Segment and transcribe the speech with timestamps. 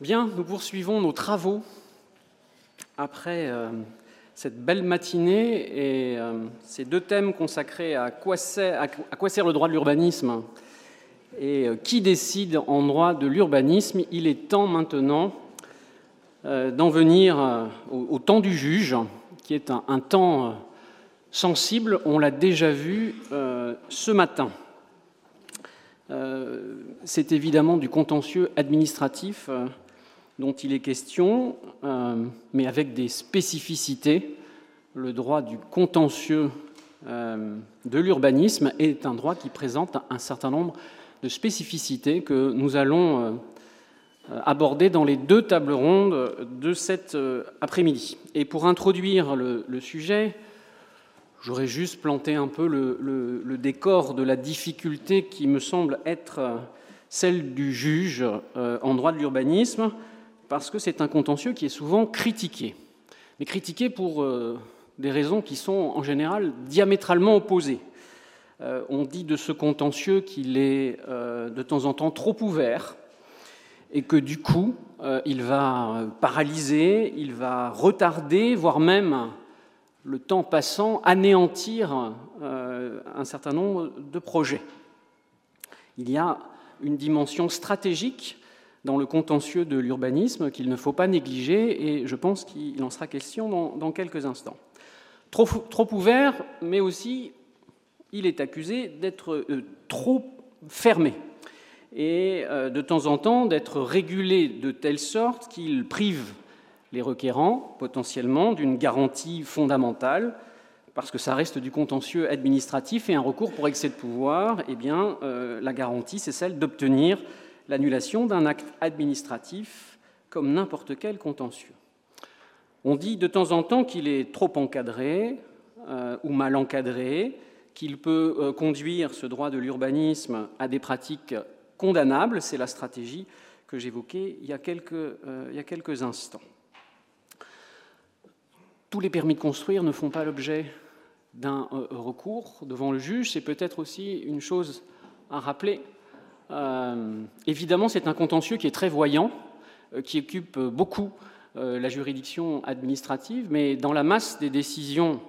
[0.00, 1.60] Bien, nous poursuivons nos travaux
[2.96, 3.68] après euh,
[4.34, 8.88] cette belle matinée et euh, ces deux thèmes consacrés à quoi, sert,
[9.44, 10.42] le droit de l'urbanisme
[11.38, 14.00] et euh, qui décide en droit de l'urbanisme.
[14.10, 15.34] Il est temps maintenant
[16.44, 18.96] d'en venir au, temps du juge,
[19.42, 20.54] qui est un temps
[21.30, 23.16] sensible, on l'a déjà vu
[23.90, 24.50] ce matin.
[27.04, 29.50] C'est évidemment du contentieux administratif
[30.40, 31.54] dont il est question,
[31.84, 34.36] euh, mais avec des spécificités.
[34.94, 36.50] Le droit du contentieux
[37.06, 40.74] euh, de l'urbanisme est un droit qui présente un certain nombre
[41.22, 43.30] de spécificités que nous allons euh,
[44.44, 47.16] aborder dans les deux tables rondes de cet
[47.60, 48.16] après-midi.
[48.34, 50.34] Et pour introduire le, sujet,
[51.42, 52.98] j'aurais juste planté un peu le,
[53.44, 56.60] le, décor de la difficulté qui me semble être
[57.08, 59.90] celle du juge en droit de l'urbanisme
[60.50, 62.74] parce que c'est un contentieux qui est souvent critiqué.
[63.38, 64.58] Mais critiqué pour euh,
[64.98, 67.78] des raisons qui sont en général diamétralement opposées.
[68.60, 72.96] Euh, on dit de ce contentieux qu'il est euh, de temps en temps trop ouvert
[73.92, 74.74] et que du coup,
[75.24, 79.30] il va paralyser, il va retarder, voire même,
[80.04, 84.60] le temps passant, anéantir un certain nombre de projets.
[85.98, 86.38] Il y a
[86.82, 88.39] une dimension stratégique
[88.84, 92.90] dans le contentieux de l'urbanisme qu'il ne faut pas négliger, et je pense qu'il en
[92.90, 94.56] sera question dans, quelques instants.
[95.30, 95.48] Trop,
[95.92, 97.32] ouvert, mais aussi
[98.12, 100.24] il est accusé d'être euh, trop
[100.68, 101.14] fermé,
[101.94, 106.32] et euh, de temps en temps d'être régulé de telle sorte qu'il prive
[106.92, 110.34] les requérants potentiellement d'une garantie fondamentale,
[110.94, 114.74] parce que ça reste du contentieux administratif et un recours pour excès de pouvoir, eh
[114.74, 117.18] bien, euh, la garantie, c'est celle d'obtenir
[117.70, 121.72] l'annulation d'un acte administratif comme n'importe quel contentieux.
[122.84, 125.38] On dit de temps en temps qu'il est trop encadré
[125.88, 127.38] euh, ou mal encadré,
[127.74, 131.34] qu'il peut euh, conduire ce droit de l'urbanisme à des pratiques
[131.78, 132.42] condamnables.
[132.42, 133.26] C'est la stratégie
[133.68, 136.42] que j'évoquais il, euh, y a quelques instants.
[138.90, 140.66] Tous les permis de construire ne font pas l'objet
[141.34, 143.30] d'un recours devant le juge.
[143.30, 144.82] C'est peut-être aussi une chose
[145.30, 145.99] à rappeler euh,
[147.46, 149.30] évidemment, c'est un contentieux qui est très voyant,
[149.94, 151.10] euh, qui occupe beaucoup
[151.56, 155.20] euh, la juridiction administrative, mais dans la masse des décisions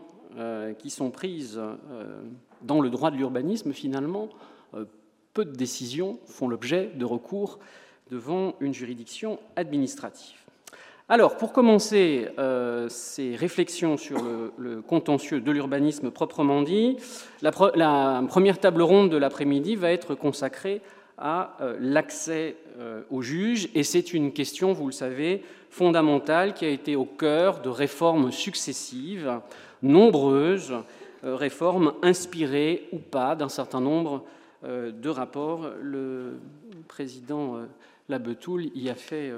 [0.80, 1.60] qui sont prises
[2.62, 4.30] dans le droit de l'urbanisme, finalement,
[5.34, 7.60] peu de décisions font l'objet de recours
[8.10, 10.38] devant une juridiction administrative.
[11.10, 12.30] Alors, pour commencer
[12.88, 14.24] ces réflexions sur
[14.58, 16.96] le, contentieux de l'urbanisme proprement dit,
[17.42, 20.82] la, la, première table ronde de l'après-midi va être consacrée
[21.22, 26.66] à euh, l'accès euh, aux juges, et c'est une question, vous le savez, fondamentale qui
[26.66, 29.40] a été au cœur de réformes successives,
[29.84, 30.74] nombreuses,
[31.24, 34.26] euh, réformes inspirées ou pas d'un certain nombre
[34.64, 35.72] de rapports.
[35.82, 36.34] Le
[36.88, 37.56] président
[38.10, 39.34] Labetoul y a fait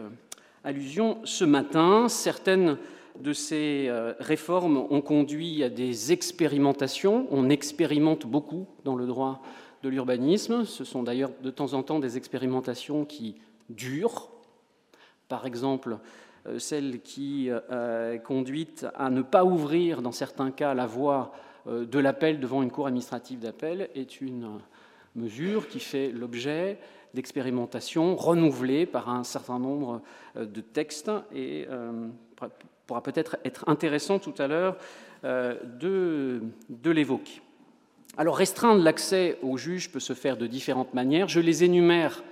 [0.66, 2.10] allusion ce matin.
[2.10, 2.78] Certaines
[3.22, 3.90] de ces
[4.20, 7.26] réformes ont conduit à des expérimentations.
[7.32, 9.42] On expérimente beaucoup dans le droit
[9.84, 10.66] de l'urbanisme.
[10.66, 13.36] Ce sont d'ailleurs de temps en temps des expérimentations qui
[13.70, 14.30] durent.
[15.28, 15.98] Par exemple,
[16.48, 21.34] euh, celle qui euh, est conduite à ne pas ouvrir, dans certains cas, la voie
[21.68, 24.60] euh, de l'appel devant une cour administrative d'appel est une
[25.16, 26.80] mesure qui fait l'objet
[27.14, 30.02] d'expérimentations renouvelées par un certain nombre
[30.36, 31.68] de textes et
[32.88, 34.78] pourra peut-être être intéressant tout à l'heure
[35.22, 36.42] de
[36.84, 37.43] l'évoquer.
[38.16, 41.28] Alors restreindre l'accès aux juges peut se faire de différentes manières.
[41.28, 42.24] Je les énumère,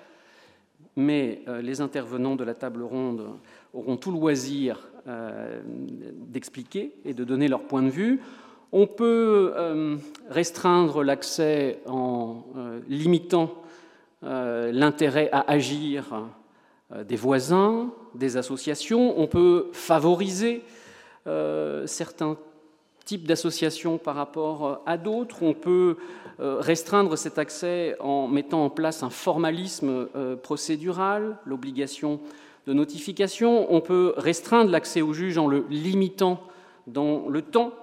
[0.95, 3.29] mais euh, les intervenants de la table ronde
[3.73, 5.59] auront tout loisir euh,
[6.13, 8.21] d'expliquer et de donner leur point de vue.
[8.71, 9.97] On peut euh,
[10.29, 12.45] restreindre l'accès en
[12.87, 13.55] limitant
[14.21, 16.29] l'intérêt à agir
[17.05, 19.19] des voisins, des associations.
[19.19, 20.61] On peut favoriser
[21.85, 22.37] certains
[23.05, 25.43] type d'association par rapport euh, à d'autres.
[25.43, 25.97] On peut
[26.39, 32.19] euh, restreindre cet accès en mettant en place un formalisme euh, procédural, l'obligation
[32.67, 33.73] de notification.
[33.73, 36.41] On peut restreindre l'accès au juge en le limitant
[36.87, 37.73] dans le temps,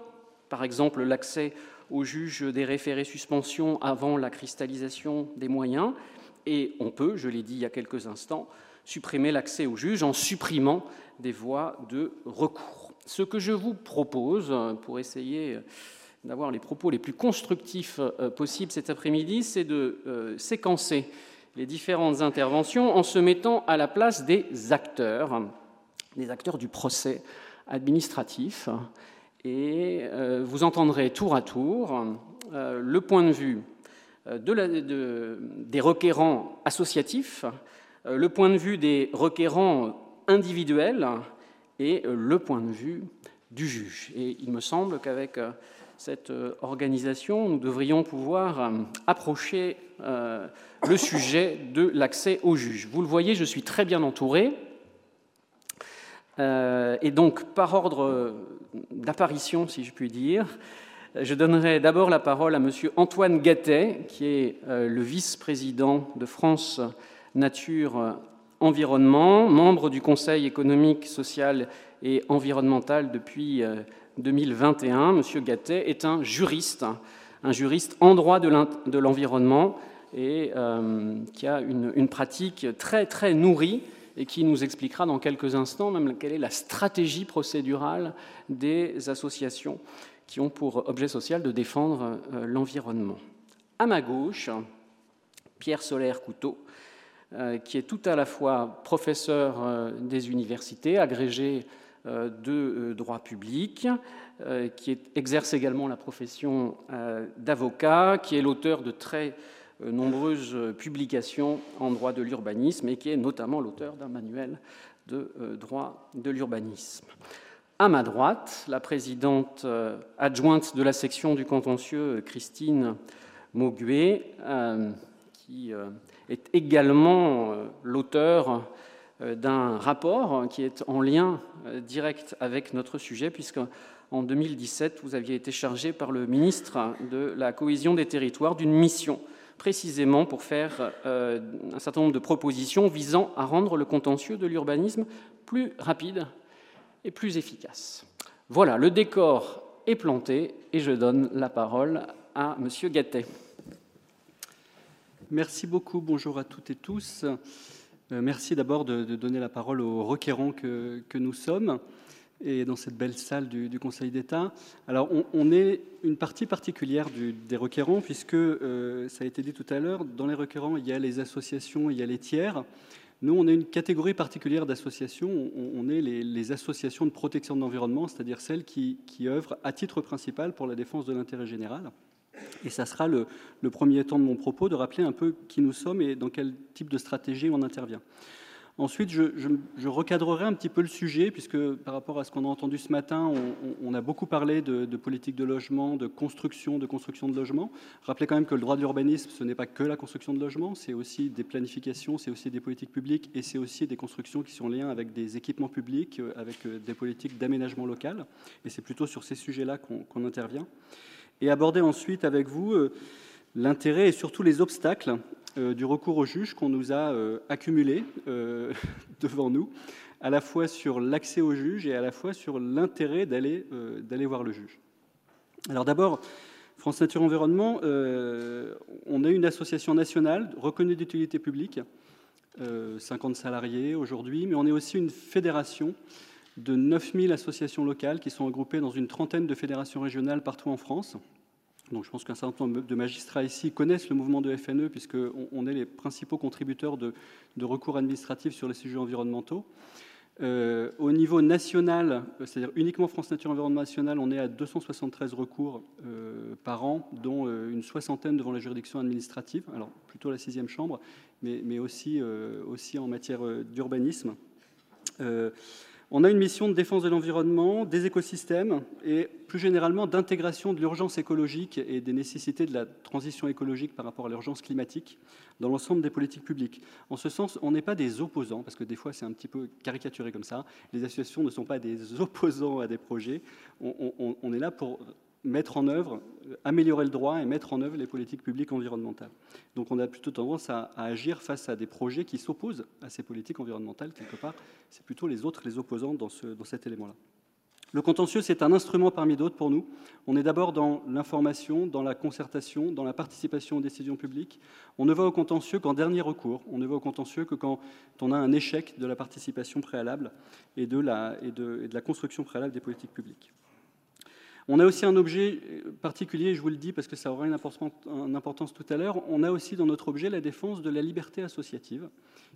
[0.49, 1.53] par exemple l'accès
[1.91, 5.93] au juge des référés suspension avant la cristallisation des moyens.
[6.47, 8.49] Et on peut, je l'ai dit il y a quelques instants,
[8.85, 10.85] supprimer l'accès au juge en supprimant
[11.21, 12.78] des voies de recours.
[13.09, 15.59] Ce que je vous propose, pour essayer
[16.25, 21.09] d'avoir les propos les plus constructifs euh, possibles cet après-midi, c'est de euh, séquencer
[21.57, 25.41] les différentes interventions en se mettant à la place des acteurs,
[26.19, 27.23] des acteurs du procès
[27.67, 28.69] administratif.
[29.43, 32.05] Et euh, vous entendrez tour à tour
[32.53, 33.63] euh, le point de vue
[34.27, 37.47] de des requérants associatifs,
[38.05, 41.09] le point de vue des requérants individuels
[41.79, 43.05] et le point de vue
[43.51, 44.13] du juge.
[44.17, 45.39] Et il me semble qu'avec
[45.99, 48.71] cette euh, organisation, nous devrions pouvoir euh,
[49.09, 50.47] approcher euh,
[50.89, 52.89] le sujet de l'accès au juge.
[52.91, 54.55] Vous le voyez, je suis très bien entouré.
[56.41, 58.33] Et donc, par ordre
[58.93, 60.47] d'apparition, si je puis dire,
[61.21, 62.71] je donnerai d'abord la parole à M.
[62.95, 66.81] Antoine Gattet, qui est le vice-président de France
[67.35, 68.21] Nature
[68.61, 71.69] Environnement, membre du Conseil économique, social
[72.03, 73.63] et environnemental depuis
[74.19, 75.13] 2021.
[75.13, 76.85] Monsieur Gattet est un juriste,
[77.45, 79.77] un juriste en droit de l'environnement
[80.15, 83.83] et euh, qui a une, pratique très très nourrie
[84.17, 88.15] et qui nous expliquera dans quelques instants même quelle est la stratégie procédurale
[88.49, 89.79] des associations
[90.27, 93.19] qui ont pour objet social de défendre euh, l'environnement.
[93.79, 94.51] À ma gauche,
[95.59, 96.88] Pierre Solaire Couteau, euh,
[97.65, 101.67] qui est tout à la fois professeur des universités, agrégé
[102.09, 103.89] euh, de euh, droit public,
[104.41, 106.77] euh, qui exerce également la profession
[107.37, 109.35] d'avocat, qui est l'auteur de très
[109.85, 114.59] nombreuses publications en droit de l'urbanisme et qui est notamment l'auteur d'un manuel
[115.07, 117.07] de droit de l'urbanisme.
[117.79, 119.65] À ma droite, la présidente
[120.19, 122.97] adjointe de la section du contentieux, Christine
[123.55, 124.35] Mauguet,
[125.49, 125.73] qui
[126.29, 128.69] est également l'auteur
[129.21, 133.59] euh, d'un rapport qui est en lien euh, direct avec notre sujet, puisque
[134.13, 138.73] en 2017, vous aviez été chargé par le ministre de la Cohésion des territoires d'une
[138.73, 139.21] mission
[139.59, 141.41] précisément pour faire euh,
[141.75, 145.05] un certain nombre de propositions visant à rendre le contentieux de l'urbanisme
[145.47, 146.29] plus rapide
[147.03, 148.07] et plus efficace.
[148.49, 152.07] Voilà, le décor est planté et je donne la parole
[152.37, 152.69] à M.
[152.91, 153.27] Gattet.
[155.31, 157.25] Merci beaucoup, bonjour à toutes et tous.
[157.25, 161.81] Euh, merci d'abord de, donner la parole aux requérants que, nous sommes
[162.43, 164.55] et dans cette belle salle du, Conseil d'État.
[164.87, 169.67] Alors, on, est une partie particulière des requérants, puisque, euh, ça a été dit tout
[169.69, 172.65] à l'heure, dans les requérants, il y a les associations, il y a les tiers.
[173.21, 175.51] Nous, on est une catégorie particulière d'associations.
[175.55, 180.01] On, est les, associations de protection de l'environnement, c'est-à-dire celles qui, qui œuvrent à titre
[180.01, 181.91] principal pour la défense de l'intérêt général.
[182.65, 183.27] Et ça sera le,
[183.71, 186.55] premier temps de mon propos, de rappeler un peu qui nous sommes et dans quel
[186.75, 188.01] type de stratégie on intervient.
[188.81, 192.49] Ensuite, je, recadrerai un petit peu le sujet, puisque par rapport à ce qu'on a
[192.49, 193.33] entendu ce matin,
[193.83, 197.73] on, a beaucoup parlé de, politique de logement, de construction, de construction de logement.
[198.05, 200.39] Rappelez quand même que le droit de l'urbanisme, ce n'est pas que la construction de
[200.39, 204.45] logement, c'est aussi des planifications, c'est aussi des politiques publiques, et c'est aussi des constructions
[204.45, 208.27] qui sont en lien avec des équipements publics, euh, avec euh, des politiques d'aménagement local.
[208.65, 210.69] Et c'est plutôt sur ces sujets-là qu'on intervient
[211.41, 212.93] et aborder ensuite avec vous euh,
[213.55, 215.19] l'intérêt et surtout les obstacles
[215.57, 218.05] euh, du recours au juge qu'on nous a euh, accumulés
[219.21, 219.71] devant nous,
[220.21, 224.43] à la fois sur l'accès au juge et à la fois sur l'intérêt d'aller voir
[224.43, 224.79] le juge.
[225.69, 226.21] Alors d'abord,
[226.77, 231.81] France Nature Environnement, on est une association nationale reconnue d'utilité publique,
[232.99, 235.95] 50 salariés aujourd'hui, mais on est aussi une fédération
[236.59, 240.77] de 9000 associations locales qui sont regroupées dans une trentaine de fédérations régionales partout en
[240.77, 241.17] France.
[241.93, 245.49] Donc je pense qu'un certain nombre de magistrats ici connaissent le mouvement de FNE puisqu'on
[245.53, 247.15] on est les principaux contributeurs de,
[247.61, 249.65] recours administratifs sur les sujets environnementaux.
[250.41, 255.83] Euh, au niveau national, c'est-à-dire uniquement France Nature Environnement National, on est à 273 recours
[256.07, 260.69] euh, par an, dont euh, une soixantaine devant la juridiction administrative, alors plutôt la sixième
[260.69, 261.01] chambre,
[261.43, 262.21] mais, mais aussi,
[262.67, 264.35] aussi en matière d'urbanisme.
[266.11, 270.81] On a une mission de défense de l'environnement, des écosystèmes et plus généralement d'intégration de
[270.81, 275.19] l'urgence écologique et des nécessités de la transition écologique par rapport à l'urgence climatique
[275.61, 276.81] dans l'ensemble des politiques publiques.
[277.11, 279.49] En ce sens, on n'est pas des opposants, parce que des fois c'est un petit
[279.49, 280.65] peu caricaturé comme ça.
[280.95, 283.43] Les associations ne sont pas des opposants à des projets.
[283.79, 285.01] On, est là pour
[285.45, 286.21] mettre en œuvre,
[286.65, 289.31] améliorer le droit et mettre en œuvre les politiques publiques environnementales.
[289.77, 293.23] Donc on a plutôt tendance à, agir face à des projets qui s'opposent à ces
[293.23, 294.55] politiques environnementales, quelque part.
[294.91, 297.15] C'est plutôt les autres, les opposants dans, ce, dans cet élément-là.
[297.93, 299.89] Le contentieux, c'est un instrument parmi d'autres pour nous.
[300.27, 304.61] On est d'abord dans l'information, dans la concertation, dans la participation aux décisions publiques.
[304.99, 306.61] On ne va au contentieux qu'en dernier recours.
[306.71, 307.81] On ne va au contentieux que quand
[308.21, 310.33] on a un échec de la participation préalable
[310.77, 313.55] et de la construction préalable des politiques publiques.
[314.71, 315.61] On a aussi un objet
[316.03, 319.43] particulier, je vous le dis parce que ça aura une importance, tout à l'heure, on
[319.43, 322.11] a aussi dans notre objet la défense de la liberté associative,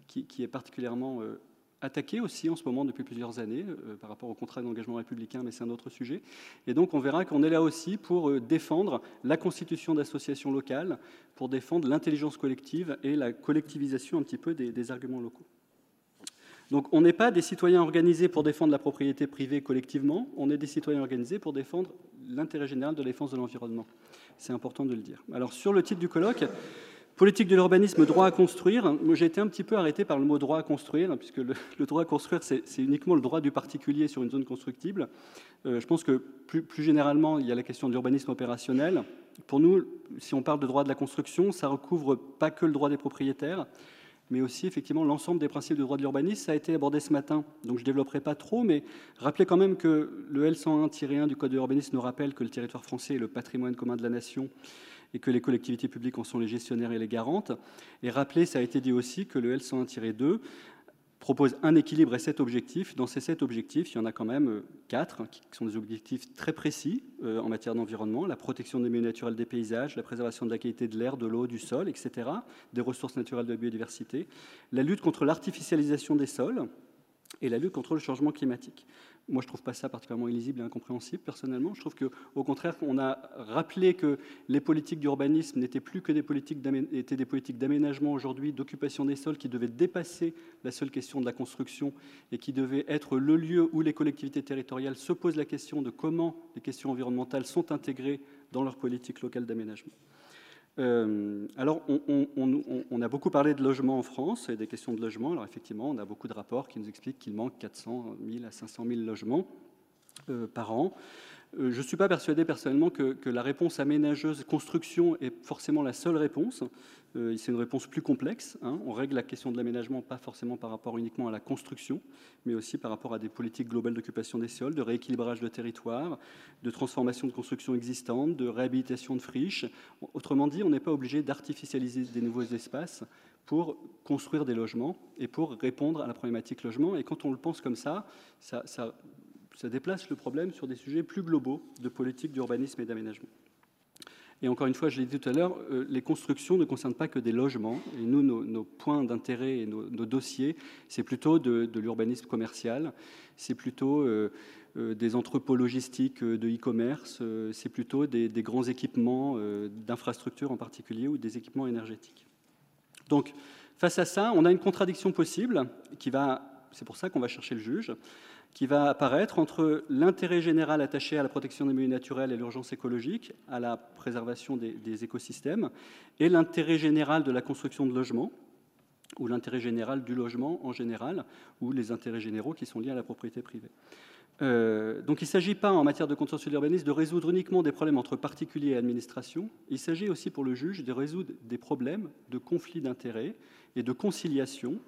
[0.07, 1.41] qui, est particulièrement euh,
[1.81, 5.43] attaquée aussi en ce moment depuis plusieurs années euh, par rapport au contrat d'engagement républicain,
[5.43, 6.21] mais c'est un autre sujet.
[6.67, 10.99] Et donc on verra qu'on est là aussi pour euh, défendre la constitution d'associations locales,
[11.35, 15.47] pour défendre l'intelligence collective et la collectivisation un petit peu des arguments locaux.
[16.73, 20.57] Donc on n'est pas des citoyens organisés pour défendre la propriété privée collectivement, on est
[20.57, 21.91] des citoyens organisés pour défendre
[22.31, 23.87] l'intérêt général de la défense de l'environnement.
[24.39, 25.23] C'est important de le dire.
[25.35, 26.47] Alors sur le titre du colloque,
[27.15, 30.39] politique de l'urbanisme, droit à construire, j'ai été un petit peu arrêté par le mot
[30.39, 31.55] droit à construire, puisque le,
[31.87, 35.09] droit à construire, c'est uniquement le droit du particulier sur une zone constructible.
[35.67, 36.13] Euh, je pense que
[36.47, 39.05] plus, plus généralement, il y a la question de l'urbanisme opérationnel.
[39.47, 39.85] Pour nous,
[40.17, 42.97] si on parle de droit de la construction, ça recouvre pas que le droit des
[42.97, 43.67] propriétaires,
[44.31, 46.47] mais aussi effectivement l'ensemble des principes de droit de l'urbanisme.
[46.47, 48.83] Ça a été abordé ce matin, donc je ne développerai pas trop, mais
[49.19, 52.85] rappelez quand même que le L101-1 du Code de l'urbanisme nous rappelle que le territoire
[52.85, 54.49] français est le patrimoine commun de la nation
[55.15, 57.53] et que les collectivités publiques en sont les gestionnaires et les garantes.
[58.03, 60.41] Et rappelez, ça a été dit aussi, que le L101-2
[61.23, 62.97] propose un équilibre et sept objectifs.
[62.97, 65.77] Dans ces sept objectifs, il y en a quand même euh, quatre qui sont des
[65.77, 70.03] objectifs très précis euh, en matière d'environnement la protection des milieux naturels des paysages, la
[70.03, 72.29] préservation de la qualité de l'air, de l'eau, du sol, etc.,
[72.73, 74.27] des ressources naturelles de biodiversité,
[74.73, 76.67] la lutte contre l'artificialisation des sols
[77.41, 78.85] et la lutte contre le changement climatique.
[79.29, 81.75] Moi, je ne trouve pas ça particulièrement illisible et incompréhensible, personnellement.
[81.75, 86.23] Je trouve qu'au contraire, on a rappelé que les politiques d'urbanisme n'étaient plus que des
[86.23, 86.61] politiques
[87.59, 91.93] d'aménagement aujourd'hui, d'occupation des sols, qui devaient dépasser la seule question de la construction
[92.33, 95.91] et qui devaient être le lieu où les collectivités territoriales se posent la question de
[95.91, 99.93] comment les questions environnementales sont intégrées dans leur politique locale d'aménagement.
[100.79, 105.33] Euh, alors, on, a beaucoup parlé de logement en France et des questions de logement.
[105.33, 108.51] Alors, effectivement, on a beaucoup de rapports qui nous expliquent qu'il manque 400 000 à
[108.51, 109.47] 500 000 logements
[110.31, 110.95] euh, par an.
[111.59, 115.93] Euh, je ne suis pas persuadé personnellement que, la réponse aménageuse construction est forcément la
[115.93, 116.65] seule réponse.
[117.17, 118.59] Euh, c'est une réponse plus complexe.
[118.63, 118.79] Hein.
[118.87, 122.01] On règle la question de l'aménagement pas forcément par rapport uniquement à la construction,
[122.47, 126.19] mais aussi par rapport à des politiques globales d'occupation des sols, de rééquilibrage de territoire,
[126.63, 129.67] de transformation de constructions existantes, de réhabilitation de friches.
[130.15, 133.05] Autrement dit, on n'est pas obligé d'artificialiser des nouveaux espaces
[133.45, 136.97] pour construire des logements et pour répondre à la problématique logement.
[136.97, 138.07] Et quand on le pense comme ça,
[138.41, 138.95] ça, ça
[139.57, 143.29] ça déplace le problème sur des sujets plus globaux de politique d'urbanisme et d'aménagement.
[144.43, 146.95] Et encore une fois, je l'ai dit tout à l'heure, euh, les constructions ne concernent
[146.95, 147.81] pas que des logements.
[147.99, 150.57] Et nous, nos, points d'intérêt et nos, dossiers,
[150.89, 152.93] c'est plutôt de, l'urbanisme commercial,
[153.37, 154.33] c'est plutôt euh,
[154.77, 157.23] euh, des entrepôts logistiques de e-commerce,
[157.53, 159.39] c'est plutôt des, grands équipements
[159.87, 162.27] d'infrastructures en particulier ou des équipements énergétiques.
[163.09, 163.33] Donc,
[163.79, 165.69] face à ça, on a une contradiction possible
[166.01, 167.93] qui va, c'est pour ça qu'on va chercher le juge
[168.55, 172.73] qui va apparaître entre l'intérêt général attaché à la protection des milieux naturels et l'urgence
[172.73, 175.71] écologique, à la préservation des, écosystèmes,
[176.21, 178.31] et l'intérêt général de la construction de logements,
[179.19, 181.25] ou l'intérêt général du logement en général,
[181.61, 183.71] ou les intérêts généraux qui sont liés à la propriété privée.
[184.41, 187.73] Euh, donc il ne s'agit pas, en matière de contentieux d'urbanisme, de résoudre uniquement des
[187.73, 192.09] problèmes entre particuliers et administration, il s'agit aussi pour le juge de résoudre des problèmes
[192.31, 193.35] de conflit d'intérêts
[193.77, 194.79] et de conciliation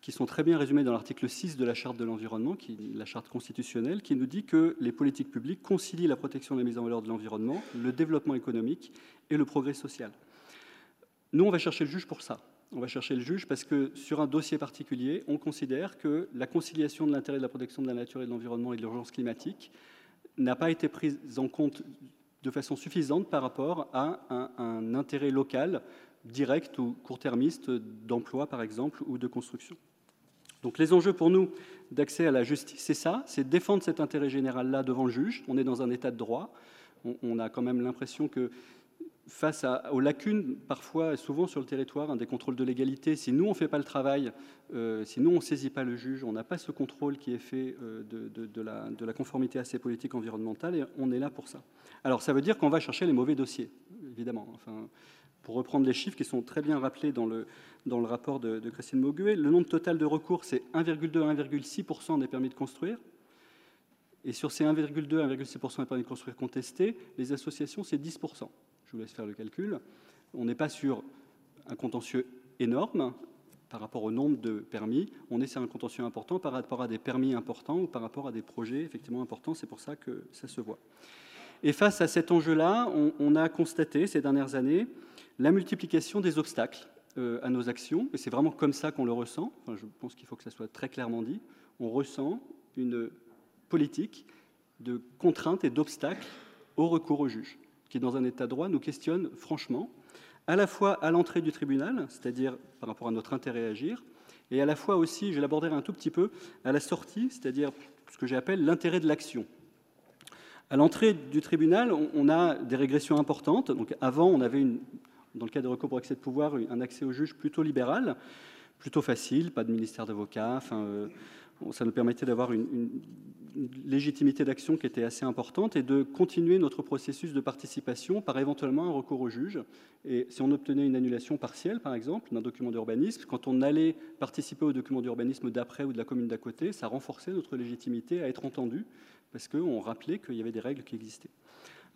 [0.00, 3.04] qui sont très bien résumés dans l'article 6 de la Charte de l'environnement, qui la
[3.04, 6.78] Charte constitutionnelle, qui nous dit que les politiques publiques concilient la protection et la mise
[6.78, 8.92] en valeur de l'environnement, le développement économique
[9.30, 10.10] et le progrès social.
[11.32, 12.40] Nous, on va chercher le juge pour ça.
[12.70, 16.46] On va chercher le juge parce que sur un dossier particulier, on considère que la
[16.46, 19.10] conciliation de l'intérêt de la protection de la nature et de l'environnement et de l'urgence
[19.10, 19.72] climatique
[20.36, 21.82] n'a pas été prise en compte
[22.42, 25.82] de façon suffisante par rapport à un, un intérêt local
[26.24, 29.76] direct ou court-termiste d'emploi, par exemple, ou de construction.
[30.62, 31.50] Donc les enjeux pour nous
[31.90, 35.42] d'accès à la justice, c'est ça, c'est défendre cet intérêt général-là devant le juge.
[35.48, 36.52] On est dans un état de droit.
[37.22, 38.50] On, a quand même l'impression que
[39.28, 43.50] face aux lacunes, parfois, souvent sur le territoire, des contrôles de légalité, si nous, on
[43.50, 44.32] ne fait pas le travail,
[44.74, 47.32] euh, si nous, on ne saisit pas le juge, on n'a pas ce contrôle qui
[47.32, 51.20] est fait euh, de, la, de, la, conformité à ces politiques environnementales, et on est
[51.20, 51.62] là pour ça.
[52.02, 53.70] Alors, ça veut dire qu'on va chercher les mauvais dossiers,
[54.10, 54.48] évidemment.
[54.54, 54.88] Enfin,
[55.48, 57.46] pour reprendre les chiffres qui sont très bien rappelés dans le,
[57.86, 62.20] dans le rapport de, Christine Mauguet, le nombre total de recours, c'est 1,2 à 1,6%
[62.20, 62.98] des permis de construire.
[64.26, 68.46] Et sur ces 1,2 à 1,6% des permis de construire contestés, les associations, c'est 10%.
[68.84, 69.80] Je vous laisse faire le calcul.
[70.34, 71.02] On n'est pas sur
[71.66, 72.26] un contentieux
[72.60, 73.14] énorme
[73.70, 76.88] par rapport au nombre de permis, on est sur un contentieux important par rapport à
[76.88, 79.54] des permis importants ou par rapport à des projets effectivement importants.
[79.54, 80.78] C'est pour ça que ça se voit.
[81.62, 84.86] Et face à cet enjeu-là, on, a constaté ces dernières années
[85.38, 89.12] la multiplication des obstacles euh, à nos actions, et c'est vraiment comme ça qu'on le
[89.12, 91.40] ressent, je pense qu'il faut que ça soit très clairement dit,
[91.80, 92.40] on ressent
[92.76, 93.10] une
[93.68, 94.26] politique
[94.80, 96.26] de contraintes et d'obstacles
[96.76, 99.90] au recours au juge, qui dans un état de droit nous questionne franchement,
[100.46, 104.02] à la fois à l'entrée du tribunal, c'est-à-dire par rapport à notre intérêt à agir,
[104.50, 106.30] et à la fois aussi, je l'aborderai un tout petit peu,
[106.64, 107.70] à la sortie, c'est-à-dire
[108.10, 109.44] ce que j'appelle l'intérêt de l'action.
[110.70, 113.70] À l'entrée du tribunal, on a des régressions importantes.
[113.70, 114.80] Donc avant, on avait, une,
[115.34, 118.16] dans le cas des recours pour accès de pouvoir, un accès au juge plutôt libéral,
[118.78, 120.54] plutôt facile, pas de ministère d'avocat.
[120.56, 121.08] Enfin, euh,
[121.72, 122.88] ça nous permettait d'avoir une,
[123.84, 128.86] légitimité d'action qui était assez importante et de continuer notre processus de participation par éventuellement
[128.86, 129.60] un recours au juge.
[130.04, 133.96] Et si on obtenait une annulation partielle, par exemple, d'un document d'urbanisme, quand on allait
[134.18, 138.22] participer au document d'urbanisme d'après ou de la commune d'à côté, ça renforçait notre légitimité
[138.22, 138.84] à être entendu
[139.32, 141.30] parce qu'on rappelait qu'il y avait des règles qui existaient.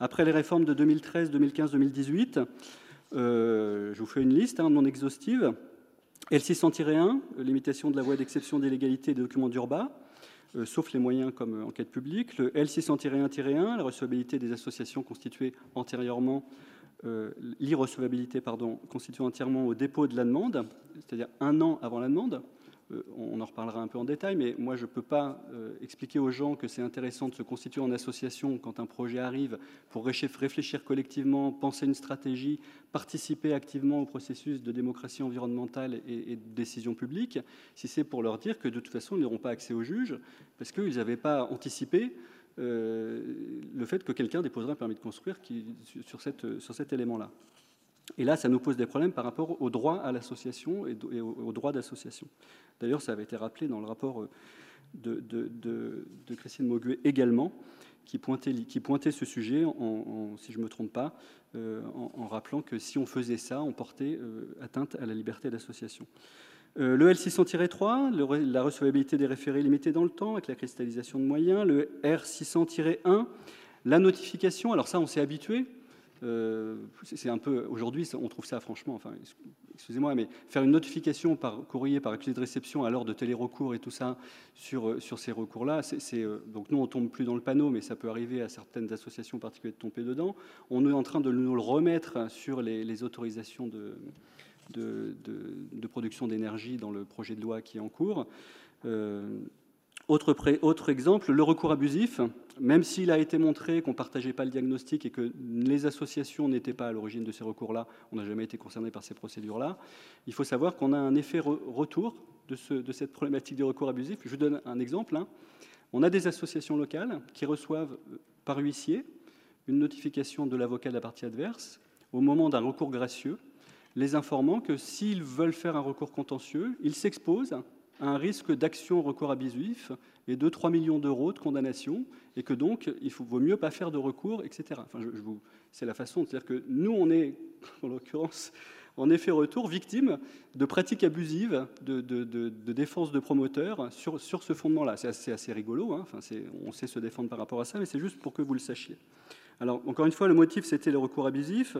[0.00, 2.40] Après les réformes de 2013, 2015, 2018,
[3.14, 5.54] je vous fais une liste hein, non exhaustive.
[6.30, 9.90] L600-1, limitation de la voie d'exception d'illégalité des documents d'urba,
[10.56, 12.38] euh, sauf les moyens comme euh, enquête publique.
[12.38, 16.44] Le L600-1-1, la recevabilité des associations constituées antérieurement,
[17.04, 22.08] euh, l'irrecevabilité, pardon, constituée entièrement au dépôt de la demande, c'est-à-dire un an avant la
[22.08, 22.42] demande.
[22.90, 25.74] Euh, on en reparlera un peu en détail, mais moi je ne peux pas euh,
[25.80, 29.58] expliquer aux gens que c'est intéressant de se constituer en association quand un projet arrive
[29.90, 32.60] pour réfléchir collectivement, penser une stratégie,
[32.92, 37.38] participer activement au processus de démocratie environnementale et, de décision publique,
[37.74, 40.18] si c'est pour leur dire que de toute façon ils n'auront pas accès au juge
[40.58, 42.12] parce qu'ils n'avaient pas anticipé
[42.58, 45.36] euh, le fait que quelqu'un déposera un permis de construire
[46.04, 47.30] sur cet élément-là.
[48.18, 51.52] Et là, ça nous pose des problèmes par rapport au droit à l'association et au
[51.52, 52.26] droit d'association.
[52.80, 54.28] D'ailleurs, ça avait été rappelé dans le rapport euh,
[54.94, 57.52] de, Christine Mauguet également,
[58.04, 58.52] qui pointait,
[59.12, 59.64] ce sujet,
[60.38, 61.16] si je ne me trompe pas,
[61.54, 65.48] euh, en, rappelant que si on faisait ça, on portait euh, atteinte à la liberté
[65.48, 66.06] d'association.
[66.74, 71.64] le L600-3, la recevabilité des référés limitée dans le temps avec la cristallisation de moyens.
[71.64, 73.26] Le R600-1,
[73.84, 74.72] la notification.
[74.72, 75.66] Alors ça, on s'est habitué.
[76.22, 79.12] Euh, c'est un peu aujourd'hui, on trouve ça franchement, enfin,
[79.74, 83.74] excusez-moi, mais faire une notification par courrier, par accusé de réception à l'heure de télérecours
[83.74, 84.16] et tout ça
[84.54, 87.70] sur, euh, sur ces recours-là, c'est, euh, donc nous on tombe plus dans le panneau,
[87.70, 90.36] mais ça peut arriver à certaines associations particulières de tomber dedans.
[90.70, 93.96] On est en train de nous le remettre sur les, autorisations de,
[94.70, 98.26] de, production d'énergie dans le projet de loi qui est en cours.
[100.08, 102.20] Autre, exemple, le recours abusif.
[102.60, 106.48] Même s'il a été montré qu'on ne partageait pas le diagnostic et que les associations
[106.48, 109.78] n'étaient pas à l'origine de ces recours-là, on n'a jamais été concerné par ces procédures-là,
[110.26, 112.14] il faut savoir qu'on a un effet retour
[112.48, 114.18] de, cette problématique du recours abusif.
[114.24, 115.16] Je vous donne un exemple.
[115.16, 115.26] Hein.
[115.92, 119.04] On a des associations locales qui reçoivent euh, par huissier
[119.68, 121.80] une notification de l'avocat de la partie adverse
[122.12, 123.38] au moment d'un recours gracieux,
[123.96, 127.56] les informant que s'ils veulent faire un recours contentieux, ils s'exposent
[128.02, 129.92] un risque d'action recours abusif
[130.28, 132.04] et de 3 millions d'euros de condamnation,
[132.36, 134.80] et que donc il faut, vaut mieux pas faire de recours, etc.
[134.84, 135.08] Enfin, je,
[135.70, 137.34] c'est la façon, c'est-à-dire que nous, on est,
[137.82, 138.52] en l'occurrence,
[138.96, 140.18] en effet retour, victime
[140.54, 142.02] de pratiques abusives de,
[142.72, 144.96] défense de promoteurs sur, sur ce fondement-là.
[144.96, 146.00] C'est assez, assez, rigolo, hein.
[146.02, 146.18] enfin,
[146.66, 148.60] on sait se défendre par rapport à ça, mais c'est juste pour que vous le
[148.60, 148.96] sachiez.
[149.60, 151.76] Alors, encore une fois, le motif, c'était le recours abusif.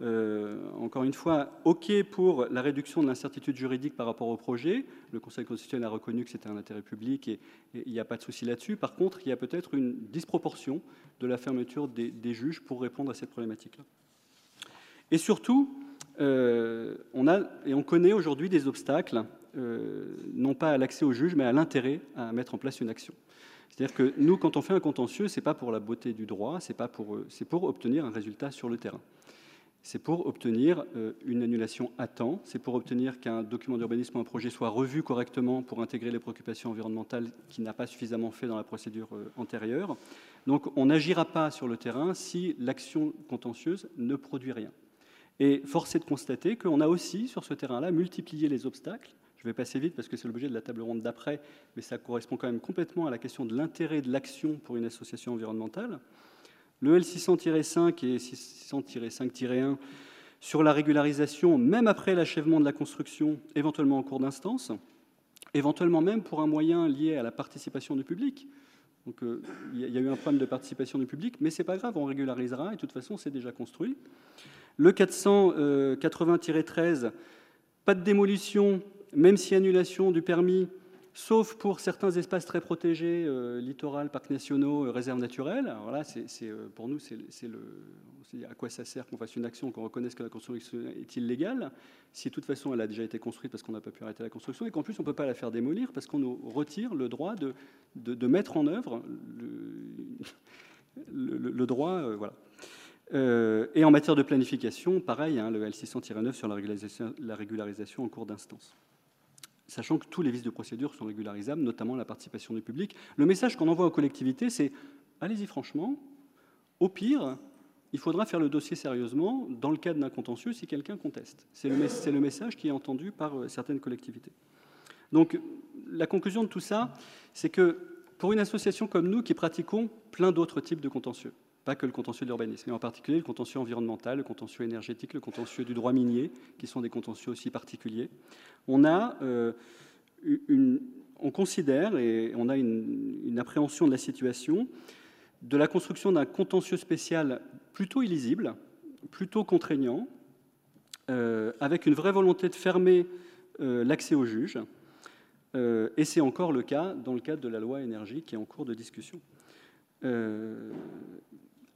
[0.00, 4.84] Euh, encore une fois, OK pour la réduction de l'incertitude juridique par rapport au projet.
[5.12, 7.40] Le Conseil constitutionnel a reconnu que c'était un intérêt public et,
[7.74, 8.76] il n'y a pas de souci là-dessus.
[8.76, 10.80] Par contre, il y a peut-être une disproportion
[11.20, 13.84] de la fermeture des, juges pour répondre à cette problématique-là.
[15.10, 15.76] Et surtout,
[16.20, 19.24] euh, on a et on connaît aujourd'hui des obstacles,
[19.56, 22.90] euh, non pas à l'accès aux juges, mais à l'intérêt à mettre en place une
[22.90, 23.14] action.
[23.70, 26.60] C'est-à-dire que nous, quand on fait un contentieux, c'est pas pour la beauté du droit,
[26.60, 29.00] c'est pour, c'est pour obtenir un résultat sur le terrain
[29.82, 34.20] c'est pour obtenir euh, une annulation à temps, c'est pour obtenir qu'un document d'urbanisme ou
[34.20, 38.46] un projet soit revu correctement pour intégrer les préoccupations environnementales qui n'a pas suffisamment fait
[38.46, 39.96] dans la procédure euh, antérieure.
[40.46, 44.70] Donc on n'agira pas sur le terrain si l'action contentieuse ne produit rien.
[45.40, 49.14] Et force est de constater qu'on a aussi, sur ce terrain-là, multiplié les obstacles.
[49.36, 51.40] Je vais passer vite parce que c'est l'objet de la table ronde d'après,
[51.76, 54.84] mais ça correspond quand même complètement à la question de l'intérêt de l'action pour une
[54.84, 56.00] association environnementale.
[56.80, 59.76] Le L600-5 et 600-5-1
[60.40, 64.70] sur la régularisation, même après l'achèvement de la construction, éventuellement en cours d'instance,
[65.54, 68.46] éventuellement même pour un moyen lié à la participation du public.
[69.06, 69.40] Donc euh,
[69.74, 72.04] il y a eu un problème de participation du public, mais c'est pas grave, on
[72.04, 73.96] régularisera, et de toute façon c'est déjà construit.
[74.76, 77.10] Le 480-13,
[77.84, 78.80] pas de démolition,
[79.12, 80.68] même si annulation du permis
[81.18, 85.66] sauf pour certains espaces très protégés, euh, littoral, parcs nationaux, euh, réserves naturelles.
[85.66, 86.02] Alors là,
[86.42, 87.18] euh, pour nous, c'est,
[88.48, 91.72] à quoi ça sert qu'on fasse une action, qu'on reconnaisse que la construction est illégale,
[92.12, 94.22] si de toute façon elle a déjà été construite parce qu'on n'a pas pu arrêter
[94.22, 96.36] la construction, et qu'en plus on ne peut pas la faire démolir parce qu'on nous
[96.44, 97.54] retire le droit de,
[97.96, 99.02] de, mettre en œuvre
[101.10, 102.14] le, droit.
[102.14, 102.34] voilà.
[103.74, 108.76] et en matière de planification, pareil, hein, le L600-9 sur la régularisation en cours d'instance
[109.68, 112.96] sachant que tous les vices de procédure sont régularisables, notamment la participation du public.
[113.16, 114.72] Le message qu'on envoie aux collectivités, c'est
[115.20, 115.96] allez-y franchement,
[116.80, 117.36] au pire,
[117.92, 121.46] il faudra faire le dossier sérieusement dans le cadre d'un contentieux si quelqu'un conteste.
[121.52, 124.32] C'est le, le, message qui est entendu par euh, certaines collectivités.
[125.12, 125.38] Donc
[125.90, 126.92] la conclusion de tout ça,
[127.32, 127.78] c'est que
[128.18, 131.32] pour une association comme nous qui pratiquons plein d'autres types de contentieux,
[131.68, 135.12] pas que le contentieux de l'urbanisme, mais en particulier le contentieux environnemental, le contentieux énergétique,
[135.12, 138.08] le contentieux du droit minier, qui sont des contentieux aussi particuliers.
[138.68, 139.52] On a euh,
[140.24, 140.80] une,
[141.20, 144.66] on considère et on a une, appréhension de la situation
[145.42, 147.42] de la construction d'un contentieux spécial
[147.74, 148.54] plutôt illisible,
[149.10, 150.08] plutôt contraignant,
[151.10, 153.06] euh, avec une vraie volonté de fermer
[153.60, 154.58] euh, l'accès aux juges.
[155.54, 158.46] et c'est encore le cas dans le cadre de la loi énergie qui est en
[158.46, 159.20] cours de discussion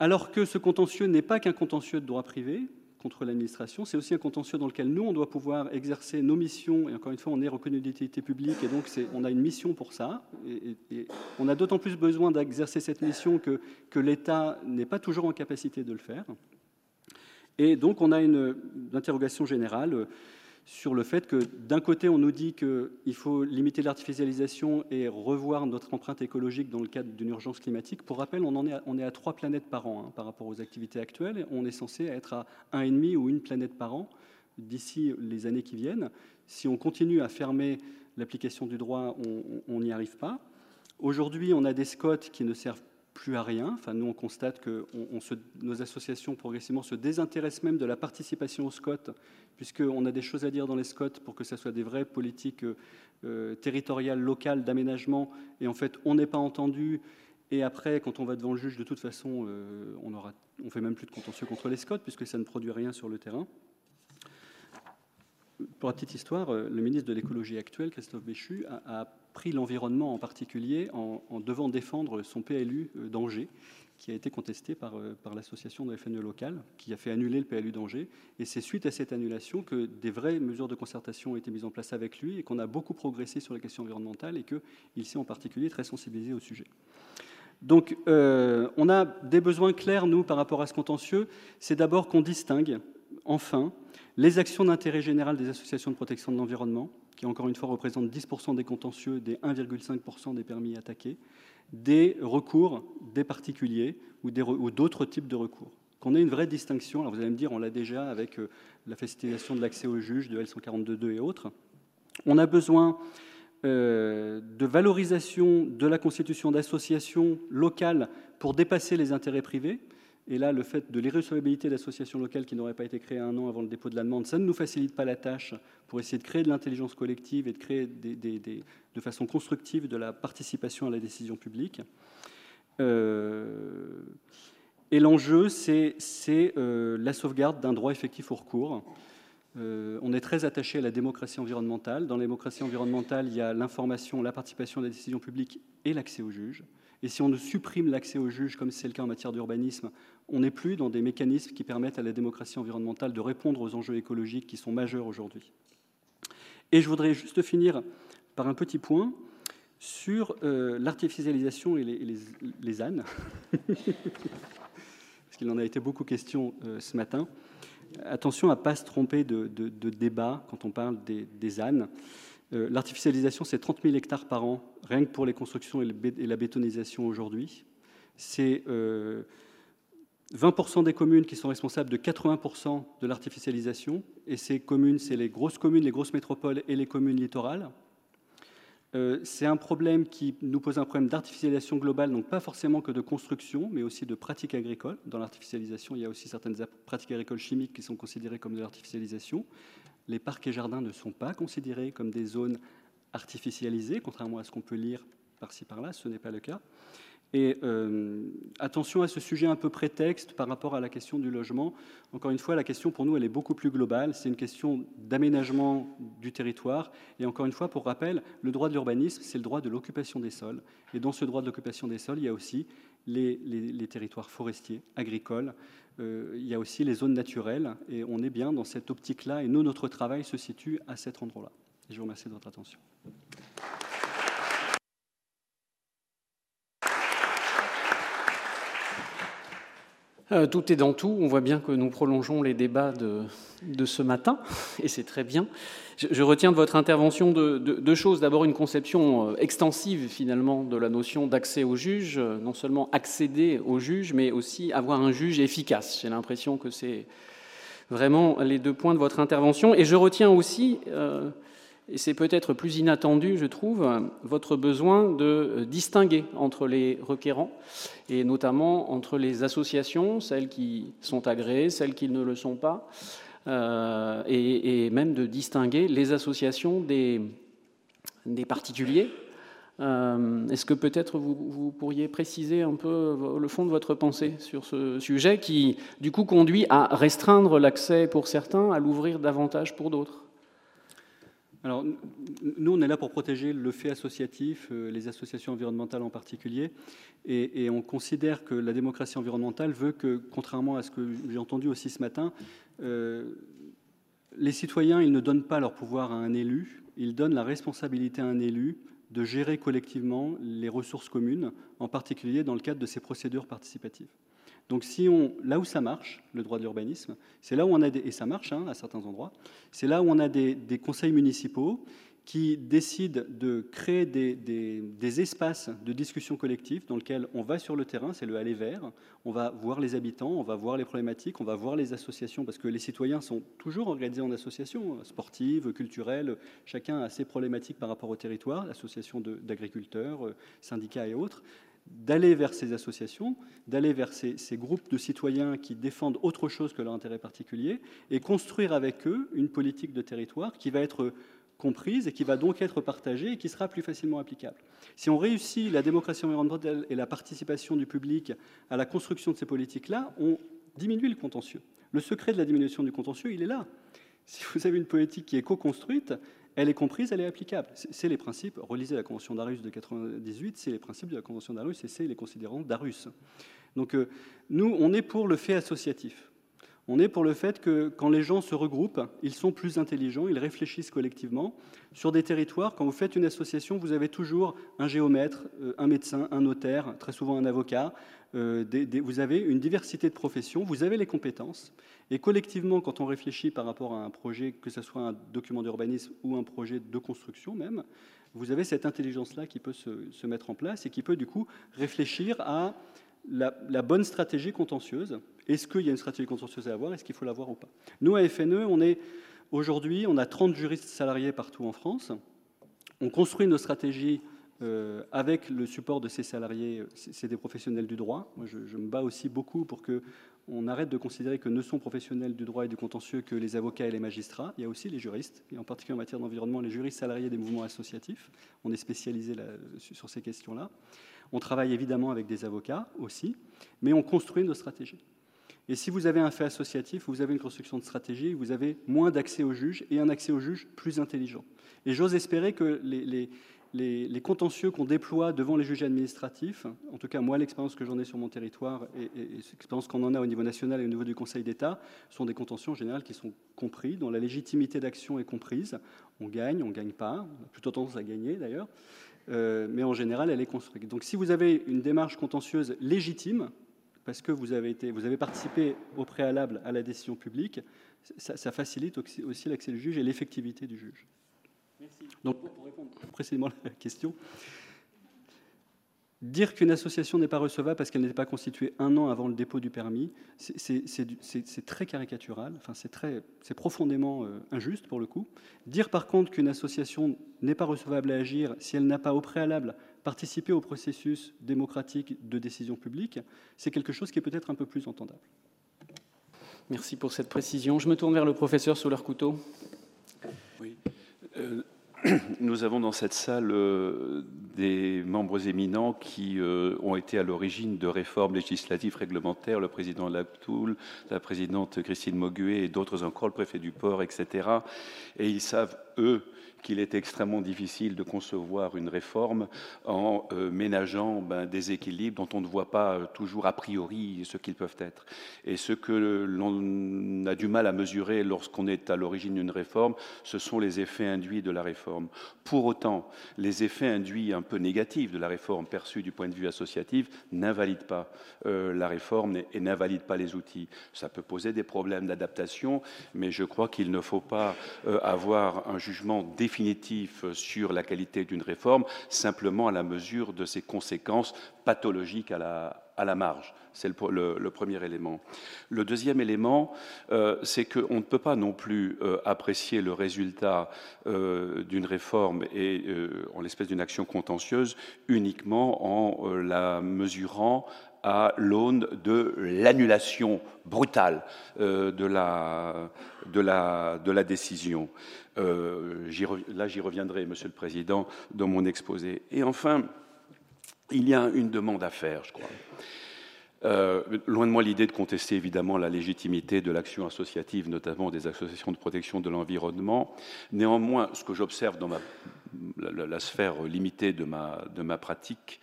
[0.03, 2.63] alors que ce contentieux n'est pas qu'un contentieux de droit privé
[2.99, 6.89] contre l'administration, c'est aussi un contentieux dans lequel nous, on doit pouvoir exercer nos missions,
[6.89, 9.75] et encore une fois, on est reconnu d'utilité publique, et donc on a une mission
[9.75, 11.07] pour ça, et,
[11.39, 13.61] on a d'autant plus besoin d'exercer cette mission que,
[13.91, 16.25] que l'État n'est pas toujours en capacité de le faire.
[17.59, 18.57] Et donc on a une
[18.93, 20.09] interrogation générale
[20.65, 25.67] sur le fait que d'un côté, on nous dit qu'il faut limiter l'artificialisation et revoir
[25.67, 28.03] notre empreinte écologique dans le cadre d'une urgence climatique.
[28.03, 30.47] Pour rappel, on, est, à, on est à trois planètes par an hein, par rapport
[30.47, 31.47] aux activités actuelles.
[31.51, 34.09] On est censé être à un et demi ou une planète par an
[34.59, 36.11] d'ici les années qui viennent.
[36.47, 37.79] Si on continue à fermer
[38.17, 39.17] l'application du droit,
[39.69, 40.39] on n'y arrive pas.
[40.99, 42.83] Aujourd'hui, on a des SCOT qui ne servent
[43.15, 43.71] plus à rien.
[43.75, 44.87] Enfin, nous, on constate que
[45.61, 49.13] nos associations progressivement se désintéressent même de la participation aux SCOT,
[49.57, 52.05] puisqu'on a des choses à dire dans les SCOT pour que ce soit des vraies
[52.05, 52.65] politiques
[53.25, 55.31] euh, territoriales, locales, d'aménagement.
[55.61, 57.01] Et en fait, on n'est pas entendu.
[57.51, 60.81] Et après, quand on va devant le juge, de toute façon, euh, on ne fait
[60.81, 63.47] même plus de contentieux contre les SCOT, puisque ça ne produit rien sur le terrain.
[65.79, 70.15] Pour la petite histoire, euh, le ministre de l'écologie actuel, Christophe Béchu, a, pris l'environnement
[70.15, 73.49] en particulier en, devant défendre son PLU euh, d'Angers,
[73.99, 77.45] qui a été contesté par, euh, l'association de FNE locale, qui a fait annuler le
[77.45, 78.09] PLU d'Angers.
[78.39, 81.65] Et c'est suite à cette annulation que des vraies mesures de concertation ont été mises
[81.65, 85.07] en place avec lui et qu'on a beaucoup progressé sur les questions environnementales et qu'il
[85.07, 86.65] s'est en particulier très sensibilisé au sujet.
[87.61, 91.29] Donc, on a des besoins clairs, nous, par rapport à ce contentieux.
[91.61, 92.81] C'est d'abord qu'on distingue,
[93.25, 93.73] enfin,
[94.17, 96.91] les actions d'intérêt général des associations de protection de l'environnement,
[97.23, 101.17] qui encore une fois représentent 10% des contentieux, des 1,5% des permis attaqués,
[101.73, 102.83] des recours
[103.15, 104.33] des particuliers ou
[104.73, 105.71] d'autres types de recours.
[106.01, 108.51] Qu'on ait une vraie distinction, alors vous allez me dire, on l'a déjà avec euh,
[108.89, 111.53] la facilitation de l'accès aux juges de L142 et autres.
[112.27, 112.99] On a besoin
[113.65, 118.09] euh, de valorisation de la constitution d'associations locales
[118.41, 119.79] pour dépasser les intérêts privés.
[120.29, 123.49] Et là, le fait de l'irrecevabilité d'associations locales qui n'auraient pas été créées un an
[123.49, 125.55] avant le dépôt de la ça ne nous facilite pas la tâche
[125.89, 130.13] pour essayer de créer de l'intelligence collective et de créer de façon constructive de la
[130.13, 131.83] participation à la décision publique.
[132.81, 134.03] Euh,
[134.91, 135.97] et l'enjeu, c'est
[136.57, 138.85] euh, la sauvegarde d'un droit effectif au recours.
[139.59, 142.07] Euh, on est très attaché à la démocratie environnementale.
[142.07, 145.93] Dans la démocratie environnementale, il y a l'information, la participation à la décision publique et
[145.93, 146.65] l'accès aux juges.
[147.03, 149.91] Et si on supprime l'accès aux juges, comme c'est le cas en matière d'urbanisme,
[150.29, 153.75] on n'est plus dans des mécanismes qui permettent à la démocratie environnementale de répondre aux
[153.75, 155.51] enjeux écologiques qui sont majeurs aujourd'hui.
[156.71, 157.83] Et je voudrais juste finir
[158.37, 159.13] par un petit point
[159.81, 163.03] sur euh, l'artificialisation et les, ânes,
[163.67, 167.27] parce qu'il en a été beaucoup question euh, ce matin.
[168.05, 169.49] Attention à ne pas se tromper de,
[169.89, 171.89] débat quand on parle des ânes.
[172.53, 176.37] Euh, l'artificialisation, c'est 30 000 hectares par an, rien que pour les constructions et, la
[176.37, 177.65] bétonisation aujourd'hui.
[178.17, 179.23] C'est 20% euh,
[180.83, 184.03] des communes qui sont responsables de 80% de l'artificialisation.
[184.27, 187.71] Et ces communes, c'est les grosses communes, les grosses métropoles et les communes littorales.
[188.95, 192.93] Euh, c'est un problème qui nous pose un problème d'artificialisation globale, donc pas forcément que
[192.93, 194.99] de construction, mais aussi de pratiques agricoles.
[195.07, 198.61] Dans l'artificialisation, il y a aussi certaines pratiques agricoles chimiques qui sont considérées comme de
[198.61, 199.47] l'artificialisation
[200.09, 202.59] les parcs et jardins ne sont pas considérés comme des zones
[203.13, 205.05] artificialisées, contrairement à ce qu'on peut lire
[205.41, 206.61] par-ci par-là, ce n'est pas le cas.
[207.35, 208.27] Et euh,
[208.59, 211.73] attention à ce sujet un peu prétexte par rapport à la question du logement.
[212.13, 214.13] Encore une fois, la question pour nous, elle est beaucoup plus globale.
[214.13, 216.93] C'est une question d'aménagement du territoire.
[217.19, 220.21] Et encore une fois, pour rappel, le droit de l'urbanisme, c'est le droit de l'occupation
[220.21, 220.63] des sols.
[220.93, 222.67] Et dans ce droit de l'occupation des sols, il y a aussi
[223.07, 225.55] les, territoires forestiers, agricoles,
[226.01, 229.43] euh, il y a aussi les zones naturelles, et on est bien dans cette optique-là,
[229.43, 231.51] et nous, notre travail se situe à cet endroit-là.
[231.91, 232.79] Je vous remercie de votre attention.
[240.33, 241.15] Euh, tout est dans tout.
[241.21, 244.39] On voit bien que nous prolongeons les débats de, ce matin,
[244.83, 245.47] et c'est très bien.
[245.99, 248.21] Je, retiens de votre intervention deux choses.
[248.21, 252.89] D'abord, une conception euh, extensive, finalement, de la notion d'accès au juge, euh, non seulement
[252.93, 256.01] accéder au juge, mais aussi avoir un juge efficace.
[256.01, 257.05] J'ai l'impression que c'est
[257.91, 259.75] vraiment les deux points de votre intervention.
[259.75, 260.79] Et je retiens aussi
[261.97, 263.89] c'est peut-être plus inattendu, je trouve,
[264.23, 267.51] votre besoin de distinguer entre les requérants,
[268.09, 272.89] et notamment entre les associations, celles qui sont agréées, celles qui ne le sont pas,
[273.49, 277.21] euh, et, même de distinguer les associations des,
[278.47, 279.11] particuliers.
[279.81, 284.65] Euh, est-ce que peut-être vous, pourriez préciser un peu le fond de votre pensée sur
[284.65, 289.91] ce sujet qui, du coup, conduit à restreindre l'accès pour certains, à l'ouvrir davantage pour
[289.91, 290.22] d'autres?
[291.65, 291.85] Alors,
[292.59, 296.73] nous, on est là pour protéger le fait associatif, euh, les associations environnementales en particulier,
[297.25, 301.69] et, on considère que la démocratie environnementale veut que, contrairement à ce que j'ai entendu
[301.69, 302.33] aussi ce matin,
[302.83, 303.31] euh,
[304.37, 308.21] les citoyens, ils ne donnent pas leur pouvoir à un élu, ils donnent la responsabilité
[308.21, 308.79] à un élu
[309.13, 314.09] de gérer collectivement les ressources communes, en particulier dans le cadre de ces procédures participatives.
[314.69, 314.85] Donc
[315.45, 318.11] là où ça marche, le droit de l'urbanisme, c'est là où on a des, et
[318.11, 319.33] ça marche hein, à certains endroits,
[319.71, 321.85] c'est là où on a des, conseils municipaux
[322.25, 327.85] qui décident de créer des, espaces de discussion collective dans lesquels on va sur le
[327.85, 328.93] terrain, c'est le aller vers,
[329.25, 332.45] on va voir les habitants, on va voir les problématiques, on va voir les associations,
[332.45, 337.25] parce que les citoyens sont toujours organisés en associations hein, sportives, culturelles, chacun a ses
[337.25, 341.43] problématiques par rapport au territoire, associations d'agriculteurs, euh, syndicats et autres
[341.87, 346.83] d'aller vers ces associations, d'aller vers ces, groupes de citoyens qui défendent autre chose que
[346.83, 351.13] leur intérêt particulier, et construire avec eux une politique de territoire qui va être
[351.59, 354.57] comprise et qui va donc être partagée et qui sera plus facilement applicable.
[354.97, 358.33] Si on réussit la démocratie environnementale et la participation du public
[358.69, 360.39] à la construction de ces politiques-là, on
[360.77, 361.63] diminue le contentieux.
[361.93, 363.67] Le secret de la diminution du contentieux, il est là.
[364.27, 366.15] Si vous avez une politique qui est co-construite,
[366.57, 367.69] elle est comprise, elle est applicable.
[367.75, 371.55] C'est les principes, relisez la Convention d'Arus de 98, c'est les principes de la Convention
[371.55, 373.09] d'Arus et c'est les considérants d'Arus.
[373.77, 374.09] Donc euh,
[374.51, 376.31] nous, on est pour le fait associatif.
[376.89, 380.27] On est pour le fait que quand les gens se regroupent, ils sont plus intelligents,
[380.27, 381.55] ils réfléchissent collectivement.
[381.95, 385.87] Sur des territoires, quand vous faites une association, vous avez toujours un géomètre, euh, un
[385.87, 387.95] médecin, un notaire, très souvent un avocat.
[388.35, 388.65] Euh,
[389.03, 391.73] vous avez une diversité de professions, vous avez les compétences.
[392.13, 395.63] Et collectivement, quand on réfléchit par rapport à un projet, que ce soit un document
[395.63, 397.83] d'urbanisme ou un projet de construction même,
[398.35, 401.47] vous avez cette intelligence-là qui peut se, mettre en place et qui peut du coup
[401.73, 402.75] réfléchir à
[403.29, 406.95] la bonne stratégie contentieuse est-ce qu'il y a une stratégie contentieuse à avoir?
[406.95, 407.69] Est-ce qu'il faut l'avoir ou pas?
[408.01, 408.99] Nous, à FNE, on est
[409.51, 412.13] aujourd'hui, on a 30 juristes salariés partout en France.
[413.01, 414.21] On construit nos stratégies
[414.63, 418.33] euh, avec le support de ces salariés, c'est des professionnels du droit.
[418.37, 420.03] Moi, je, me bats aussi beaucoup pour que
[420.49, 423.57] on arrête de considérer que ne sont professionnels du droit et du contentieux que les
[423.57, 424.53] avocats et les magistrats.
[424.59, 427.31] Il y a aussi les juristes, et en particulier en matière d'environnement, les juristes salariés
[427.31, 428.31] des mouvements associatifs.
[428.65, 429.35] On est spécialisé
[429.79, 430.71] sur ces questions-là.
[431.33, 433.37] On travaille évidemment avec des avocats aussi,
[433.81, 435.05] mais on construit nos stratégies.
[435.69, 438.77] Et si vous avez un fait associatif, vous avez une construction de stratégie, vous avez
[438.87, 441.45] moins d'accès aux juges et un accès aux juges plus intelligent.
[441.87, 443.31] Et j'ose espérer que les,
[444.23, 448.05] contentieux qu'on déploie devant les juges administratifs, en tout cas moi l'expérience que j'en ai
[448.05, 451.15] sur mon territoire et, l'expérience qu'on en a au niveau national et au niveau du
[451.15, 451.81] Conseil d'État,
[452.11, 455.79] sont des contentieux en général qui sont compris, dont la légitimité d'action est comprise.
[456.21, 458.69] On gagne, on ne gagne pas, on a plutôt tendance à gagner d'ailleurs,
[459.29, 460.89] euh, mais en général elle est construite.
[460.89, 463.51] Donc si vous avez une démarche contentieuse légitime,
[464.05, 467.61] parce que vous avez, été, vous avez participé au préalable à la décision publique,
[468.17, 471.07] ça, facilite aussi l'accès du juge et l'effectivité du juge.
[472.25, 474.15] Donc, pour répondre précisément à la question,
[476.23, 479.35] dire qu'une association n'est pas recevable parce qu'elle n'était pas constituée un an avant le
[479.35, 485.27] dépôt du permis, c'est très caricatural, enfin, c'est profondément euh, injuste pour le coup.
[485.67, 489.21] Dire par contre qu'une association n'est pas recevable à agir si elle n'a pas au
[489.21, 493.19] préalable participer au processus démocratique de décision publique,
[493.57, 495.21] c'est quelque chose qui est peut-être un peu plus entendable.
[496.71, 497.79] Merci pour cette précision.
[497.79, 499.37] Je me tourne vers le professeur Soler-Couteau.
[500.61, 500.77] Oui.
[501.37, 501.63] Euh,
[502.41, 504.23] nous avons dans cette salle euh,
[504.57, 510.09] des membres éminents qui euh, ont été à l'origine de réformes législatives réglementaires, le président
[510.09, 510.77] Laptoul,
[511.11, 514.49] la présidente Christine Moguet et d'autres encore, le préfet du port, etc.
[515.19, 516.23] Et ils savent, eux,
[516.63, 519.49] qu'il est extrêmement difficile de concevoir une réforme
[519.85, 524.23] en euh, ménageant ben, des équilibres dont on ne voit pas euh, toujours a priori
[524.25, 525.05] ce qu'ils peuvent être.
[525.45, 529.95] Et ce que l'on a du mal à mesurer lorsqu'on est à l'origine d'une réforme,
[530.23, 532.09] ce sont les effets induits de la réforme.
[532.45, 536.35] Pour autant, les effets induits un peu négatifs de la réforme perçus du point de
[536.35, 538.13] vue associatif n'invalident pas
[538.47, 540.69] euh, la réforme et, n'invalident pas les outils.
[540.93, 542.83] Ça peut poser des problèmes d'adaptation,
[543.15, 544.55] mais je crois qu'il ne faut pas
[545.03, 546.52] avoir un jugement définitif
[547.33, 551.35] sur la qualité d'une réforme, simplement à la mesure de ses conséquences
[551.65, 553.55] pathologiques à la, marge.
[553.73, 555.21] C'est le, premier élément.
[555.71, 556.73] Le deuxième élément,
[557.11, 560.71] euh, c'est qu'on ne peut pas non plus euh, apprécier le résultat
[561.07, 562.85] euh, d'une réforme et
[563.35, 564.77] en l'espèce d'une action contentieuse
[565.09, 567.67] uniquement en la mesurant
[568.03, 571.25] à l'aune de l'annulation brutale
[571.59, 572.91] de, la,
[574.25, 574.89] décision.
[575.37, 579.23] Là, j'y reviendrai, Monsieur le Président, dans mon exposé.
[579.31, 579.85] Et enfin,
[580.91, 582.49] il y a une demande à faire, je crois.
[583.65, 588.27] Euh, loin de moi l'idée de contester évidemment la légitimité de l'action associative, notamment des
[588.27, 590.17] associations de protection de l'environnement.
[590.51, 591.89] Néanmoins, ce que j'observe dans
[592.77, 595.61] la, sphère limitée de ma pratique,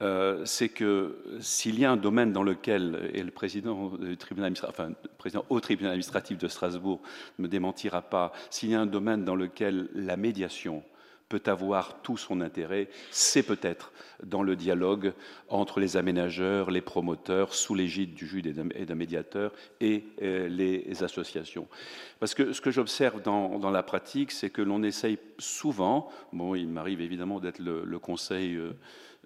[0.00, 4.52] euh, c'est que s'il y a un domaine dans lequel, et le président, au tribunal
[5.92, 7.00] administratif de Strasbourg
[7.38, 10.82] ne me démentira pas, s'il y a un domaine dans lequel la médiation
[11.28, 15.12] peut avoir tout son intérêt, c'est peut-être dans le dialogue
[15.48, 21.02] entre les aménageurs, les promoteurs, sous l'égide du juge et d'un médiateur, et euh, les
[21.02, 21.68] associations.
[22.18, 26.68] Parce que ce que j'observe dans, la pratique, c'est que l'on essaye souvent, bon, il
[26.68, 28.72] m'arrive évidemment d'être le, conseil euh,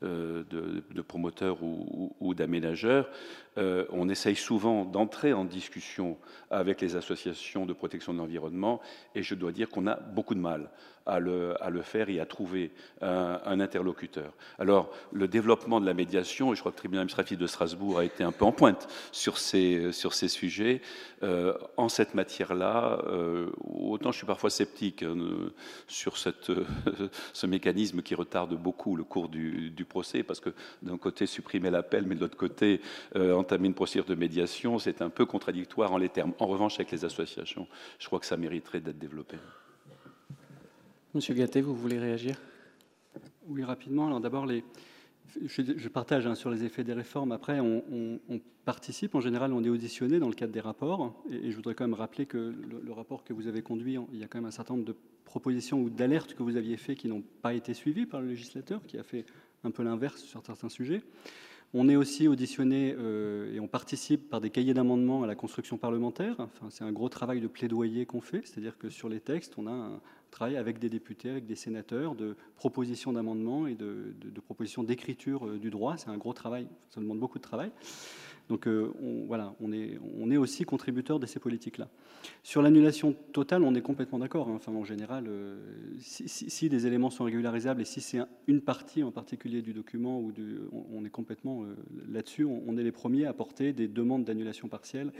[0.02, 3.08] euh, de, promoteurs ou, d'aménageurs,
[3.56, 6.16] on essaye souvent d'entrer en discussion
[6.50, 8.80] avec les associations de protection de l'environnement,
[9.14, 10.70] et je dois dire qu'on a beaucoup de mal
[11.06, 14.32] à le, faire et à trouver un, interlocuteur.
[14.58, 17.98] Alors, le développement de la médiation, et je crois que le tribunal administratif de Strasbourg
[17.98, 19.92] a été un peu en pointe sur ces,
[20.28, 20.80] sujets,
[21.22, 25.16] euh, en cette matière-là, euh, autant je suis parfois sceptique hein,
[25.86, 26.16] sur
[27.32, 30.50] ce mécanisme qui retarde beaucoup le cours du, procès, parce que
[30.82, 32.80] d'un côté, supprimer l'appel, mais de l'autre côté,
[33.16, 36.33] euh, entamer une procédure de médiation, c'est un peu contradictoire en les termes.
[36.38, 39.37] En revanche, avec les associations, je crois que ça mériterait d'être développé.
[41.14, 42.37] Monsieur Gattet, vous voulez réagir?
[43.46, 44.07] Oui, rapidement.
[44.07, 44.64] Alors d'abord, les...
[45.44, 47.33] je, partage hein, sur les effets des réformes.
[47.33, 48.20] Après, on,
[48.64, 49.16] participe.
[49.16, 51.20] En général, on est auditionné dans le cadre des rapports.
[51.28, 54.24] Et, je voudrais quand même rappeler que le, rapport que vous avez conduit, il y
[54.24, 57.09] a quand même un certain nombre de propositions ou d'alertes que vous aviez fait qui
[57.09, 59.26] n'ont pas été suivies par le législateur, qui a fait
[59.64, 61.02] un peu l'inverse sur certains sujets.
[61.74, 65.78] On est aussi auditionné euh, et on participe par des cahiers d'amendement à la construction
[65.78, 66.35] parlementaire.
[66.38, 69.66] Enfin, c'est un gros travail de plaidoyer qu'on fait, c'est-à-dire que sur les textes, on
[69.66, 74.82] a un, travail avec des députés, avec des sénateurs, de propositions d'amendements et de, propositions
[74.82, 75.96] d'écriture euh, du droit.
[75.96, 77.70] C'est un gros travail, ça demande beaucoup de travail.
[78.48, 81.88] Donc euh, on, voilà, on est, on aussi contributeur de ces politiques-là.
[82.42, 84.48] Sur l'annulation totale, on est complètement d'accord.
[84.48, 84.55] Hein.
[84.57, 85.57] Enfin, en général, euh,
[86.00, 90.22] si, des éléments sont régularisables et si c'est une partie en particulier du document,
[90.72, 91.64] on, est complètement
[92.09, 95.12] là-dessus, on, est les premiers à porter des demandes d'annulation partielle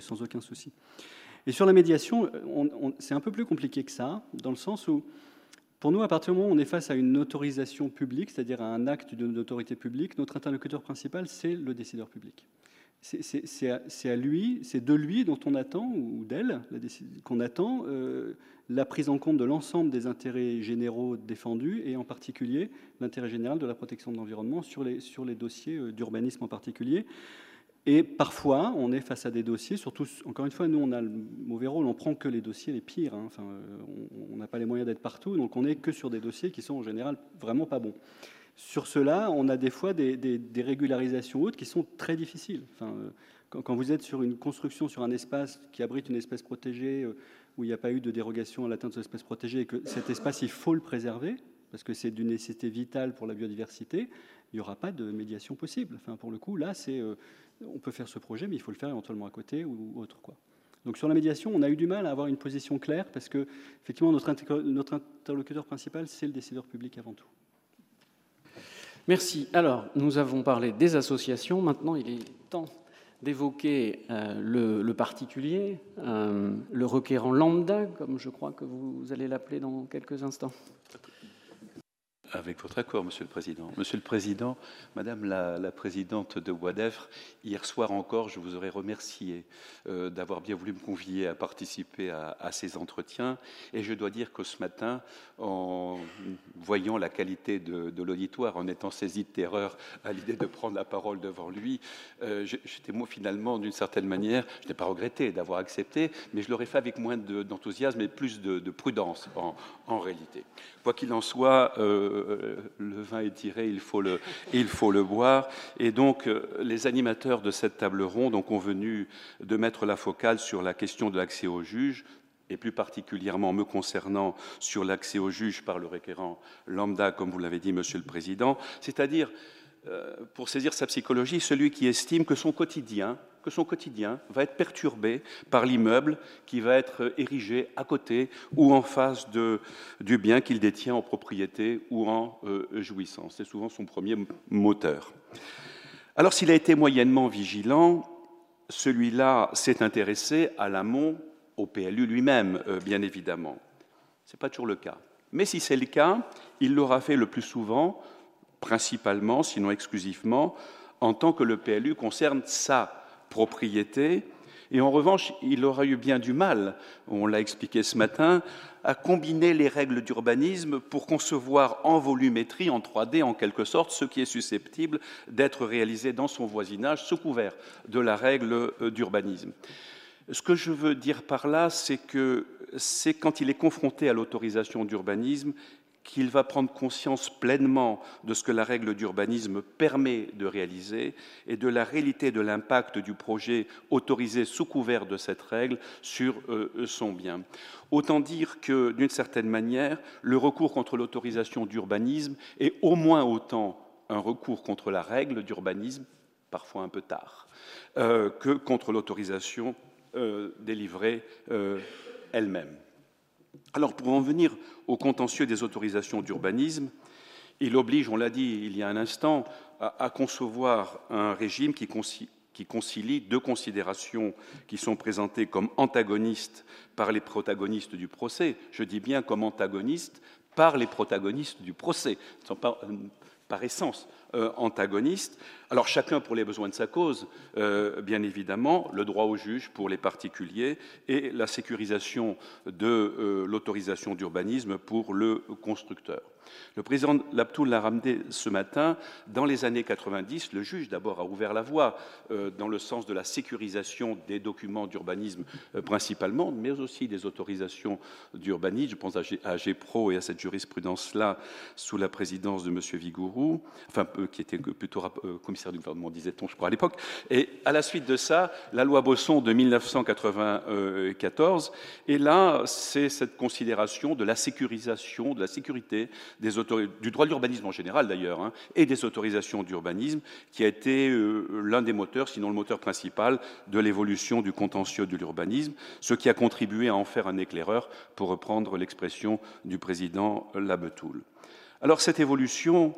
[0.00, 0.72] sans aucun souci.
[1.46, 2.30] Et sur la médiation,
[2.98, 5.04] c'est un peu plus compliqué que ça, dans le sens où,
[5.80, 8.62] pour nous, à partir du moment où on est face à une autorisation publique, c'est-à-dire
[8.62, 12.46] à un acte d'une autorité publique, notre interlocuteur principal, c'est le décideur public.
[13.02, 16.60] C'est à, lui, c'est de lui dont on attend, ou d'elle,
[17.24, 18.34] qu'on attend euh,
[18.68, 23.58] la prise en compte de l'ensemble des intérêts généraux défendus, et en particulier l'intérêt général
[23.58, 27.04] de la protection de l'environnement sur les, sur les dossiers euh, d'urbanisme en particulier.
[27.86, 31.00] Et parfois, on est face à des dossiers, surtout, encore une fois, nous, on a
[31.00, 31.10] le
[31.44, 33.14] mauvais rôle, on prend que les dossiers les pires.
[33.14, 33.24] Hein.
[33.26, 33.78] enfin, euh,
[34.32, 36.62] on n'a pas les moyens d'être partout, donc on est que sur des dossiers qui
[36.62, 37.94] sont en général vraiment pas bons.
[38.56, 42.64] Sur cela, on a des fois des, régularisations hautes qui sont très difficiles.
[42.82, 43.10] Euh,
[43.50, 47.16] quand, vous êtes sur une construction, sur un espace qui abrite une espèce protégée, euh,
[47.58, 49.82] où il n'y a pas eu de dérogation à l'atteinte de l'espèce protégée, et que
[49.84, 51.36] cet espace, il faut le préserver,
[51.70, 54.08] parce que c'est d'une nécessité vitale pour la biodiversité,
[54.52, 55.98] il n'y aura pas de médiation possible.
[56.20, 57.00] Pour le coup, là, c'est
[57.66, 60.20] on peut faire ce projet, mais il faut le faire éventuellement à côté ou autre.
[60.20, 60.36] Quoi.
[60.84, 63.28] Donc sur la médiation, on a eu du mal à avoir une position claire parce
[63.28, 63.46] que
[63.82, 67.26] effectivement notre interlocuteur principal, c'est le décideur public avant tout.
[69.08, 69.48] Merci.
[69.52, 71.60] Alors, nous avons parlé des associations.
[71.60, 72.66] Maintenant, il est temps
[73.22, 79.60] d'évoquer euh, le, particulier, euh, le requérant lambda, comme je crois que vous allez l'appeler
[79.60, 80.52] dans quelques instants.
[82.34, 83.70] Avec votre accord, Monsieur le Président.
[83.76, 84.56] Monsieur le Président,
[84.96, 87.10] Madame la, Présidente de Wadefre,
[87.44, 89.44] hier soir encore, je vous aurais remercié
[89.86, 93.36] euh, d'avoir bien voulu me convier à participer à, ces entretiens.
[93.74, 95.02] Et je dois dire que ce matin,
[95.38, 95.98] en
[96.56, 100.84] voyant la qualité de, l'auditoire, en étant saisi de terreur à l'idée de prendre la
[100.84, 101.80] parole devant lui,
[102.22, 106.50] euh, j'étais moi finalement, d'une certaine manière, je n'ai pas regretté d'avoir accepté, mais je
[106.50, 109.28] l'aurais fait avec moins d'enthousiasme et plus de, prudence
[109.86, 110.44] en, réalité.
[110.82, 112.21] Quoi qu'il en soit, euh,
[112.78, 114.20] le vin est tiré, il faut le,
[114.52, 115.48] il faut le boire.
[115.78, 119.08] Et donc, euh, les animateurs de cette table ronde ont convenu
[119.40, 122.04] de mettre la focale sur la question de l'accès au juge,
[122.50, 127.38] et plus particulièrement me concernant sur l'accès au juge par le requérant lambda, comme vous
[127.38, 129.30] l'avez dit, Monsieur le Président, c'est-à-dire,
[129.88, 134.44] euh, pour saisir sa psychologie, celui qui estime que son quotidien, que son quotidien va
[134.44, 139.28] être perturbé par l'immeuble qui va être érigé à côté ou en face
[140.00, 143.34] du bien qu'il détient en propriété ou en euh, jouissance.
[143.36, 144.16] C'est souvent son premier
[144.50, 145.12] moteur.
[146.16, 148.04] Alors s'il a été moyennement vigilant,
[148.68, 151.18] celui-là s'est intéressé à l'amont,
[151.56, 153.58] au PLU lui-même, euh, bien évidemment.
[154.24, 154.96] Ce n'est pas toujours le cas.
[155.32, 156.26] Mais si c'est le cas,
[156.60, 158.00] il l'aura fait le plus souvent,
[158.60, 160.54] principalement, sinon exclusivement,
[161.00, 163.01] en tant que le PLU concerne sa
[163.32, 164.22] propriété.
[164.70, 166.76] Et en revanche, il aura eu bien du mal,
[167.08, 168.42] on l'a expliqué ce matin,
[168.84, 174.04] à combiner les règles d'urbanisme pour concevoir en volumétrie, en 3D en quelque sorte, ce
[174.04, 177.54] qui est susceptible d'être réalisé dans son voisinage sous couvert
[177.88, 179.52] de la règle euh, d'urbanisme.
[180.30, 184.12] Ce que je veux dire par là, c'est que c'est quand il est confronté à
[184.12, 185.52] l'autorisation d'urbanisme
[186.04, 191.14] qu'il va prendre conscience pleinement de ce que la règle d'urbanisme permet de réaliser
[191.46, 196.34] et de la réalité de l'impact du projet autorisé sous couvert de cette règle sur
[196.48, 197.42] euh, son bien.
[197.90, 203.78] Autant dire que, d'une certaine manière, le recours contre l'autorisation d'urbanisme est au moins autant
[204.08, 206.04] un recours contre la règle d'urbanisme,
[206.50, 207.48] parfois un peu tard,
[207.96, 209.74] euh, que contre l'autorisation
[210.14, 211.24] euh, délivrée
[212.32, 212.76] elle-même.
[213.74, 214.54] Alors, pour en venir
[214.86, 216.90] au contentieux des autorisations d'urbanisme,
[217.60, 219.44] il oblige, on l'a dit il y a un instant,
[219.80, 221.88] à, concevoir un régime qui,
[222.66, 224.34] concilie deux considérations
[224.68, 226.64] qui sont présentées comme antagonistes
[226.96, 228.56] par les protagonistes du procès.
[228.72, 230.22] Je dis bien comme antagonistes
[230.54, 232.18] par les protagonistes du procès.
[232.50, 232.74] Euh,
[233.48, 234.08] par essence
[234.56, 235.38] antagonistes.
[235.70, 237.26] Alors chacun pour les besoins de sa cause,
[237.56, 240.78] euh, bien évidemment, le droit au juge pour les particuliers
[241.08, 246.20] et la sécurisation de euh, l'autorisation d'urbanisme pour le constructeur.
[246.76, 248.96] Le président Laptoul l'a ramené ce matin.
[249.26, 251.96] Dans les années 90, le juge d'abord a ouvert la voie
[252.30, 257.26] euh, dans le sens de la sécurisation des documents d'urbanisme euh, principalement, mais aussi des
[257.26, 257.98] autorisations
[258.34, 258.90] d'urbanisme.
[258.90, 261.38] Je pense à GEPRO et à cette jurisprudence-là
[261.76, 262.80] sous la présidence de M.
[262.94, 265.02] Vigourou, enfin, euh, qui était plutôt
[265.42, 266.94] commissaire du gouvernement, disait-on, je crois, à l'époque.
[267.30, 271.72] Et à la suite de ça, la loi Bosson de 1994.
[272.08, 276.08] Et là, c'est cette considération de la sécurisation, de la sécurité
[276.40, 280.20] du droit de l'urbanisme en général d'ailleurs, hein, et des autorisations d'urbanisme,
[280.50, 285.06] qui a été euh, l'un des moteurs, sinon le moteur principal, de l'évolution du contentieux
[285.06, 289.78] de l'urbanisme, ce qui a contribué à en faire un éclaireur, pour reprendre l'expression du
[289.78, 291.22] président Labetoul.
[291.80, 292.94] Alors cette évolution,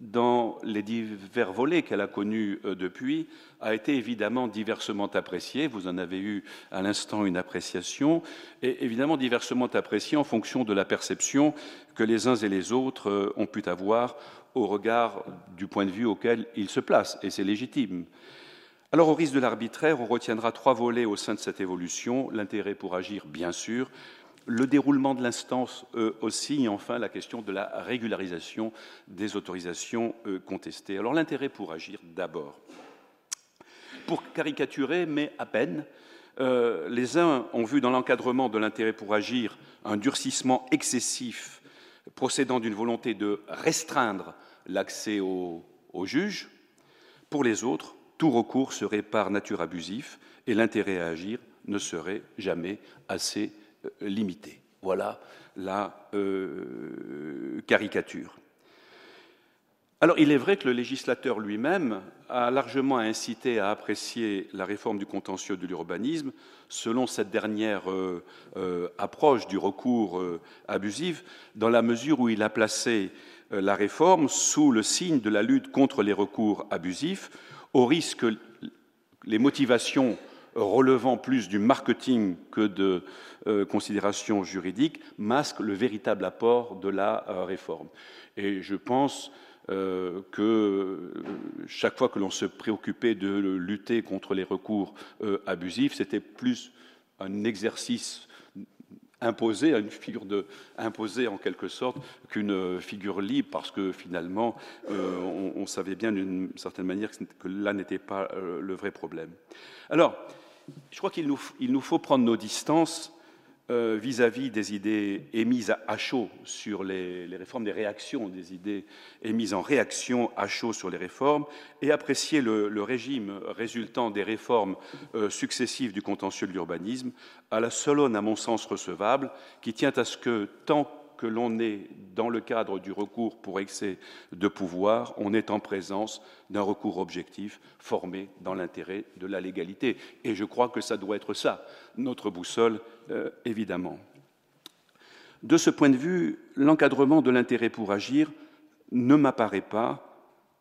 [0.00, 3.28] dans les divers volets qu'elle a connus euh, depuis,
[3.60, 5.66] a été évidemment diversement appréciée.
[5.66, 8.22] Vous en avez eu à l'instant une appréciation,
[8.62, 11.54] et évidemment diversement appréciée en fonction de la perception
[12.00, 14.16] que les uns et les autres euh, ont pu avoir
[14.54, 15.22] au regard
[15.54, 18.06] du point de vue auquel ils se placent, et c'est légitime.
[18.90, 22.74] Alors, au risque de l'arbitraire, on retiendra trois volets au sein de cette évolution l'intérêt
[22.74, 23.90] pour agir, bien sûr,
[24.46, 28.72] le déroulement de l'instance euh, aussi, et enfin la question de la régularisation
[29.06, 30.96] des autorisations euh, contestées.
[30.96, 32.58] Alors l'intérêt pour agir d'abord.
[34.06, 35.84] Pour caricaturer, mais à peine,
[36.40, 41.59] euh, les uns ont vu dans l'encadrement de l'intérêt pour agir un durcissement excessif
[42.14, 44.34] procédant d'une volonté de restreindre
[44.66, 46.48] l'accès au, au juge.
[47.28, 52.22] Pour les autres, tout recours serait par nature abusif et l'intérêt à agir ne serait
[52.38, 53.52] jamais assez
[53.84, 54.60] euh, limité.
[54.82, 55.20] Voilà
[55.56, 58.39] la euh, caricature.
[60.02, 64.96] Alors, il est vrai que le législateur lui-même a largement incité à apprécier la réforme
[64.96, 66.32] du contentieux de l'urbanisme
[66.70, 70.22] selon cette dernière euh, approche du recours
[70.68, 71.22] abusif,
[71.54, 73.10] dans la mesure où il a placé
[73.50, 77.30] la réforme sous le signe de la lutte contre les recours abusifs,
[77.74, 78.38] au risque que
[79.26, 80.16] les motivations
[80.54, 83.04] relevant plus du marketing que de
[83.66, 87.88] considérations juridiques, masque le véritable apport de la réforme.
[88.36, 89.30] Et je pense
[89.70, 91.24] euh, que euh,
[91.68, 96.72] chaque fois que l'on se préoccupait de lutter contre les recours euh, abusifs, c'était plus
[97.20, 98.26] un exercice
[99.20, 100.26] imposé, une figure
[100.76, 101.98] imposée en quelque sorte
[102.30, 104.56] qu'une figure libre, parce que finalement,
[104.88, 109.28] on, savait bien d'une certaine manière que, là n'était pas le vrai problème.
[109.90, 110.16] Alors,
[110.90, 113.12] je crois qu'il nous, nous, faut prendre nos distances
[113.70, 118.84] euh, vis-à-vis des idées émises à chaud sur les, réformes, des réactions, des idées
[119.22, 121.44] émises en réaction à chaud sur les réformes,
[121.80, 124.76] et apprécier le, régime résultant des réformes
[125.14, 127.12] euh, successives du contentieux de l'urbanisme
[127.50, 129.30] à la seule à mon sens, recevable,
[129.62, 130.90] qui tient à ce que tant
[131.20, 133.98] que l'on est dans le cadre du recours pour excès
[134.32, 139.98] de pouvoir, on est en présence d'un recours objectif formé dans l'intérêt de la légalité.
[140.24, 141.66] Et je crois que ça doit être ça,
[141.98, 143.98] notre boussole, euh, évidemment.
[145.42, 148.32] De ce point de vue, l'encadrement de l'intérêt pour agir
[148.90, 150.06] ne m'apparaît pas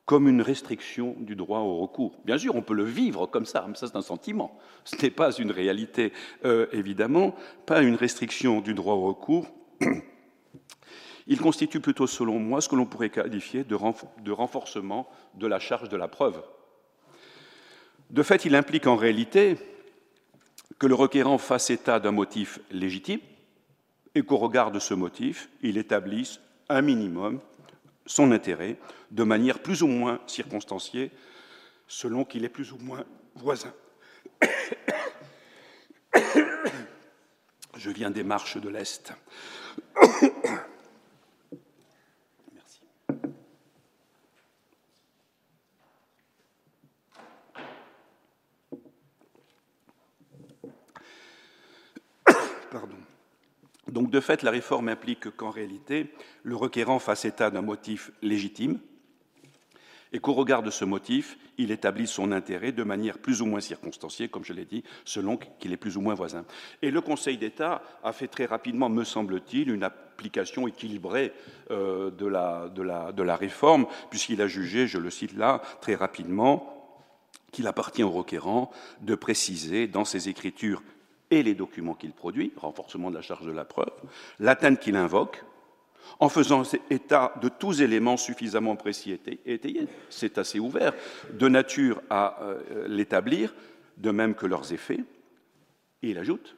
[0.05, 2.19] comme une restriction du droit au recours.
[2.25, 4.59] Bien sûr, on peut le vivre comme ça, mais ça c'est un sentiment.
[4.83, 6.11] Ce n'est pas une réalité,
[6.43, 7.33] euh, évidemment,
[7.65, 9.47] pas une restriction du droit au recours.
[11.29, 13.75] Il constitue plutôt, selon moi, ce que l'on pourrait qualifier de,
[14.31, 16.41] renforcement de la charge de la preuve.
[18.09, 19.57] De fait, il implique en réalité
[20.79, 23.19] que le requérant fasse état d'un motif légitime
[24.15, 27.39] et qu'au regard de ce motif, il établisse un minimum
[28.07, 28.77] son intérêt
[29.11, 31.11] de manière plus ou moins circonstanciée
[31.87, 33.05] selon qu'il est plus ou moins
[33.35, 33.71] voisin.
[37.77, 39.13] Je viens des marches de l'Est.
[53.91, 56.13] Donc de fait, la réforme implique qu'en réalité,
[56.43, 58.79] le requérant fasse état d'un motif légitime
[60.11, 63.59] et qu'au regard de ce motif, il établisse son intérêt de manière plus ou moins
[63.59, 66.45] circonstanciée, comme je l'ai dit, selon qu'il est plus ou moins voisin.
[66.81, 71.33] Et le Conseil d'État a fait très rapidement, me semble-t-il, une application équilibrée
[71.69, 75.61] euh, de, la, de, la, de la réforme, puisqu'il a jugé, je le cite là,
[75.81, 76.75] très rapidement,
[77.51, 78.71] qu'il appartient au requérant
[79.01, 80.81] de préciser dans ses écritures
[81.31, 83.93] et les documents qu'il produit, renforcement de la charge de la preuve,
[84.39, 85.43] l'atteinte qu'il invoque,
[86.19, 90.93] en faisant état de tous éléments suffisamment précis et étayés, c'est assez ouvert,
[91.31, 93.53] de nature à euh, l'établir,
[93.97, 95.03] de même que leurs effets,
[96.01, 96.55] et il ajoute,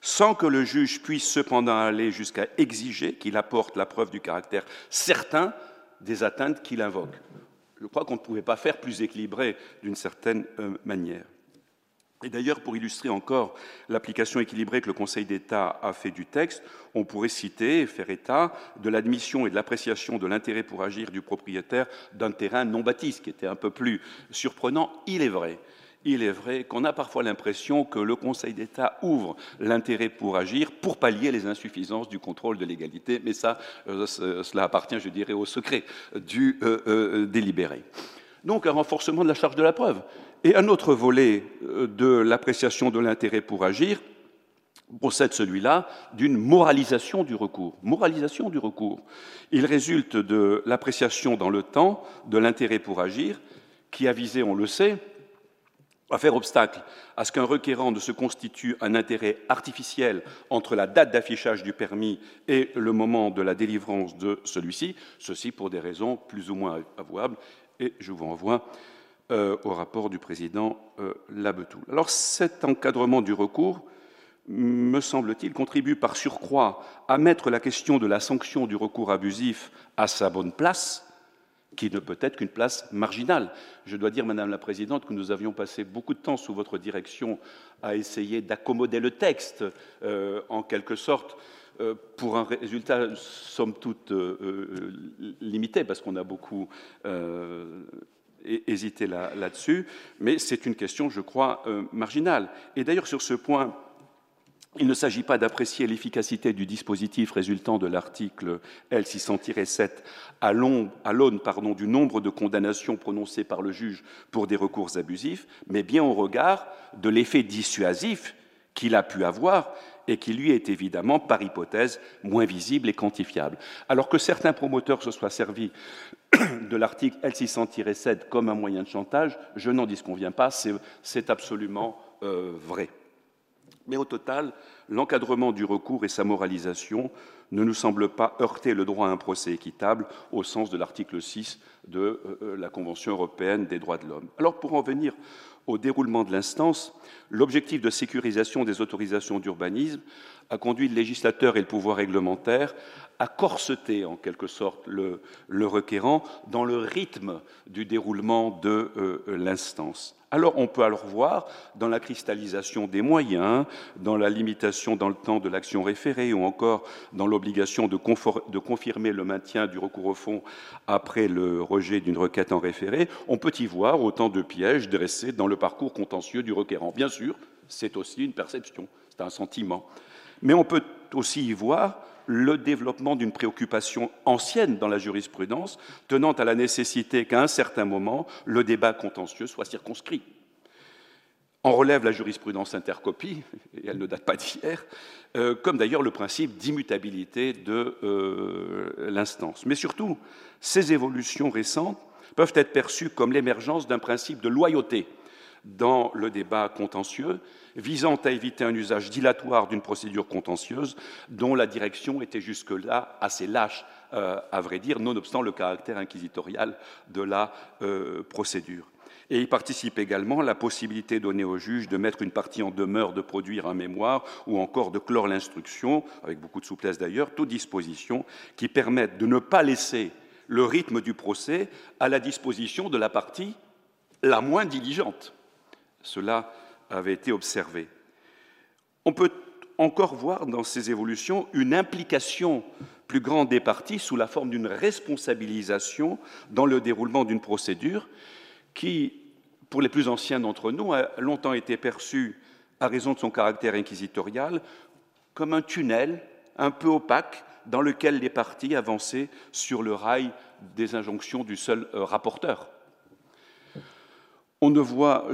[0.00, 4.64] sans que le juge puisse cependant aller jusqu'à exiger qu'il apporte la preuve du caractère
[4.90, 5.52] certain
[6.00, 7.14] des atteintes qu'il invoque.
[7.80, 11.24] Je crois qu'on ne pouvait pas faire plus équilibré d'une certaine euh, manière.
[12.24, 13.54] Et d'ailleurs, pour illustrer encore
[13.88, 16.64] l'application équilibrée que le Conseil d'État a fait du texte,
[16.94, 18.52] on pourrait citer et faire état
[18.82, 23.12] de l'admission et de l'appréciation de l'intérêt pour agir du propriétaire d'un terrain non bâti,
[23.12, 24.00] ce qui était un peu plus
[24.32, 24.90] surprenant.
[25.06, 30.72] Il est vrai, qu'on a parfois l'impression que le Conseil d'État ouvre l'intérêt pour agir
[30.72, 35.44] pour pallier les insuffisances du contrôle de l'égalité, mais euh, cela appartient, je dirais, au
[35.44, 35.84] secret
[36.16, 37.84] du euh, euh, délibéré.
[38.44, 40.00] Donc un renforcement de la charge de la preuve.
[40.44, 44.00] Et un autre volet euh, de l'appréciation de l'intérêt pour agir
[45.00, 47.76] procède celui-là d'une moralisation du recours.
[47.82, 49.00] Moralisation du recours.
[49.52, 53.40] Il résulte de l'appréciation dans le temps de l'intérêt pour agir,
[53.90, 54.98] qui a visé, on le sait,
[56.10, 56.82] à faire obstacle
[57.18, 61.74] à ce qu'un requérant ne se constitue un intérêt artificiel entre la date d'affichage du
[61.74, 66.54] permis et le moment de la délivrance de celui-ci, ceci pour des raisons plus ou
[66.54, 67.36] moins avouables,
[67.78, 68.70] et je vous renvoie
[69.30, 71.82] euh, au rapport du président euh, Labetoul.
[71.90, 73.84] Alors cet encadrement du recours,
[74.46, 79.70] me semble-t-il, contribue par surcroît à mettre la question de la sanction du recours abusif
[79.98, 81.06] à sa bonne place,
[81.76, 83.52] qui ne peut être qu'une place marginale.
[83.84, 86.78] Je dois dire, Madame la Présidente, que nous avions passé beaucoup de temps sous votre
[86.78, 87.38] direction
[87.82, 89.62] à essayer d'accommoder le texte,
[90.04, 91.36] euh, en quelque sorte,
[92.16, 94.12] pour un résultat, somme toute,
[95.40, 96.68] limité, parce qu'on a beaucoup
[98.44, 99.86] hésiter là-dessus,
[100.20, 102.50] mais c'est une question, je crois, euh, marginale.
[102.76, 103.74] Et d'ailleurs, sur ce point,
[104.78, 108.60] il ne s'agit pas d'apprécier l'efficacité du dispositif résultant de l'article
[108.92, 109.90] L600-7
[110.40, 110.90] à l'aune
[111.74, 116.14] du nombre de condamnations prononcées par le juge pour des recours abusifs, mais bien au
[116.14, 116.66] regard
[116.96, 118.34] de l'effet dissuasif
[118.74, 119.72] qu'il a pu avoir
[120.08, 123.58] et qui lui est évidemment, par hypothèse, moins visible et quantifiable.
[123.88, 125.70] Alors que certains promoteurs se soient servis
[126.32, 132.88] de l'article L600-7 comme un moyen de chantage, je n'en disconviens pas, c'est absolument vrai.
[133.86, 134.52] Mais au total,
[134.88, 137.10] l'encadrement du recours et sa moralisation
[137.52, 141.22] ne nous semblent pas heurter le droit à un procès équitable au sens de l'article
[141.22, 142.20] 6 de
[142.58, 144.28] la Convention européenne des droits de l'homme.
[144.38, 145.14] Alors pour en venir
[145.68, 146.92] au déroulement de l'instance,
[147.30, 150.00] l'objectif de sécurisation des autorisations d'urbanisme
[150.50, 152.74] a conduit le législateur et le pouvoir réglementaire
[153.18, 155.20] à corseter en quelque sorte le,
[155.66, 160.14] requérant dans le rythme du déroulement de euh, l'instance.
[160.30, 163.64] Alors on peut alors voir dans la cristallisation des moyens,
[163.96, 166.84] dans la limitation dans le temps de l'action référée ou encore
[167.14, 170.42] dans l'obligation de, de, confirmer le maintien du recours au fond
[170.86, 175.32] après le rejet d'une requête en référé, on peut y voir autant de pièges dressés
[175.32, 176.92] dans le parcours contentieux du requérant.
[176.94, 177.34] Bien sûr,
[177.66, 179.86] c'est aussi une perception, c'est un sentiment.
[180.42, 180.82] Mais on peut
[181.14, 185.78] aussi y voir le développement d'une préoccupation ancienne dans la jurisprudence,
[186.08, 190.22] tenant à la nécessité qu'à un certain moment, le débat contentieux soit circonscrit.
[191.64, 193.42] On relève la jurisprudence intercopie,
[193.76, 194.84] et elle ne date pas d'hier,
[195.36, 199.66] euh, comme d'ailleurs le principe d'immutabilité de euh, l'instance.
[199.66, 200.18] Mais surtout,
[200.60, 201.98] ces évolutions récentes
[202.36, 205.06] peuvent être perçues comme l'émergence d'un principe de loyauté
[205.76, 207.40] dans le débat contentieux,
[207.76, 210.96] visant à éviter un usage dilatoire d'une procédure contentieuse
[211.28, 216.76] dont la direction était jusque-là assez lâche, euh, à vrai dire, nonobstant le caractère inquisitorial
[217.08, 217.52] de la
[217.82, 218.90] euh, procédure.
[219.30, 223.12] Et il participe également la possibilité donnée au juge de mettre une partie en demeure
[223.12, 227.50] de produire un mémoire ou encore de clore l'instruction, avec beaucoup de souplesse d'ailleurs, toutes
[227.50, 228.24] dispositions
[228.56, 230.12] qui permettent de ne pas laisser
[230.46, 231.68] le rythme du procès
[232.00, 233.54] à la disposition de la partie
[234.22, 235.34] la moins diligente.
[236.02, 236.52] Cela
[236.90, 237.88] avait été observé.
[239.04, 239.30] On peut
[239.78, 242.64] encore voir dans ces évolutions une implication
[243.06, 246.18] plus grande des parties sous la forme d'une responsabilisation
[246.50, 248.08] dans le déroulement d'une procédure
[248.74, 249.12] qui,
[249.70, 252.38] pour les plus anciens d'entre nous, a longtemps été perçue,
[252.80, 254.60] à raison de son caractère inquisitorial,
[255.34, 256.22] comme un tunnel
[256.56, 260.30] un peu opaque dans lequel les parties avançaient sur le rail
[260.76, 262.68] des injonctions du seul euh, rapporteur.
[264.60, 265.28] On ne voit,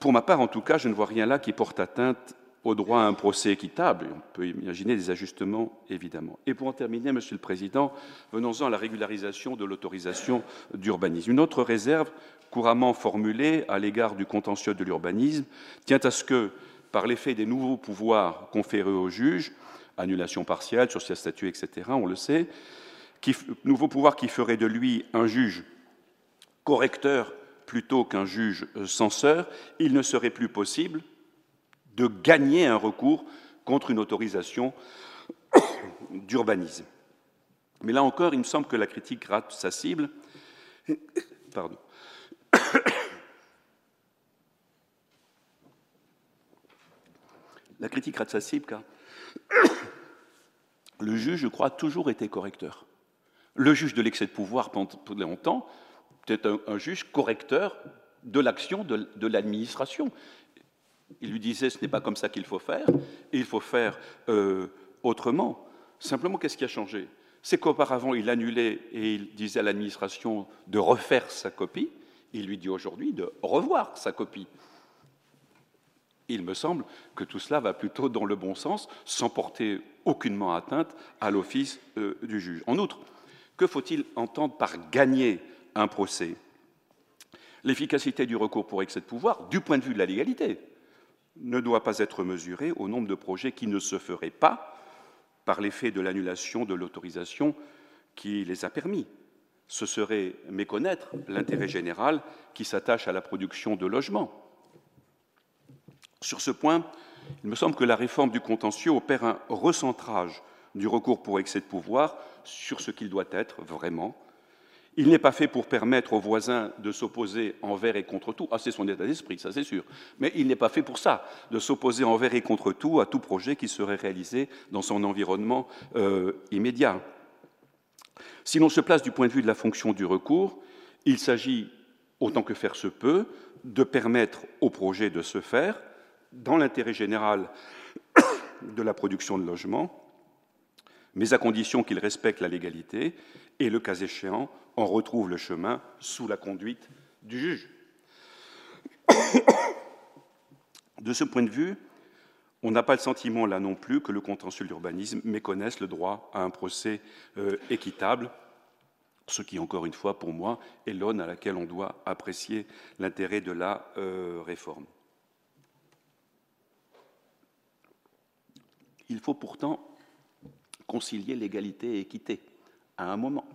[0.00, 2.74] pour ma part en tout cas, je ne vois rien là qui porte atteinte au
[2.74, 4.08] droit à un procès équitable.
[4.14, 6.38] On peut imaginer des ajustements, évidemment.
[6.46, 7.92] Et pour en terminer, Monsieur le Président,
[8.32, 10.42] venons-en à la régularisation de l'autorisation
[10.74, 11.30] d'urbanisme.
[11.30, 12.10] Une autre réserve
[12.50, 15.44] couramment formulée à l'égard du contentieux de l'urbanisme
[15.84, 16.50] tient à ce que,
[16.90, 19.52] par l'effet des nouveaux pouvoirs conférés aux juges,
[19.96, 22.48] annulation partielle, sur ses statuts, etc., on le sait,
[23.20, 25.64] qui, nouveaux pouvoirs qui feraient de lui un juge
[26.64, 27.32] correcteur
[27.66, 29.48] plutôt qu'un juge euh, censeur,
[29.78, 31.02] il ne serait plus possible
[31.96, 33.24] de gagner un recours
[33.64, 34.72] contre une autorisation
[36.10, 36.84] d'urbanisme.
[37.82, 40.10] Mais là encore, il me semble que la critique rate sa cible.
[41.54, 41.78] Pardon.
[47.78, 48.80] La critique rate sa cible car
[50.98, 52.86] le juge, je crois, a toujours été correcteur.
[53.54, 55.66] Le juge de l'excès de pouvoir pendant longtemps
[56.26, 57.76] c'était un, juge correcteur
[58.24, 60.10] de l'action de, l'administration.
[61.20, 62.86] Il lui disait ce n'est pas comme ça qu'il faut faire,
[63.32, 63.98] il faut faire
[64.28, 64.66] euh,
[65.02, 65.66] autrement.
[66.00, 67.08] Simplement, qu'est-ce qui a changé?
[67.42, 71.90] C'est qu'auparavant, il annulait et il disait à l'administration de refaire sa copie.
[72.32, 74.48] Il lui dit aujourd'hui de revoir sa copie.
[76.28, 80.56] Il me semble que tout cela va plutôt dans le bon sens, sans porter aucunement
[80.56, 82.64] atteinte à l'office euh, du juge.
[82.66, 82.98] En outre,
[83.56, 85.40] que faut-il entendre par gagner?
[85.80, 86.36] Un procès.
[87.64, 90.58] L'efficacité du recours pour excès de pouvoir, du point de vue de la légalité,
[91.36, 94.76] ne doit pas être mesurée au nombre de projets qui ne se feraient pas
[95.44, 97.54] par l'effet de l'annulation de l'autorisation
[98.14, 99.06] qui les a permis.
[99.68, 102.22] Ce serait méconnaître l'intérêt général
[102.54, 104.46] qui s'attache à la production de logements.
[106.20, 106.84] Sur ce point,
[107.42, 110.42] il me semble que la réforme du contentieux opère un recentrage
[110.74, 114.16] du recours pour excès de pouvoir sur ce qu'il doit être vraiment,
[114.96, 118.48] il n'est pas fait pour permettre aux voisins de s'opposer envers et contre tout.
[118.50, 119.84] Ah, c'est son état d'esprit, ça c'est sûr.
[120.18, 123.18] Mais il n'est pas fait pour ça, de s'opposer envers et contre tout à tout
[123.18, 127.00] projet qui serait réalisé dans son environnement euh, immédiat.
[128.44, 130.58] Si l'on se place du point de vue de la fonction du recours,
[131.04, 131.70] il s'agit,
[132.20, 133.26] autant que faire se peut,
[133.64, 135.80] de permettre au projet de se faire
[136.32, 137.50] dans l'intérêt général
[138.62, 140.05] de la production de logements,
[141.16, 143.16] mais à condition qu'il respecte la légalité
[143.58, 146.90] et, le cas échéant, on retrouve le chemin sous la conduite
[147.22, 147.68] du juge.
[151.00, 151.76] De ce point de vue,
[152.62, 155.86] on n'a pas le sentiment là non plus que le contentieux de l'urbanisme méconnaisse le
[155.86, 157.00] droit à un procès
[157.38, 158.30] euh, équitable,
[159.26, 162.66] ce qui, encore une fois, pour moi, est l'aune à laquelle on doit apprécier
[162.98, 164.84] l'intérêt de la euh, réforme.
[169.08, 169.95] Il faut pourtant
[170.86, 172.40] concilier l'égalité et équité
[172.96, 173.46] à un moment.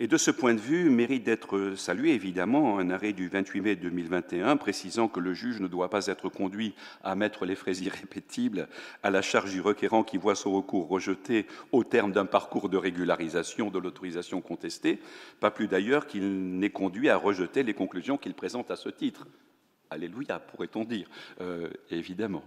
[0.00, 3.74] Et de ce point de vue, mérite d'être salué évidemment un arrêt du 28 mai
[3.74, 8.68] 2021 précisant que le juge ne doit pas être conduit à mettre les frais irrépétibles
[9.02, 12.76] à la charge du requérant qui voit son recours rejeté au terme d'un parcours de
[12.76, 15.00] régularisation de l'autorisation contestée,
[15.40, 19.26] pas plus d'ailleurs qu'il n'est conduit à rejeter les conclusions qu'il présente à ce titre.
[19.90, 21.08] Alléluia, pourrait-on dire,
[21.40, 22.44] euh, évidemment.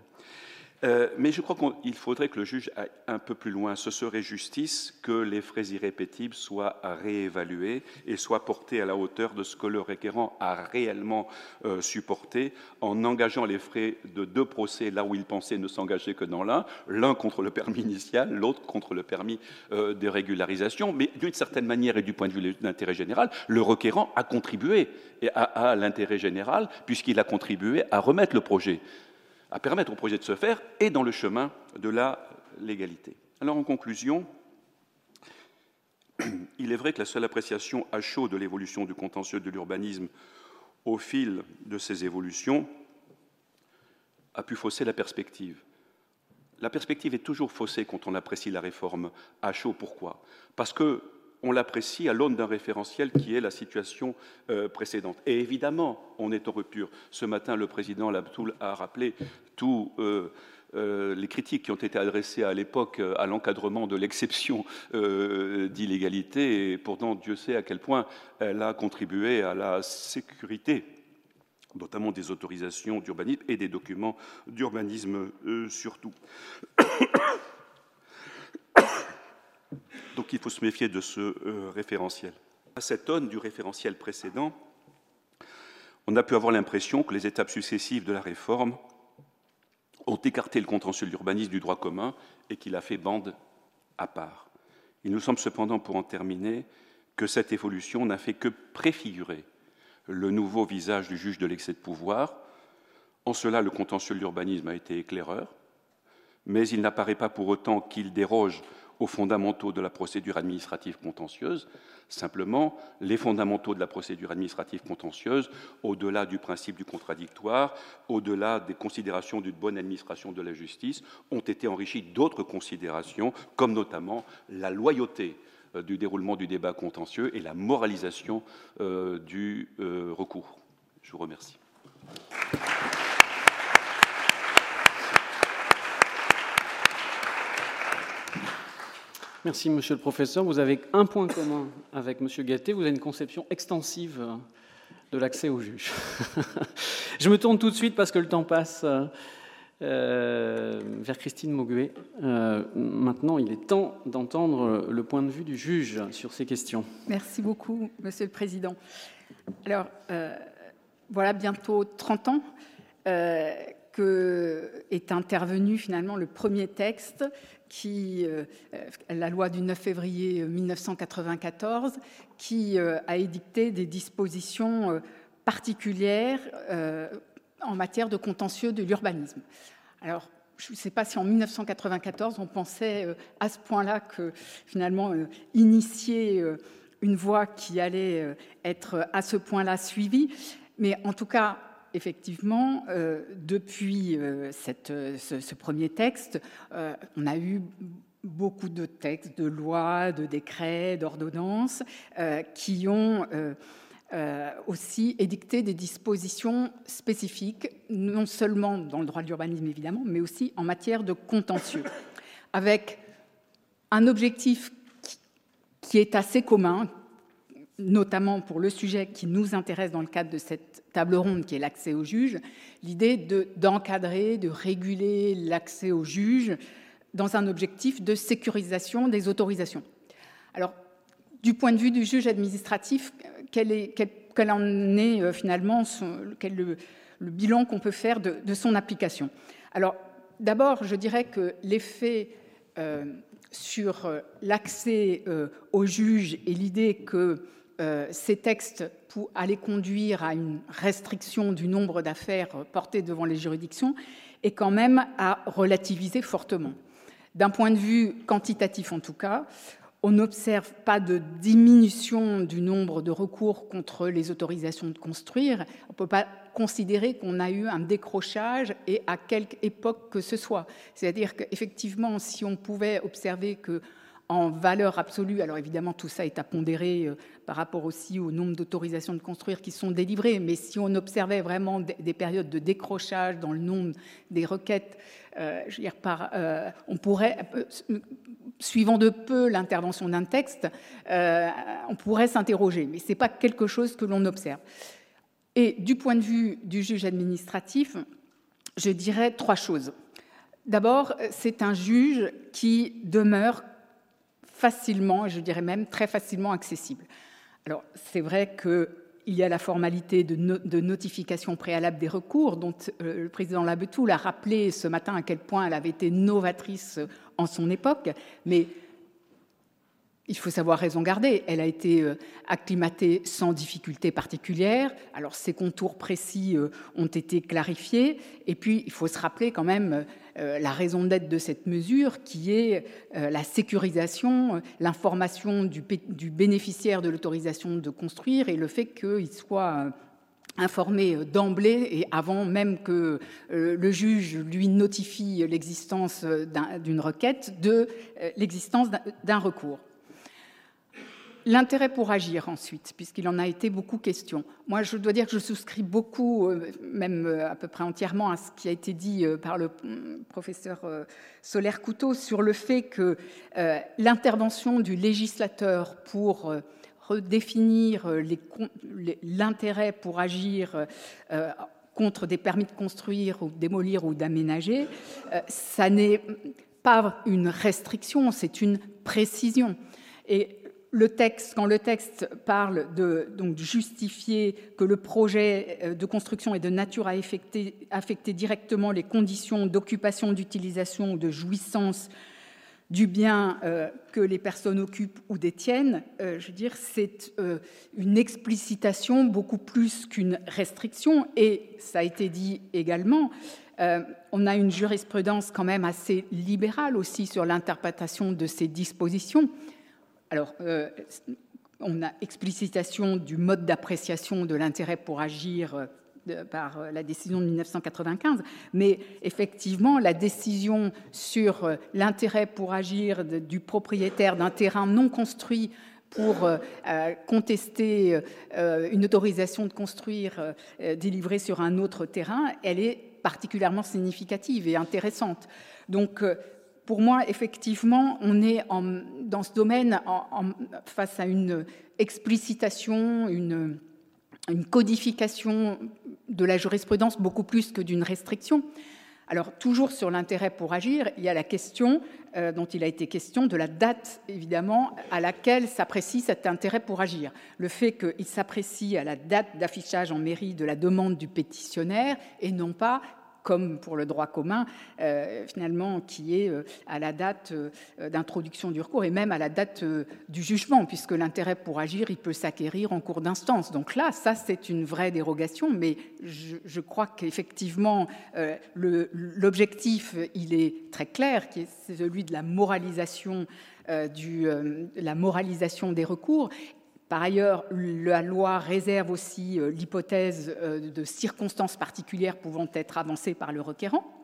[0.83, 3.75] Euh, mais je crois qu'il faudrait que le juge aille un peu plus loin.
[3.75, 9.33] Ce serait justice que les frais irrépétibles soient réévalués et soient portés à la hauteur
[9.33, 11.27] de ce que le requérant a réellement
[11.65, 16.15] euh, supporté en engageant les frais de deux procès là où il pensait ne s'engager
[16.15, 19.39] que dans l'un, l'un contre le permis initial, l'autre contre le permis
[19.71, 20.93] euh, de régularisation.
[20.93, 24.23] Mais d'une certaine manière et du point de vue de l'intérêt général, le requérant a
[24.23, 24.87] contribué
[25.35, 28.79] à l'intérêt général puisqu'il a contribué à remettre le projet
[29.51, 32.27] à permettre au projet de se faire et dans le chemin de la
[32.59, 33.15] légalité.
[33.41, 34.25] Alors en conclusion,
[36.59, 40.07] il est vrai que la seule appréciation à chaud de l'évolution du contentieux de l'urbanisme
[40.85, 42.67] au fil de ces évolutions
[44.33, 45.61] a pu fausser la perspective.
[46.59, 49.73] La perspective est toujours faussée quand on apprécie la réforme à chaud.
[49.73, 50.21] Pourquoi?
[50.55, 51.01] Parce que
[51.43, 54.15] on l'apprécie à l'aune d'un référentiel qui est la situation
[54.49, 55.17] euh, précédente.
[55.25, 56.89] Et évidemment, on est en rupture.
[57.09, 59.13] Ce matin, le président Labtoul a rappelé
[59.55, 60.31] tous euh,
[60.75, 66.77] euh, les critiques qui ont été adressées à l'époque à l'encadrement de l'exception d'illégalité, et
[66.77, 68.05] pourtant Dieu sait à quel point
[68.39, 70.83] elle a contribué à la sécurité
[71.73, 75.31] notamment des autorisations d'urbanisme et des documents d'urbanisme
[75.69, 76.11] surtout.
[80.15, 82.33] Donc il faut se méfier de ce euh, référentiel.
[82.75, 84.53] À cette tonne du référentiel précédent,
[86.07, 88.77] on a pu avoir l'impression que les étapes successives de la réforme
[90.07, 92.15] ont écarté le contentieux de l'urbanisme du droit commun
[92.49, 93.35] et qu'il a fait bande
[93.97, 94.47] à part.
[95.03, 96.65] Il nous semble cependant, pour en terminer,
[97.15, 99.43] que cette évolution n'a fait que préfigurer
[100.07, 102.33] le nouveau visage du juge de l'excès de pouvoir.
[103.25, 105.53] En cela, le contentieux de l'urbanisme a été éclaireur,
[106.45, 108.63] mais il n'apparaît pas pour autant qu'il déroge
[109.01, 111.67] aux fondamentaux de la procédure administrative contentieuse.
[112.07, 115.49] Simplement, les fondamentaux de la procédure administrative contentieuse,
[115.81, 117.73] au-delà du principe du contradictoire,
[118.09, 123.73] au-delà des considérations d'une bonne administration de la justice, ont été enrichis d'autres considérations, comme
[123.73, 125.35] notamment la loyauté
[125.75, 128.43] euh, du déroulement du débat contentieux et la moralisation
[128.81, 130.59] euh, du euh, recours.
[131.01, 131.60] Je vous remercie.
[139.43, 140.43] Merci, monsieur le professeur.
[140.43, 144.23] Vous avez un point commun avec monsieur Gatté, vous avez une conception extensive
[145.11, 145.91] de l'accès au juge.
[147.19, 148.85] Je me tourne tout de suite parce que le temps passe
[149.81, 151.91] euh, vers Christine Mauguet.
[152.21, 156.85] Euh, maintenant, il est temps d'entendre le point de vue du juge sur ces questions.
[157.07, 158.75] Merci beaucoup, monsieur le président.
[159.65, 160.35] Alors, euh,
[161.09, 162.43] voilà bientôt 30 ans
[163.91, 167.25] que est intervenu finalement le premier texte
[167.71, 168.43] qui, euh,
[169.09, 171.93] la loi du 9 février 1994,
[172.37, 174.99] qui euh, a édicté des dispositions euh,
[175.45, 176.39] particulières
[177.61, 179.41] en matière de contentieux de l'urbanisme.
[180.01, 184.31] Alors, je ne sais pas si en 1994 on pensait à ce point-là que
[184.67, 185.13] finalement
[185.55, 186.43] initier
[187.01, 190.29] une voie qui allait être à ce point-là suivie,
[190.77, 191.57] mais en tout cas
[191.93, 197.61] effectivement, euh, depuis euh, ce, premier texte, euh, on a eu
[198.23, 201.81] beaucoup de textes, de lois, de décrets, d'ordonnances
[202.53, 203.25] qui ont
[204.67, 210.53] aussi édicté des dispositions spécifiques, non seulement dans le droit de l'urbanisme évidemment, mais aussi
[210.55, 211.83] en matière de contentieux,
[212.53, 212.99] avec
[213.89, 214.71] un objectif
[215.81, 216.87] qui est assez commun,
[217.79, 221.55] notamment pour le sujet qui nous intéresse dans le cadre de cette table ronde qui
[221.55, 222.39] est l'accès au juge,
[222.83, 223.17] l'idée
[223.57, 226.57] d'encadrer, de, réguler l'accès au juge
[227.13, 229.83] dans un objectif de sécurisation des autorisations.
[230.53, 230.73] Alors,
[231.43, 233.11] du point de vue du juge administratif,
[233.51, 233.93] quel, est,
[234.49, 235.83] en est euh, finalement
[236.39, 236.77] quel le,
[237.19, 239.29] le, bilan qu'on peut faire de, son application?
[239.73, 239.95] Alors,
[240.39, 242.29] d'abord, je dirais que l'effet
[242.77, 243.05] euh,
[243.51, 245.23] sur euh, l'accès
[245.71, 247.43] au juge et l'idée que
[248.11, 248.89] ces textes
[249.35, 253.95] allaient conduire à une restriction du nombre d'affaires portées devant les juridictions
[254.43, 256.73] et quand même à relativiser fortement.
[257.35, 259.45] D'un point de vue quantitatif en tout cas,
[260.03, 265.65] on n'observe pas de diminution du nombre de recours contre les autorisations de construire.
[265.89, 270.19] On ne peut pas considérer qu'on a eu un décrochage et à quelque époque que
[270.19, 270.65] ce soit.
[270.95, 273.81] C'est-à-dire qu'effectivement, si on pouvait observer que
[274.31, 277.15] en valeur absolue, alors évidemment tout ça est à pondérer euh,
[277.45, 281.41] par rapport aussi au nombre d'autorisations de construire qui sont délivrées, mais si on observait
[281.41, 283.91] vraiment des périodes de décrochage dans le nombre
[284.29, 284.97] des requêtes,
[285.37, 287.39] euh, je veux dire, par, euh, on pourrait,
[288.59, 290.69] suivant de peu l'intervention d'un texte,
[291.09, 294.59] on pourrait s'interroger, mais ce n'est pas quelque chose que l'on observe.
[295.55, 297.97] Et du point de vue du juge administratif,
[298.77, 299.91] je dirais trois choses.
[300.65, 303.63] D'abord, c'est un juge qui demeure
[304.61, 307.05] facilement, je dirais même très facilement accessible.
[307.65, 313.23] Alors, c'est vrai qu'il y a la formalité de, notification préalable des recours, dont euh,
[313.23, 316.99] le président Labetou l'a rappelé ce matin à quel point elle avait été novatrice
[317.39, 318.11] en son époque,
[318.45, 318.67] mais
[320.27, 321.43] il faut savoir raison garder.
[321.47, 322.15] Elle a été euh,
[322.47, 324.93] acclimatée sans difficulté particulière.
[325.13, 328.19] Alors, ses contours précis euh, ont été clarifiés.
[328.47, 330.05] Et puis, il faut se rappeler quand même
[330.37, 335.81] euh, la raison d'être de cette mesure, qui est la sécurisation, l'information du,
[336.31, 339.91] bénéficiaire de l'autorisation de construire et le fait qu'il soit
[340.57, 343.19] informé d'emblée et avant même que
[343.49, 346.25] le juge lui notifie l'existence
[346.83, 347.87] d'une requête de
[348.37, 348.87] l'existence
[349.23, 349.79] d'un recours.
[351.45, 354.43] L'intérêt pour agir ensuite, puisqu'il en a été beaucoup question.
[354.67, 358.29] Moi, je dois dire que je souscris beaucoup, euh, même euh, à peu près entièrement,
[358.29, 360.81] à ce qui a été dit euh, par le mm, professeur
[361.41, 363.17] Solaire Couteau sur le fait que
[363.97, 366.55] l'intervention du législateur pour
[367.01, 368.07] redéfinir
[369.23, 370.85] l'intérêt pour agir
[371.95, 374.87] contre des permis de construire ou démolir ou d'aménager,
[375.47, 376.21] ça n'est
[376.83, 379.75] pas une restriction, c'est une précision.
[380.27, 380.60] Et
[380.91, 386.53] le texte, quand le texte parle de donc, justifier que le projet euh, de construction
[386.53, 392.09] est de nature à affecter, directement les conditions d'occupation, d'utilisation ou de jouissance
[392.89, 397.33] du bien euh, que les personnes occupent ou détiennent, euh, je veux dire, c'est
[397.97, 401.25] une explicitation beaucoup plus qu'une restriction.
[401.37, 403.31] Et ça a été dit également,
[404.31, 409.49] on a une jurisprudence quand même assez libérale aussi sur l'interprétation de ces dispositions.
[410.31, 410.87] Alors, euh,
[411.81, 415.75] on a explicitation du mode d'appréciation de l'intérêt pour agir
[416.29, 418.39] euh, par euh, la décision de 1995,
[418.73, 425.69] mais effectivement, la décision sur l'intérêt pour agir du propriétaire d'un terrain non construit
[426.09, 426.49] pour
[427.25, 428.19] contester
[428.53, 430.53] une autorisation de construire
[430.97, 435.47] délivrée sur un autre terrain, elle est particulièrement significative et intéressante.
[435.87, 436.21] Donc,
[436.91, 438.65] pour moi, effectivement, on est
[439.23, 440.01] dans ce domaine
[440.83, 441.65] face à une
[441.99, 443.79] explicitation, une,
[444.69, 445.79] codification
[446.27, 448.61] de la jurisprudence beaucoup plus que d'une restriction.
[449.29, 452.01] Alors, toujours sur l'intérêt pour agir, il y a la question
[452.35, 456.81] euh, dont il a été question de la date, évidemment, à laquelle s'apprécie cet intérêt
[456.81, 457.31] pour agir.
[457.57, 462.17] Le fait qu'il s'apprécie à la date d'affichage en mairie de la demande du pétitionnaire
[462.41, 463.01] et non pas
[463.43, 464.65] comme pour le droit commun,
[464.99, 469.37] euh, finalement, qui est euh, à la date euh, d'introduction du recours et même à
[469.37, 469.83] la date
[470.29, 473.71] du jugement, puisque l'intérêt pour agir, il peut s'acquérir en cours d'instance.
[473.71, 478.07] Donc là, ça, c'est une vraie dérogation, mais je, crois qu'effectivement,
[478.75, 483.45] l'objectif, il est très clair, qui est celui de la moralisation
[484.15, 484.47] du,
[484.95, 486.49] la moralisation des recours
[487.11, 493.33] par ailleurs, la loi réserve aussi euh, l'hypothèse euh, de circonstances particulières pouvant être avancées
[493.33, 494.23] par le requérant.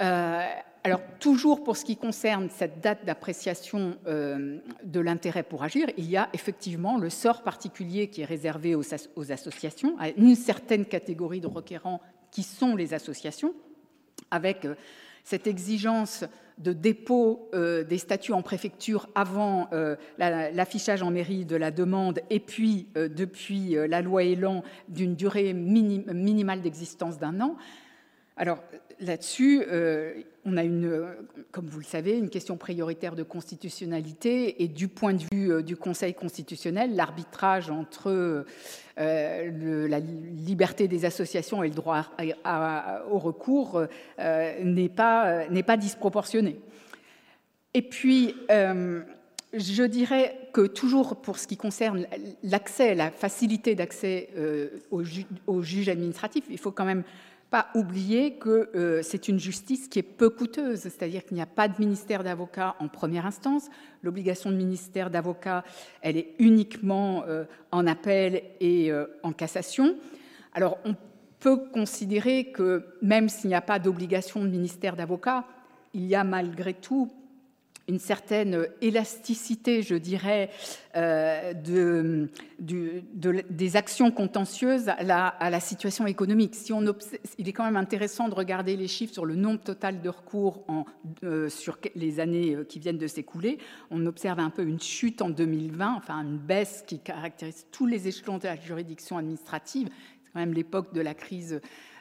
[0.00, 0.46] Euh,
[0.84, 6.16] alors, toujours pour ce qui concerne cette date d'appréciation de l'intérêt pour agir, il y
[6.16, 8.84] a effectivement le sort particulier qui est réservé aux,
[9.16, 13.54] aux, associations, à une certaine catégorie de requérants qui sont les associations,
[14.30, 14.68] avec
[15.28, 16.24] cette exigence
[16.56, 22.20] de dépôt euh, des statuts en préfecture avant euh, l'affichage en mairie de la demande
[22.30, 27.56] et puis euh, depuis la loi Elan d'une durée minimale d'existence d'un an.
[28.38, 28.62] Alors
[29.00, 29.64] là-dessus,
[30.44, 31.06] on a une,
[31.50, 35.76] comme vous le savez, une question prioritaire de constitutionnalité et du point de vue du
[35.76, 38.44] Conseil constitutionnel, l'arbitrage entre
[38.96, 42.06] la liberté des associations et le droit
[43.10, 43.82] au recours
[44.18, 46.60] n'est pas, disproportionné.
[47.74, 52.06] Et puis, je dirais que toujours pour ce qui concerne
[52.42, 54.30] l'accès, la facilité d'accès
[54.90, 57.04] au, juge administratif, il faut quand même
[57.50, 61.46] pas oublier que euh, c'est une justice qui est peu coûteuse, c'est-à-dire qu'il n'y a
[61.46, 63.70] pas de ministère d'avocat en première instance.
[64.02, 65.64] L'obligation de ministère d'avocat,
[66.02, 69.96] elle est uniquement euh, en appel et euh, en cassation.
[70.52, 70.94] Alors, on
[71.40, 75.44] peut considérer que même s'il n'y a pas d'obligation de ministère d'avocat,
[75.94, 77.10] il y a malgré tout
[77.88, 80.50] une certaine élasticité, je dirais,
[80.94, 82.28] euh, de,
[82.60, 85.02] des actions contentieuses à
[85.50, 86.54] la, situation économique.
[87.38, 90.64] Il est quand même intéressant de regarder les chiffres sur le nombre total de recours
[91.24, 93.58] euh, sur les années euh, qui viennent de s'écouler.
[93.90, 98.06] On observe un peu une chute en 2020, enfin une baisse qui caractérise tous les
[98.06, 99.88] échelons de la juridiction administrative.
[100.24, 101.60] C'est quand même l'époque de la crise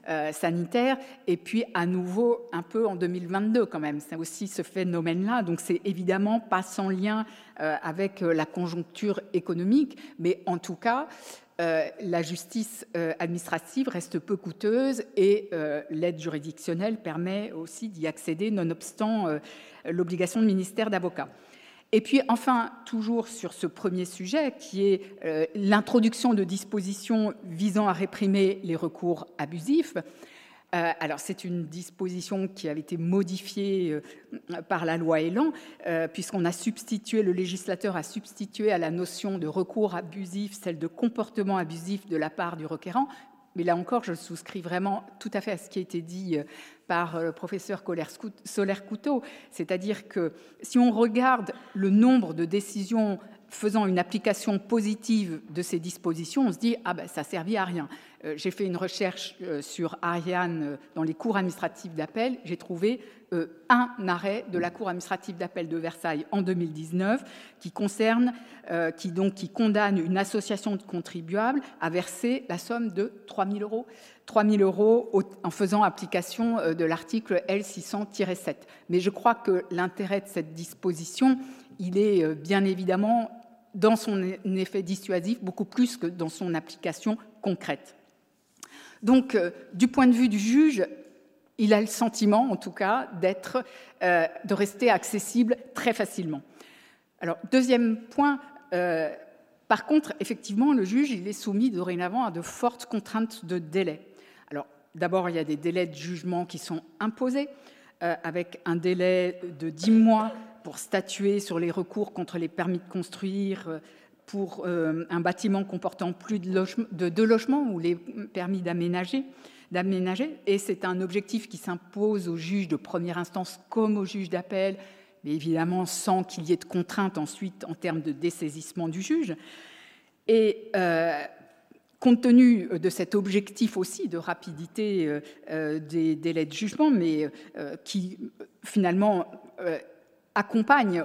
[0.09, 0.97] euh, sanitaire,
[1.27, 3.99] et puis à nouveau un peu en 2022 quand même.
[3.99, 7.25] C'est aussi ce phénomène-là, donc c'est évidemment pas sans lien
[7.59, 11.07] euh, avec euh, la conjoncture économique, mais en tout cas,
[11.59, 12.85] la justice
[13.17, 15.49] administrative reste peu coûteuse et
[15.89, 19.39] l'aide juridictionnelle permet aussi d'y accéder nonobstant
[19.83, 21.29] l'obligation de ministère d'avocat.
[21.91, 27.87] Et puis enfin, toujours sur ce premier sujet, qui est euh, l'introduction de dispositions visant
[27.87, 29.95] à réprimer les recours abusifs.
[30.75, 35.53] Euh, alors c'est une disposition qui avait été modifiée euh, par la loi Elan,
[36.11, 40.87] puisqu'on a substitué, le législateur a substitué à la notion de recours abusif celle de
[40.87, 43.07] comportement abusif de la part du requérant,
[43.57, 46.37] mais là encore, je souscris vraiment tout à fait à ce qui a été dit
[46.87, 47.83] par euh, le professeur
[48.45, 55.61] Solaire-Couteau, c'est-à-dire que si on regarde le nombre de décisions faisant une application positive de
[55.61, 57.87] ces dispositions, on se dit ah ben ça servit à rien.
[58.25, 63.01] Euh, j'ai fait une recherche euh, sur Ariane dans les cours administratifs d'appel, j'ai trouvé
[63.69, 67.23] un arrêt de la cour administrative d'appel de Versailles en 2019
[67.59, 68.31] qui concerne,
[68.95, 73.59] qui donc qui condamne une association de contribuables à verser la somme de 3 000
[73.59, 73.85] euros.
[74.27, 75.09] 3 000 euros
[75.43, 78.55] en faisant application euh, de l'article L600-7.
[78.89, 81.39] Mais je crois que l'intérêt de cette disposition,
[81.79, 83.31] il est euh, bien évidemment
[83.73, 87.95] dans son effet dissuasif beaucoup plus que dans son application concrète.
[89.01, 90.85] Donc, euh, du point de vue du juge,
[91.57, 93.63] il a le sentiment, en tout cas, d'être,
[94.01, 96.41] de rester accessible très facilement.
[97.19, 98.39] Alors, deuxième point.
[99.67, 104.01] par contre, effectivement, le juge il est soumis dorénavant à de fortes contraintes de délai.
[104.97, 107.49] D'abord, il y a des délais de jugement qui sont imposés,
[108.01, 110.33] euh, avec un délai de 10 mois
[110.63, 113.79] pour statuer sur les recours contre les permis de construire euh,
[114.25, 119.23] pour euh, un bâtiment comportant plus de, deux logements ou les permis d'aménager.
[119.71, 120.37] D'aménager.
[120.45, 124.77] Et c'est un objectif qui s'impose aux juges de première instance comme aux juges d'appel,
[125.23, 129.35] mais évidemment sans qu'il y ait de contraintes ensuite en termes de dessaisissement du juge.
[130.27, 130.71] Et
[131.99, 136.89] compte tenu euh, de cet objectif aussi de rapidité euh, euh, des délais de jugement,
[136.89, 137.29] mais
[137.83, 138.17] qui
[138.63, 139.25] finalement
[140.35, 141.03] accompagne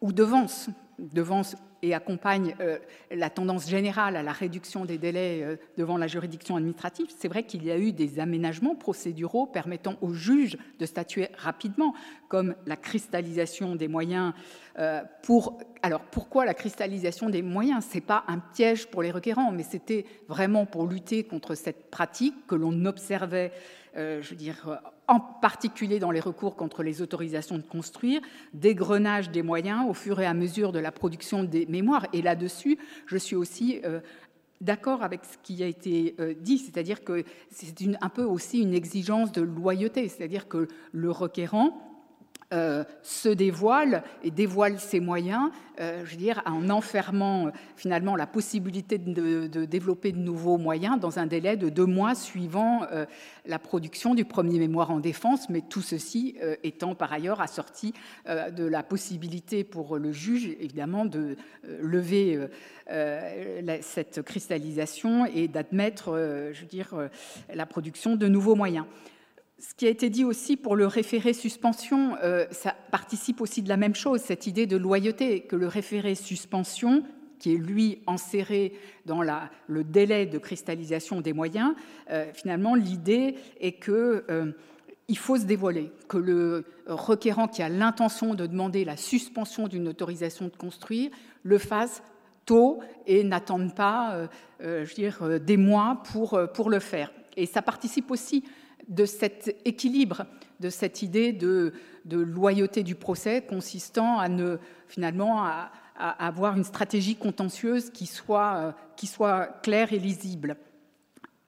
[0.00, 2.78] ou devance, devance et accompagne euh,
[3.10, 7.44] la tendance générale à la réduction des délais euh, devant la juridiction administrative, c'est vrai
[7.44, 11.94] qu'il y a eu des aménagements procéduraux permettant aux juges de statuer rapidement,
[12.28, 14.32] comme la cristallisation des moyens.
[14.78, 17.86] Euh, pour alors pourquoi la cristallisation des moyens?
[17.88, 22.46] C'est pas un piège pour les requérants, mais c'était vraiment pour lutter contre cette pratique
[22.46, 23.52] que l'on observait,
[23.96, 24.78] je veux dire
[25.10, 28.20] en particulier dans les recours contre les autorisations de construire,
[28.54, 32.06] dégrenage des moyens au fur et à mesure de la production des mémoires.
[32.12, 33.98] Et là-dessus, je suis aussi euh,
[34.60, 38.72] d'accord avec ce qui a été euh, dit, c'est-à-dire que c'est un peu aussi une
[38.72, 41.89] exigence de loyauté, c'est-à-dire que le requérant
[42.52, 48.16] euh, se dévoile et dévoile ses moyens, euh, je veux dire, en enfermant euh, finalement
[48.16, 52.80] la possibilité de, développer de nouveaux moyens dans un délai de deux mois suivant
[53.46, 57.94] la production du premier mémoire en défense, mais tout ceci étant par ailleurs assorti
[58.26, 61.36] de la possibilité pour le juge, évidemment, de
[61.80, 62.38] lever
[63.80, 66.14] cette cristallisation et d'admettre,
[66.52, 66.94] je veux dire,
[67.52, 68.86] la production de nouveaux moyens
[69.60, 73.68] ce qui a été dit aussi pour le référé suspension, euh, ça participe aussi de
[73.68, 77.04] la même chose, cette idée de loyauté, que le référé suspension,
[77.38, 78.72] qui est lui enserré
[79.04, 81.74] dans le délai de cristallisation des moyens,
[82.10, 84.52] euh, finalement l'idée est que euh,
[85.08, 89.88] il faut se dévoiler, que le requérant qui a l'intention de demander la suspension d'une
[89.88, 91.10] autorisation de construire
[91.42, 92.02] le fasse
[92.46, 94.28] tôt et n'attende pas,
[94.60, 97.12] je veux des mois pour, pour le faire.
[97.36, 98.44] Et ça participe aussi
[98.90, 100.26] de cet équilibre,
[100.60, 101.72] de cette idée de,
[102.04, 109.06] loyauté du procès consistant à ne finalement à, avoir une stratégie contentieuse qui soit, qui
[109.06, 110.56] soit claire et lisible.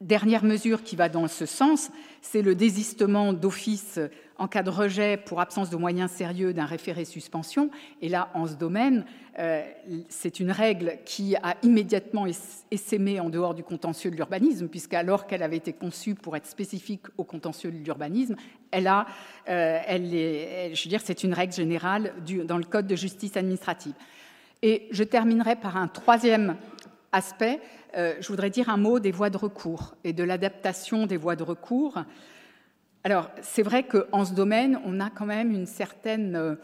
[0.03, 1.91] Dernière mesure qui va dans ce sens,
[2.21, 3.99] c'est le désistement d'office
[4.39, 7.71] en cas de rejet pour absence de moyens sérieux d'un référé suspension.
[8.01, 9.05] Et là, en ce domaine,
[9.39, 9.63] euh,
[10.09, 12.27] c'est une règle qui a immédiatement
[12.71, 17.07] essaimé en dehors du contentieux de l'urbanisme, puisqu'alors qu'elle avait été conçue pour être spécifique
[17.17, 18.35] au contentieux de l'urbanisme,
[18.73, 18.91] elle
[19.49, 22.13] euh, est, c'est une règle générale
[22.45, 23.95] dans le Code de justice administrative.
[24.63, 26.57] Et je terminerai par un troisième
[27.13, 27.61] aspect.
[27.97, 31.37] Euh, je voudrais dire un mot des voies de recours et de l'adaptation des voies
[31.37, 32.03] de recours.
[33.05, 36.57] Alors, c'est vrai qu'en ce domaine, on a quand même une certaine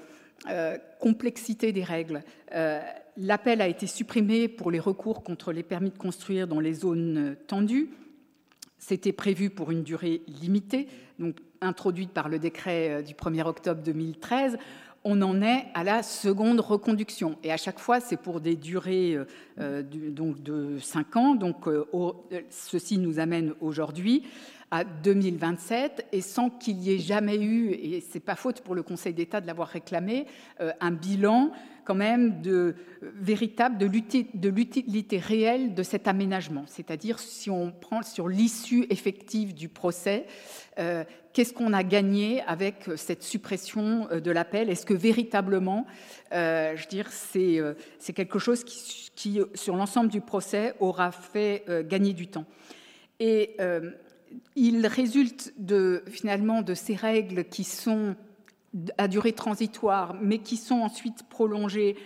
[0.49, 2.23] euh, complexité des règles.
[2.55, 2.81] Euh,
[3.17, 7.37] l'appel a été supprimé pour les recours contre les permis de construire dans les zones
[7.47, 7.91] tendues.
[8.79, 14.57] C'était prévu pour une durée limitée, donc introduite par le décret du 1er octobre 2013
[15.05, 17.37] on en est à la seconde reconduction.
[17.43, 19.17] Et à chaque fois, c'est pour des durées
[19.59, 21.35] donc de 5 ans.
[21.35, 21.67] Donc,
[22.51, 24.25] ceci nous amène aujourd'hui
[24.71, 28.83] à 2027 et sans qu'il y ait jamais eu, et c'est pas faute pour le
[28.83, 30.27] Conseil d'État de l'avoir réclamé,
[30.61, 31.53] euh, un bilan
[31.85, 33.87] quand même de véritable de
[34.49, 36.65] l'utilité réelle de cet aménagement.
[36.67, 40.27] C'est-à-dire si on prend sur l'issue effective du procès,
[40.79, 41.03] euh,
[41.33, 44.69] qu'est-ce qu'on a gagné avec cette suppression euh, de l'appel?
[44.69, 45.87] Est-ce que véritablement,
[46.31, 47.59] je veux dire, c'est
[47.99, 52.45] c'est quelque chose qui, qui sur l'ensemble du procès aura fait gagner du temps?
[53.19, 53.57] Et
[54.57, 58.17] il résulte de, finalement de ces règles qui sont
[58.99, 61.97] à durée transitoire, mais qui sont ensuite prolongées,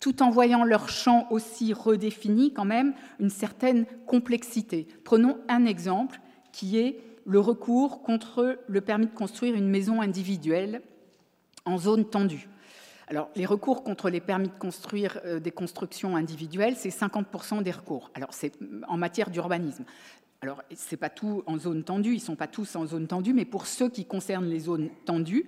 [0.00, 4.86] tout en voyant leur champ aussi redéfini, quand même, une certaine complexité.
[5.04, 6.20] Prenons un exemple
[6.52, 10.82] qui est le recours contre le permis de construire une maison individuelle
[11.64, 12.48] en zone tendue.
[13.08, 17.70] Alors, les recours contre les permis de construire euh, des constructions individuelles, c'est 50% des
[17.70, 18.10] recours.
[18.14, 18.52] Alors, c'est
[18.88, 19.84] en matière d'urbanisme.
[20.42, 23.32] Alors, ce n'est pas tout en zone tendue, ils sont pas tous en zone tendue,
[23.32, 25.46] mais pour ceux qui concernent les zones tendues,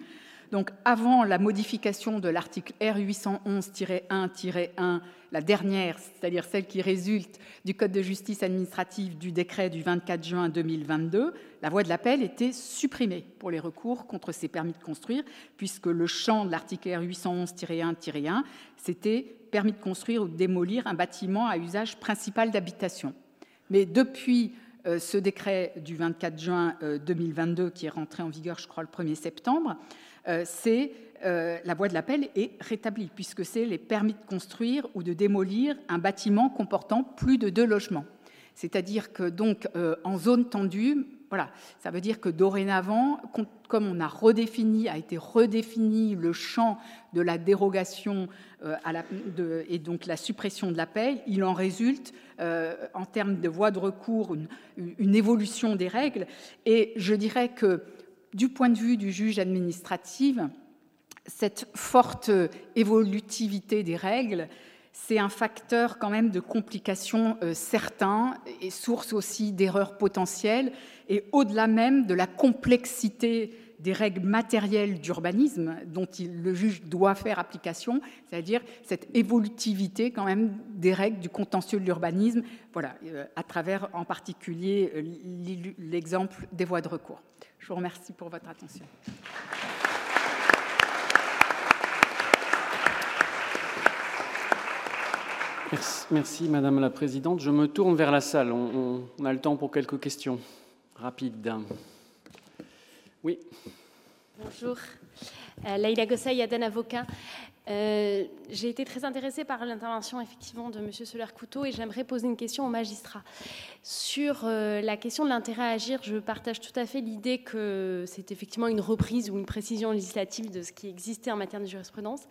[0.51, 7.93] donc avant la modification de l'article R811-1-1, la dernière, c'est-à-dire celle qui résulte du Code
[7.93, 13.27] de justice administrative du décret du 24 juin 2022, la voie de l'appel était supprimée
[13.39, 15.23] pour les recours contre ces permis de construire,
[15.59, 18.43] puisque le champ de l'article R811-1-1,
[18.79, 23.13] c'était permis de construire ou de démolir un bâtiment à usage principal d'habitation.
[23.69, 24.55] Mais depuis
[24.99, 28.89] ce décret du 24 juin 2022, euh, qui est rentré en vigueur, je crois, le
[28.89, 29.77] 1er septembre,
[30.29, 35.03] euh, c'est la voie de l'appel est rétablie, puisque c'est les permis de construire ou
[35.03, 38.05] de démolir un bâtiment comportant plus de deux logements.
[38.55, 39.67] C'est-à-dire que donc
[40.05, 43.21] en zone tendue, voilà, ça veut dire que dorénavant,
[43.69, 46.79] comme on a redéfini, a été redéfini le champ
[47.13, 48.29] de la dérogation
[48.65, 53.71] euh, et donc la suppression de l'appel, il en résulte, euh, en termes de voie
[53.71, 54.35] de recours,
[54.77, 56.27] une, évolution des règles.
[56.65, 57.83] Et je dirais que
[58.33, 60.39] du point de vue du juge administratif,
[61.27, 62.31] cette forte
[62.75, 64.49] évolutivité des règles,
[65.07, 70.73] c'est un facteur quand même de complications euh, certain et source aussi d'erreurs potentielles
[71.09, 77.39] et au-delà même de la complexité des règles matérielles d'urbanisme dont le juge doit faire
[77.39, 82.43] application, c'est-à-dire cette évolutivité quand même des règles du contentieux de l'urbanisme,
[82.73, 87.23] voilà, euh, à travers en particulier euh, l'exemple des voies de recours.
[87.61, 88.85] Je vous remercie pour votre attention.
[96.11, 97.41] Merci, Madame la Présidente.
[97.41, 98.53] Je me tourne vers la salle.
[98.53, 100.41] On, a le temps pour quelques questions
[100.97, 101.53] rapides.
[103.23, 103.39] Oui.
[104.43, 104.77] Bonjour.
[105.67, 107.05] Euh, Laïla Gossay, Aden Avocat.
[107.69, 110.91] Euh, j'ai été très intéressée par l'intervention effectivement de M.
[110.93, 113.23] Soler-Couteau et j'aimerais poser une question au magistrat.
[113.83, 118.05] Sur euh, la question de l'intérêt à agir, je partage tout à fait l'idée que
[118.07, 121.67] c'est effectivement une reprise ou une précision législative de ce qui existait en matière de
[121.67, 122.23] jurisprudence.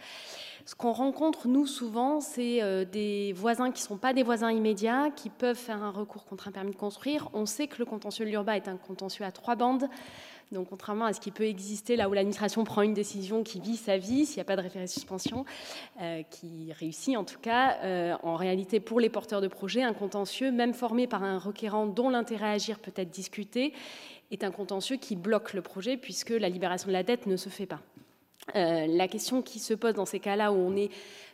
[0.65, 4.51] Ce qu'on rencontre, nous, souvent, c'est euh, des voisins qui ne sont pas des voisins
[4.51, 7.29] immédiats, qui peuvent faire un recours contre un permis de construire.
[7.33, 9.87] On sait que le contentieux de l'urba est un contentieux à trois bandes.
[10.51, 13.75] Donc, contrairement à ce qui peut exister là où l'administration prend une décision qui vit
[13.75, 15.45] sa vie, s'il n'y a pas de référé suspension,
[16.01, 19.93] euh, qui réussit en tout cas, euh, en réalité, pour les porteurs de projets, un
[19.93, 23.73] contentieux, même formé par un requérant dont l'intérêt à agir peut être discuté,
[24.31, 27.49] est un contentieux qui bloque le projet puisque la libération de la dette ne se
[27.49, 27.81] fait pas.
[28.55, 30.89] Euh, la question qui se pose dans ces cas-là où on est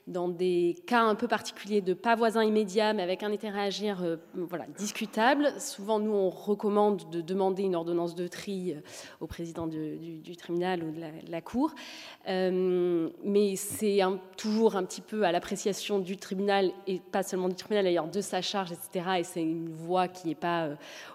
[0.07, 3.63] dans des cas un peu particuliers de pas voisin immédiat, mais avec un intérêt à
[3.63, 5.53] agir euh, voilà, discutable.
[5.59, 8.81] Souvent, nous, on recommande de demander une ordonnance de tri euh,
[9.21, 11.73] au président du, tribunal ou de la, Cour.
[12.27, 13.99] Euh, mais c'est
[14.37, 18.21] toujours un petit peu à l'appréciation du tribunal, et pas seulement du tribunal d'ailleurs, de
[18.21, 19.05] sa charge, etc.
[19.19, 20.69] Et c'est une voie qui n'est pas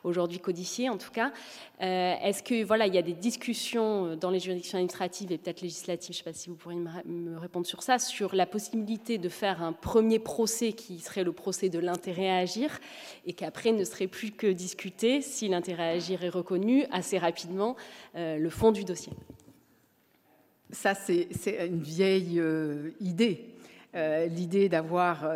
[0.04, 1.32] aujourd'hui codifiée, en tout cas.
[1.80, 6.14] Est-ce que voilà, il y a des discussions dans les juridictions administratives et peut-être législatives,
[6.14, 9.28] je ne sais pas si vous pourriez me répondre sur ça, sur la possibilité de
[9.28, 12.80] faire un premier procès qui serait le procès de l'intérêt à agir
[13.26, 17.76] et qu'après ne serait plus que discuter, si l'intérêt à agir est reconnu, assez rapidement
[18.16, 19.12] euh, le fond du dossier.
[20.70, 21.28] Ça, c'est
[21.66, 23.54] une vieille euh, idée.
[23.94, 25.26] Euh, l'idée d'avoir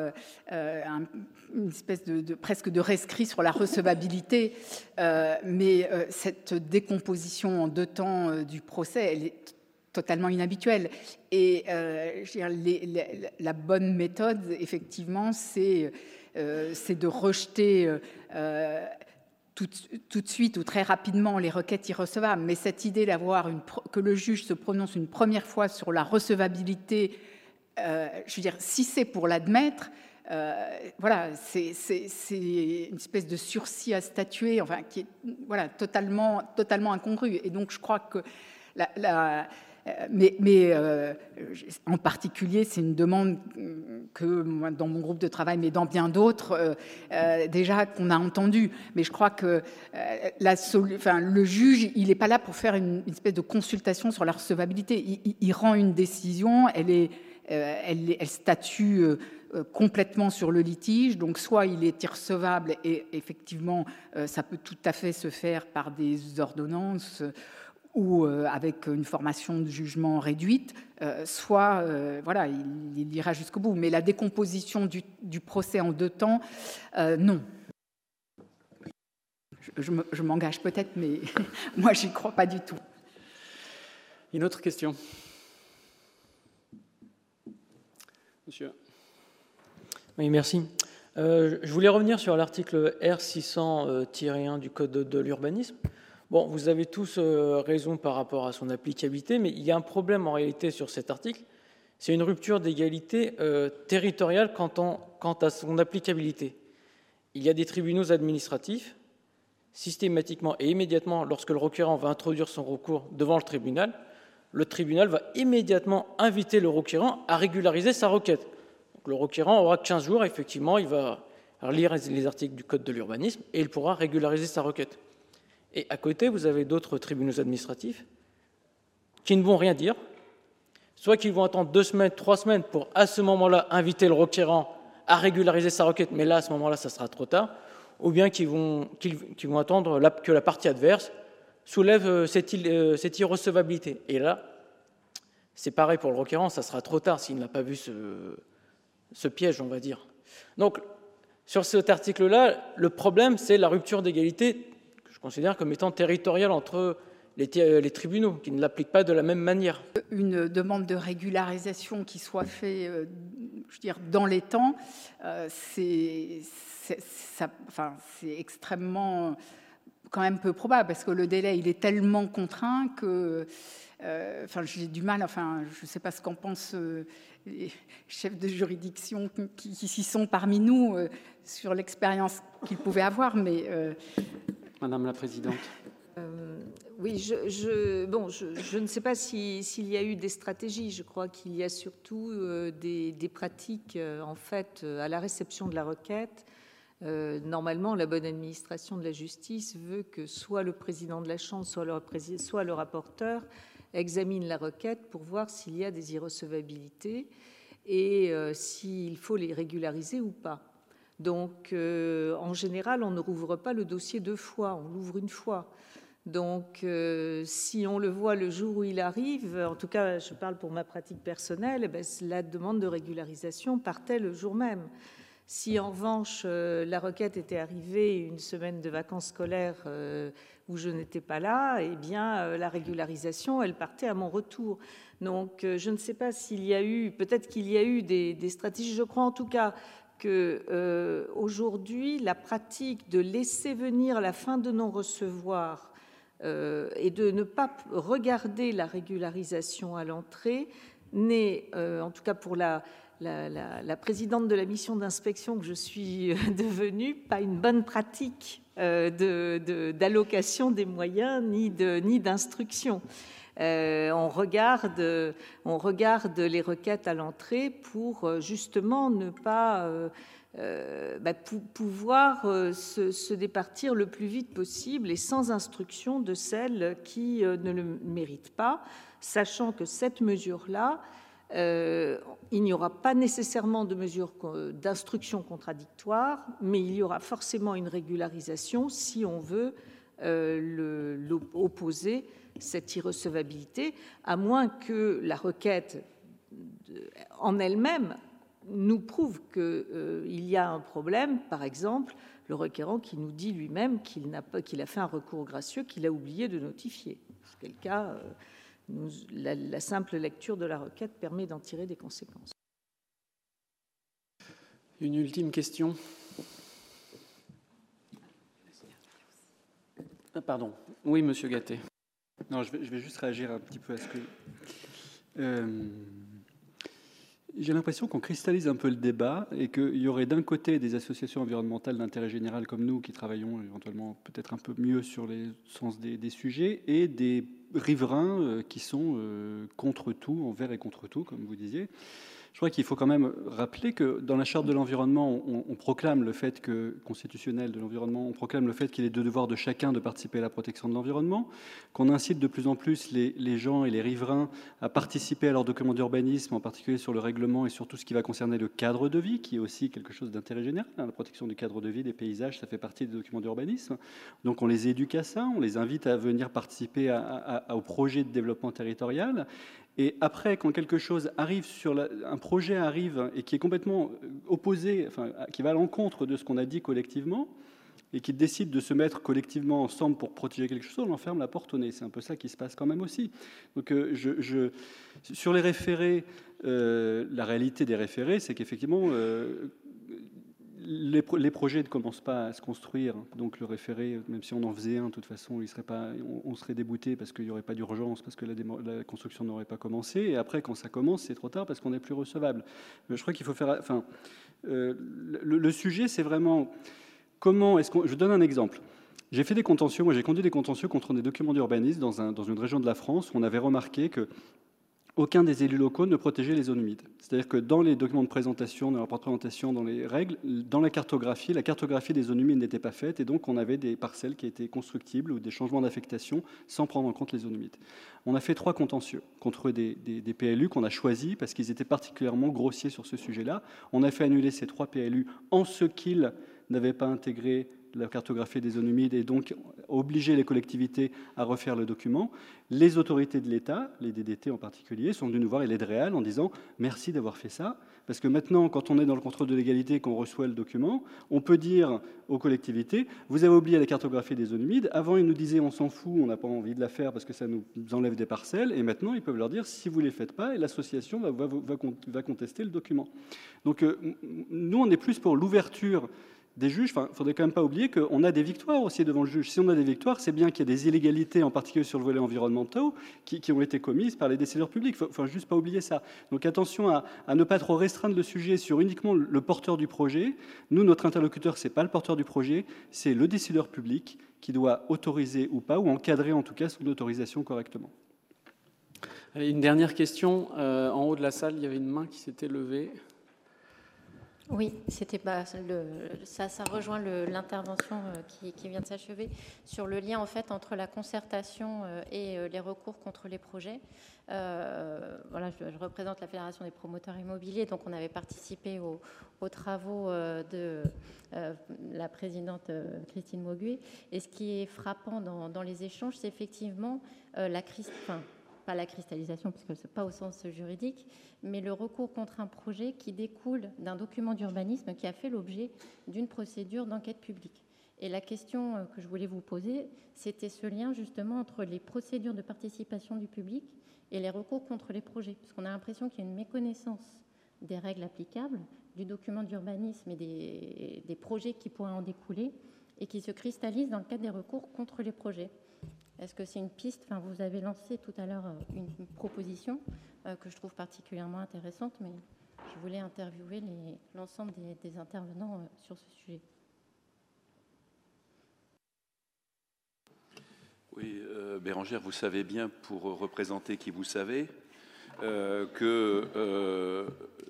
[0.50, 4.54] une espèce de, presque de rescrit sur la recevabilité,
[4.98, 9.54] mais cette décomposition en deux temps du procès, elle est
[9.92, 10.90] totalement inhabituel.
[11.30, 12.24] Et euh,
[13.40, 15.92] la bonne méthode, effectivement, c'est
[16.36, 17.92] euh, de rejeter
[18.34, 18.86] euh,
[19.54, 22.42] tout, de suite ou très rapidement les requêtes irrecevables.
[22.42, 23.50] Mais cette idée d'avoir
[23.92, 27.18] que le juge se prononce une première fois sur la recevabilité,
[27.76, 29.90] je veux dire, si c'est pour l'admettre,
[30.98, 31.72] voilà, c'est
[32.30, 35.06] une espèce de sursis à statuer, enfin, qui est
[35.46, 37.38] voilà, totalement, totalement incongru.
[37.44, 38.18] Et donc, je crois que
[38.74, 39.48] la, la
[39.86, 41.12] euh, mais, euh,
[41.86, 43.38] en particulier, c'est une demande
[44.14, 46.76] que dans mon groupe de travail, mais dans bien d'autres,
[47.12, 48.70] euh, déjà qu'on a entendu.
[48.94, 49.62] Mais je crois que
[50.40, 55.20] le juge, il n'est pas là pour faire une, espèce de consultation sur la recevabilité.
[55.40, 57.10] Il, rend une décision, elle, est,
[57.48, 59.04] elle statue
[59.72, 61.18] complètement sur le litige.
[61.18, 63.84] Donc, soit il est irrecevable et effectivement,
[64.26, 67.22] ça peut tout à fait se faire par des ordonnances
[67.94, 73.60] ou euh, avec une formation de jugement réduite, euh, soit euh, voilà, il, ira jusqu'au
[73.60, 73.74] bout.
[73.74, 76.40] Mais la décomposition du, procès en deux temps,
[77.18, 77.42] non.
[79.76, 81.20] Je, m'engage peut-être, mais
[81.76, 82.78] moi, j'y crois pas du tout.
[84.32, 84.94] Une autre question
[88.46, 88.72] Monsieur.
[90.18, 90.62] Oui, merci.
[91.16, 95.76] je voulais revenir sur l'article R600-1 du Code de l'urbanisme.
[96.32, 99.76] Bon, vous avez tous euh, raison par rapport à son applicabilité, mais il y a
[99.76, 101.42] un problème en réalité sur cet article.
[101.98, 106.56] C'est une rupture d'égalité euh, territoriale quant, à son applicabilité.
[107.34, 108.96] Il y a des tribunaux administratifs,
[109.74, 113.92] systématiquement et immédiatement, lorsque le requérant va introduire son recours devant le tribunal,
[114.52, 118.46] le tribunal va immédiatement inviter le requérant à régulariser sa requête.
[119.04, 121.26] le requérant aura 15 jours, effectivement, il va
[121.70, 124.98] lire les articles du Code de l'urbanisme et il pourra régulariser sa requête.
[125.74, 128.04] Et à côté, vous avez d'autres tribunaux administratifs
[129.24, 129.94] qui ne vont rien dire,
[130.96, 134.76] soit qu'ils vont attendre deux semaines, trois semaines pour, à ce moment-là, inviter le requérant
[135.06, 137.50] à régulariser sa requête, mais là, à ce moment-là, ça sera trop tard,
[138.00, 138.88] ou bien qu'ils vont,
[139.58, 141.12] attendre que la partie adverse
[141.64, 144.00] soulève euh, euh, cette, irrecevabilité.
[144.08, 144.42] Et là,
[145.54, 149.60] c'est pareil pour le requérant, ça sera trop tard s'il n'a pas vu ce piège,
[149.60, 150.06] on va dire.
[150.56, 150.78] Donc,
[151.46, 154.71] sur cet article-là, le problème, c'est la rupture d'égalité
[155.22, 156.98] considère comme étant territorial entre
[157.36, 159.82] les, tribunaux, qui ne l'appliquent pas de la même manière.
[160.10, 163.06] Une demande de régularisation qui soit faite euh,
[164.10, 164.76] dans les temps,
[165.24, 166.42] euh, c'est
[168.22, 169.36] extrêmement
[170.10, 173.46] quand même peu probable parce que le délai il est tellement contraint que
[174.02, 176.76] euh, enfin, j'ai du mal, enfin, je ne sais pas ce qu'en pensent
[177.46, 177.72] les
[178.08, 180.96] chefs de juridiction qui, qui sont parmi nous
[181.44, 183.64] sur l'expérience qu'ils pouvaient avoir, mais
[184.82, 185.54] Madame la Présidente.
[186.18, 186.58] Euh,
[186.98, 190.90] oui, je, ne sais pas s'il y a eu des stratégies.
[190.90, 195.68] Je crois qu'il y a surtout euh, des, pratiques, euh, en fait, à la réception
[195.68, 196.44] de la requête.
[197.00, 201.64] normalement, la bonne administration de la justice veut que soit le président de la Chambre,
[201.64, 203.42] soit le, soit le rapporteur
[203.94, 207.28] examine la requête pour voir s'il y a des irrecevabilités
[207.86, 210.71] et s'il faut les régulariser ou pas.
[211.22, 215.28] Donc, euh, en général, on ne rouvre pas le dossier deux fois, on l'ouvre une
[215.28, 215.70] fois.
[216.26, 220.34] Donc, euh, si on le voit le jour où il arrive, en tout cas, je
[220.34, 224.88] parle pour ma pratique personnelle, eh ben, la demande de régularisation partait le jour même.
[225.46, 229.86] Si en revanche euh, la requête était arrivée une semaine de vacances scolaires
[230.68, 234.78] où je n'étais pas là, eh bien la régularisation, elle partait à mon retour.
[235.20, 238.34] Donc je ne sais pas s'il y a eu, peut-être qu'il y a eu des,
[238.34, 238.94] des, stratégies.
[238.94, 239.74] Je crois en tout cas
[240.22, 245.90] que euh, aujourd'hui, la pratique de laisser venir la fin de non-recevoir
[246.44, 250.68] euh, et de ne pas regarder la régularisation à l'entrée
[251.12, 252.84] n'est, euh, en tout cas pour la,
[253.20, 260.70] la, présidente de la mission d'inspection que je suis devenue, pas une bonne pratique d'allocation
[260.70, 263.02] des moyens ni d'instruction.
[263.58, 265.34] On, regarde,
[265.64, 265.78] on
[266.36, 270.10] les requêtes à l'entrée pour justement ne pas
[270.58, 276.98] euh, bah, pouvoir euh, se, départir le plus vite possible et sans instruction de celles
[277.04, 278.84] qui euh, ne le méritent pas,
[279.20, 281.00] sachant que cette mesure-là,
[281.54, 284.32] il n'y aura pas nécessairement de mesure
[284.72, 289.74] d'instruction contradictoire, mais il y aura forcément une régularisation si on veut
[291.52, 292.24] opposer
[292.58, 296.04] cette irrecevabilité, à moins que la requête
[297.38, 298.16] en elle-même
[298.68, 302.14] nous prouve qu'il euh, y a un problème, par exemple,
[302.48, 306.06] le requérant qui nous dit lui-même qu'il a, qu'il a fait un recours gracieux qu'il
[306.06, 307.18] a oublié de notifier.
[307.44, 312.52] Ce quel cas, euh, la, simple lecture de la requête permet d'en tirer des conséquences.
[315.00, 315.96] Une ultime question.
[320.34, 320.72] Ah, pardon.
[321.04, 321.78] Oui, monsieur Gatté.
[322.52, 324.18] Non, je vais, juste réagir un petit peu à ce que.
[325.38, 325.88] Euh,
[327.58, 330.94] j'ai l'impression qu'on cristallise un peu le débat et qu'il y aurait d'un côté des
[330.94, 335.46] associations environnementales d'intérêt général comme nous qui travaillons éventuellement peut-être un peu mieux sur les
[335.64, 340.78] sens des, des sujets et des riverains euh, qui sont euh, contre tout, envers et
[340.78, 341.88] contre tout, comme vous disiez.
[342.52, 346.22] Je crois qu'il faut quand même rappeler que dans la charte de l'environnement, on, proclame
[346.22, 349.56] le fait que constitutionnel de l'environnement, on proclame le fait qu'il est de devoir de
[349.56, 351.48] chacun de participer à la protection de l'environnement,
[351.94, 354.50] qu'on incite de plus en plus les, gens et les riverains
[354.82, 358.04] à participer à leurs documents d'urbanisme, en particulier sur le règlement et sur tout ce
[358.04, 360.90] qui va concerner le cadre de vie, qui est aussi quelque chose d'intérêt général.
[360.98, 363.96] Hein, la protection du cadre de vie, des paysages, ça fait partie des documents d'urbanisme.
[364.44, 367.22] Donc on les éduque à ça, on les invite à venir participer à,
[367.66, 369.46] à, au projet de développement territorial.
[369.98, 371.94] Et après, quand quelque chose arrive sur
[372.24, 374.10] un projet arrive et qui est complètement
[374.46, 377.46] opposé, enfin, qui va à l'encontre de ce qu'on a dit collectivement,
[378.14, 381.48] et qui décide de se mettre collectivement ensemble pour protéger quelque chose, on enferme la
[381.48, 381.92] porte au nez.
[381.92, 383.30] C'est un peu ça qui se passe quand même aussi.
[383.74, 384.70] Donc, euh,
[385.32, 386.24] sur les référés,
[386.64, 389.72] euh, la réalité des référés, c'est qu'effectivement, euh,
[390.84, 394.72] les, projets ne commencent pas à se construire, donc le référé, même si on en
[394.74, 395.62] faisait un, de toute façon,
[396.44, 399.76] on, serait débouté parce qu'il n'y aurait pas d'urgence, parce que la, construction n'aurait pas
[399.76, 400.20] commencé.
[400.20, 402.64] Et après, quand ça commence, c'est trop tard parce qu'on n'est plus recevable.
[403.10, 403.76] je crois qu'il faut faire.
[403.78, 404.04] Enfin,
[404.66, 404.94] euh,
[405.42, 406.70] le, sujet, c'est vraiment
[407.38, 408.06] comment est-ce qu'on.
[408.06, 408.80] Je donne un exemple.
[409.30, 412.58] J'ai fait des contentieux, moi j'ai conduit des contentieux contre des documents d'urbanisme dans une
[412.58, 414.28] région de la France où on avait remarqué que
[415.16, 417.02] aucun des élus locaux ne protégeait les zones humides.
[417.18, 420.38] C'est-à-dire que dans les documents de présentation, dans les rapports de présentation, dans les règles,
[420.42, 423.76] dans la cartographie, la cartographie des zones humides n'était pas faite et donc on avait
[423.76, 427.54] des parcelles qui étaient constructibles ou des changements d'affectation sans prendre en compte les zones
[427.54, 427.76] humides.
[428.24, 431.84] On a fait trois contentieux contre des, des PLU qu'on a choisis parce qu'ils étaient
[431.84, 433.62] particulièrement grossiers sur ce sujet-là.
[433.92, 436.32] On a fait annuler ces trois PLU en ce qu'ils
[436.70, 439.54] n'avaient pas intégré la cartographie des zones humides et donc
[439.88, 442.30] obliger les collectivités à refaire le document.
[442.70, 446.22] Les autorités de l'État, les DDT en particulier, sont venues nous voir et réelle en
[446.22, 447.78] disant merci d'avoir fait ça.
[448.06, 450.54] Parce que maintenant, quand on est dans le contrôle de légalité et qu'on reçoit le
[450.54, 454.90] document, on peut dire aux collectivités vous avez oublié la cartographie des zones humides.
[454.92, 457.24] Avant, ils nous disaient on s'en fout, on n'a pas envie de la faire parce
[457.24, 458.72] que ça nous enlève des parcelles.
[458.72, 462.64] Et maintenant, ils peuvent leur dire si vous ne les faites pas, l'association va, contester
[462.64, 463.06] le document.
[463.64, 463.98] Donc, euh,
[464.50, 466.08] nous, on est plus pour l'ouverture
[466.56, 469.22] des juges, il ne faudrait quand même pas oublier qu'on a des victoires aussi devant
[469.22, 469.50] le juge.
[469.50, 471.98] Si on a des victoires, c'est bien qu'il y a des illégalités, en particulier sur
[471.98, 472.90] le volet environnemental,
[473.24, 474.96] qui, ont été commises par les décideurs publics.
[475.00, 476.02] Il ne faut, juste pas oublier ça.
[476.30, 477.04] Donc attention à,
[477.34, 480.34] ne pas trop restreindre le sujet sur uniquement le porteur du projet.
[480.70, 484.52] Nous, notre interlocuteur, ce n'est pas le porteur du projet, c'est le décideur public qui
[484.52, 487.90] doit autoriser ou pas, ou encadrer en tout cas son autorisation correctement.
[489.36, 490.48] une dernière question.
[490.58, 492.90] Euh, en haut de la salle, il y avait une main qui s'était levée.
[494.52, 495.18] Oui, c'était
[495.66, 495.86] le,
[496.24, 499.30] ça, ça rejoint l'intervention euh, qui, vient de s'achever
[499.64, 503.38] sur le lien en fait entre la concertation euh, et euh, les recours contre les
[503.38, 503.80] projets.
[504.28, 509.00] voilà, je, représente la Fédération des promoteurs immobiliers, donc on avait participé aux,
[509.48, 510.82] travaux de
[511.90, 512.70] la présidente
[513.08, 513.80] Christine Mauguet.
[514.12, 517.00] Et ce qui est frappant dans, les échanges, c'est effectivement
[517.34, 517.90] la crise.
[518.02, 518.20] Enfin,
[518.62, 521.06] pas la cristallisation, parce que ce n'est pas au sens juridique,
[521.42, 525.70] mais le recours contre un projet qui découle d'un document d'urbanisme qui a fait l'objet
[526.08, 527.64] d'une procédure d'enquête publique.
[527.98, 531.78] Et la question euh, que je voulais vous poser, c'était ce lien justement entre les
[531.78, 533.64] procédures de participation du public
[534.10, 537.20] et les recours contre les projets, parce qu'on a l'impression qu'il y a une méconnaissance
[537.60, 538.60] des règles applicables,
[538.96, 542.52] du document d'urbanisme et des, des projets qui pourraient en découler,
[542.98, 545.50] et qui se cristallisent dans le cadre des recours contre les projets.
[546.22, 547.02] Est-ce que c'est une piste?
[547.06, 549.80] Enfin, Vous avez lancé tout à l'heure euh, une, proposition
[550.24, 552.12] euh, que je trouve particulièrement intéressante, mais
[552.72, 553.60] je voulais interviewer
[554.14, 554.52] l'ensemble
[554.84, 556.40] des, intervenants sur ce sujet.
[560.96, 561.20] Oui,
[561.60, 564.46] Bérangère, vous savez bien, pour représenter qui vous savez,
[565.20, 567.06] que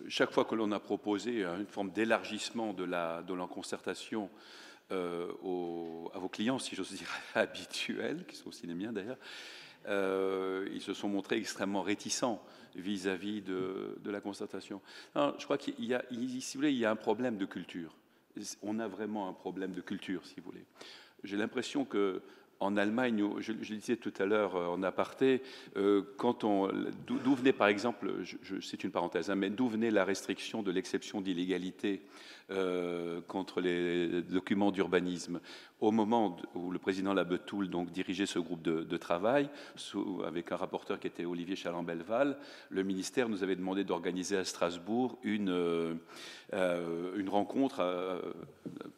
[0.08, 4.30] chaque fois que l'on a proposé une forme d'élargissement de la, de la concertation
[4.90, 5.28] euh,
[6.14, 9.18] à vos clients, si j'ose dire, habituels, qui sont aussi les miens d'ailleurs,
[9.86, 12.42] euh, ils se sont montrés extrêmement réticents
[12.74, 14.80] vis-à-vis de, la constatation.
[15.14, 17.94] je crois qu'il y si y a un problème de culture.
[18.62, 20.64] On a vraiment un problème de culture, si vous voulez.
[21.22, 22.22] J'ai l'impression que
[22.62, 25.42] en Allemagne, je, le disais tout à l'heure euh, en aparté,
[25.76, 26.02] euh,
[27.06, 28.12] d'où venait par exemple,
[28.60, 32.02] c'est une parenthèse, hein, mais d'où venait la restriction de l'exception d'illégalité
[32.50, 35.40] euh, contre les documents d'urbanisme?
[35.80, 39.48] Au moment où le président Labetoul donc dirigeait ce groupe de, travail
[40.24, 42.38] avec un rapporteur qui était Olivier Chaland-Belval,
[42.70, 45.98] le ministère nous avait demandé d'organiser à Strasbourg une
[47.28, 48.22] rencontre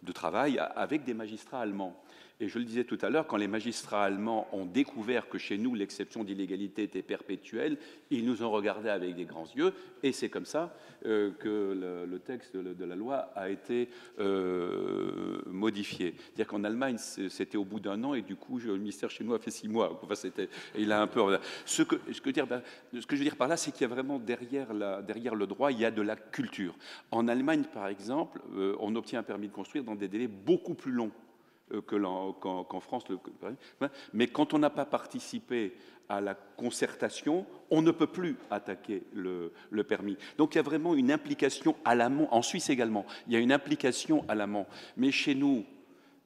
[0.03, 1.97] de travail avec des magistrats allemands.
[2.41, 5.57] Et je le disais tout à l'heure, quand les magistrats allemands ont découvert que chez
[5.57, 7.79] nous l'exception d'illégalité était perpétuelle,
[8.11, 12.19] ils nous ont regardés avec des grands yeux, et c'est comme ça euh, que le,
[12.19, 13.89] texte de, la loi a été
[14.19, 16.15] euh, modifié.
[16.17, 19.35] C'est-à-dire qu'en Allemagne, c'était au bout d'un an, et du coup, le ministère chez nous
[19.35, 19.99] a fait six mois.
[20.03, 21.39] Enfin, c'était, il a un peu.
[21.65, 22.63] Ce que, ben,
[22.93, 25.71] ce que je veux dire par là, c'est qu'il y a vraiment derrière le droit,
[25.71, 26.75] il y a de la culture.
[27.13, 30.75] En Allemagne, par exemple, euh, on obtient un permis de construire dans des délais beaucoup
[30.75, 31.13] plus longs
[31.73, 33.05] euh, qu'en France.
[34.13, 35.73] Mais quand on n'a pas participé
[36.11, 39.51] à la concertation, on ne peut plus attaquer le,
[39.89, 40.19] permis.
[40.37, 43.39] Donc il y a vraiment une implication à l'amont, en Suisse également, il y a
[43.39, 44.67] une implication à l'amont.
[44.99, 45.65] Mais chez nous,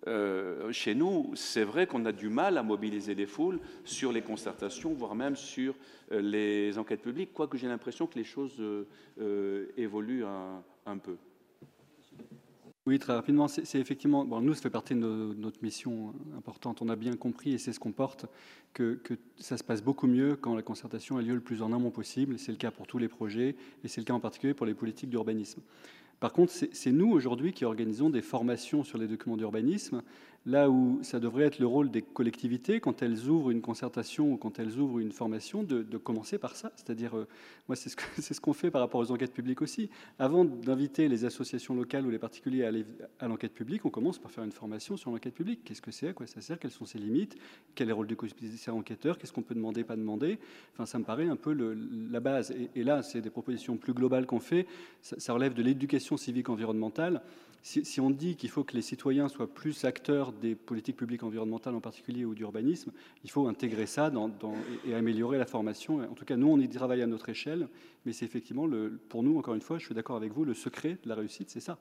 [0.09, 4.23] euh, chez nous, c'est vrai qu'on a du mal à mobiliser les foules sur les
[4.23, 5.77] concertations, voire même sur
[6.11, 8.61] euh, les enquêtes publiques, quoique j'ai l'impression que les choses
[9.77, 11.17] évoluent un peu.
[12.89, 13.49] Oui, très rapidement.
[13.49, 16.81] C'est effectivement, bon, nous, ça fait partie de notre mission importante.
[16.81, 18.25] On a bien compris, et c'est ce qu'on porte,
[18.73, 21.75] que, que, ça se passe beaucoup mieux quand la concertation a lieu le plus en
[21.75, 22.39] amont possible.
[22.39, 24.73] C'est le cas pour tous les projets, et c'est le cas en particulier pour les
[24.73, 25.61] politiques d'urbanisme.
[26.19, 30.03] Par contre, c'est nous aujourd'hui qui organisons des formations sur les documents d'urbanisme
[30.47, 34.37] là où ça devrait être le rôle des collectivités, quand elles ouvrent une concertation ou
[34.37, 36.73] quand elles ouvrent une formation, de, commencer par ça.
[36.77, 37.27] C'est-à-dire, euh,
[37.69, 39.91] moi, c'est ce qu'on fait par rapport aux enquêtes publiques aussi.
[40.19, 42.87] Avant d'inviter les associations locales ou les particuliers à aller
[43.19, 45.65] à l'enquête publique, on commence par faire une formation sur l'enquête publique.
[45.65, 47.37] Qu'est-ce que c'est À quoi ça sert Quelles sont ses limites
[47.75, 50.39] Quel est le rôle du commissaire enquêteur Qu'est-ce qu'on peut demander, pas demander
[50.73, 51.53] Enfin, ça me paraît un peu
[52.11, 52.55] la base.
[52.75, 54.67] Et, là, c'est des propositions plus globales qu'on fait.
[55.03, 57.23] ça relève de l'éducation civique environnementale
[57.63, 61.75] si, on dit qu'il faut que les citoyens soient plus acteurs des politiques publiques environnementales
[61.75, 62.93] en particulier ou d'urbanisme,
[63.25, 64.11] il faut intégrer ça
[64.87, 66.01] et, améliorer la formation.
[66.01, 67.69] En tout cas, nous, on y travaille à notre échelle,
[68.05, 70.55] mais c'est effectivement, le, pour nous, encore une fois, je suis d'accord avec vous, le
[70.55, 71.79] secret de la réussite, c'est ça.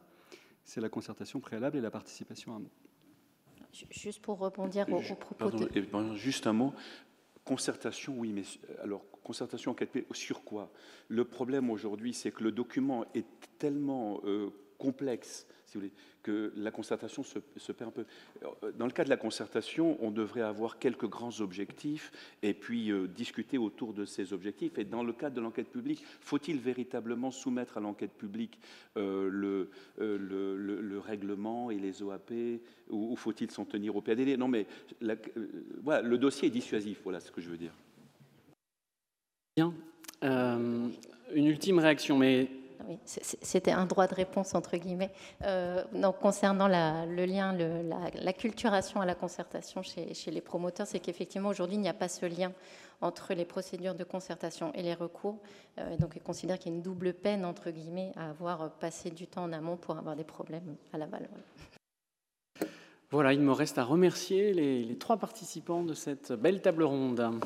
[0.63, 2.71] C'est la concertation préalable et la participation à un mot.
[3.91, 6.15] Juste pour rebondir au, propos de...
[6.15, 6.73] Juste un mot.
[7.45, 8.43] Concertation, oui, mais
[8.83, 9.75] alors concertation
[10.11, 10.71] sur quoi?
[11.07, 13.25] Le problème aujourd'hui, c'est que le document est
[13.57, 15.91] tellement euh, complexe si vous voulez,
[16.23, 18.05] que la concertation se, perd un peu.
[18.77, 23.07] Dans le cas de la concertation, on devrait avoir quelques grands objectifs et puis euh,
[23.07, 24.77] discuter autour de ces objectifs.
[24.77, 28.59] Et dans le cadre de l'enquête publique, faut-il véritablement soumettre à l'enquête publique
[28.97, 32.31] euh, le, euh, le, le, règlement et les OAP
[32.89, 34.65] ou, faut-il s'en tenir au PADD Non, mais
[35.01, 37.73] le dossier est dissuasif, voilà ce que je veux dire.
[39.55, 39.73] Bien.
[40.21, 42.49] une ultime réaction, mais
[43.05, 45.11] c'était un droit de réponse entre guillemets.
[45.43, 45.83] Euh,
[46.21, 51.81] concernant le lien, la, culturation à la concertation chez, les promoteurs, c'est qu'effectivement aujourd'hui il
[51.81, 52.51] n'y a pas ce lien
[53.01, 55.37] entre les procédures de concertation et les recours.
[55.77, 59.11] Euh, donc ils considèrent qu'il y a une double peine entre guillemets à avoir passé
[59.11, 61.29] du temps en amont pour avoir des problèmes à l'aval.
[63.11, 63.33] Voilà.
[63.33, 67.39] il me reste à remercier les trois participants de cette belle table ronde.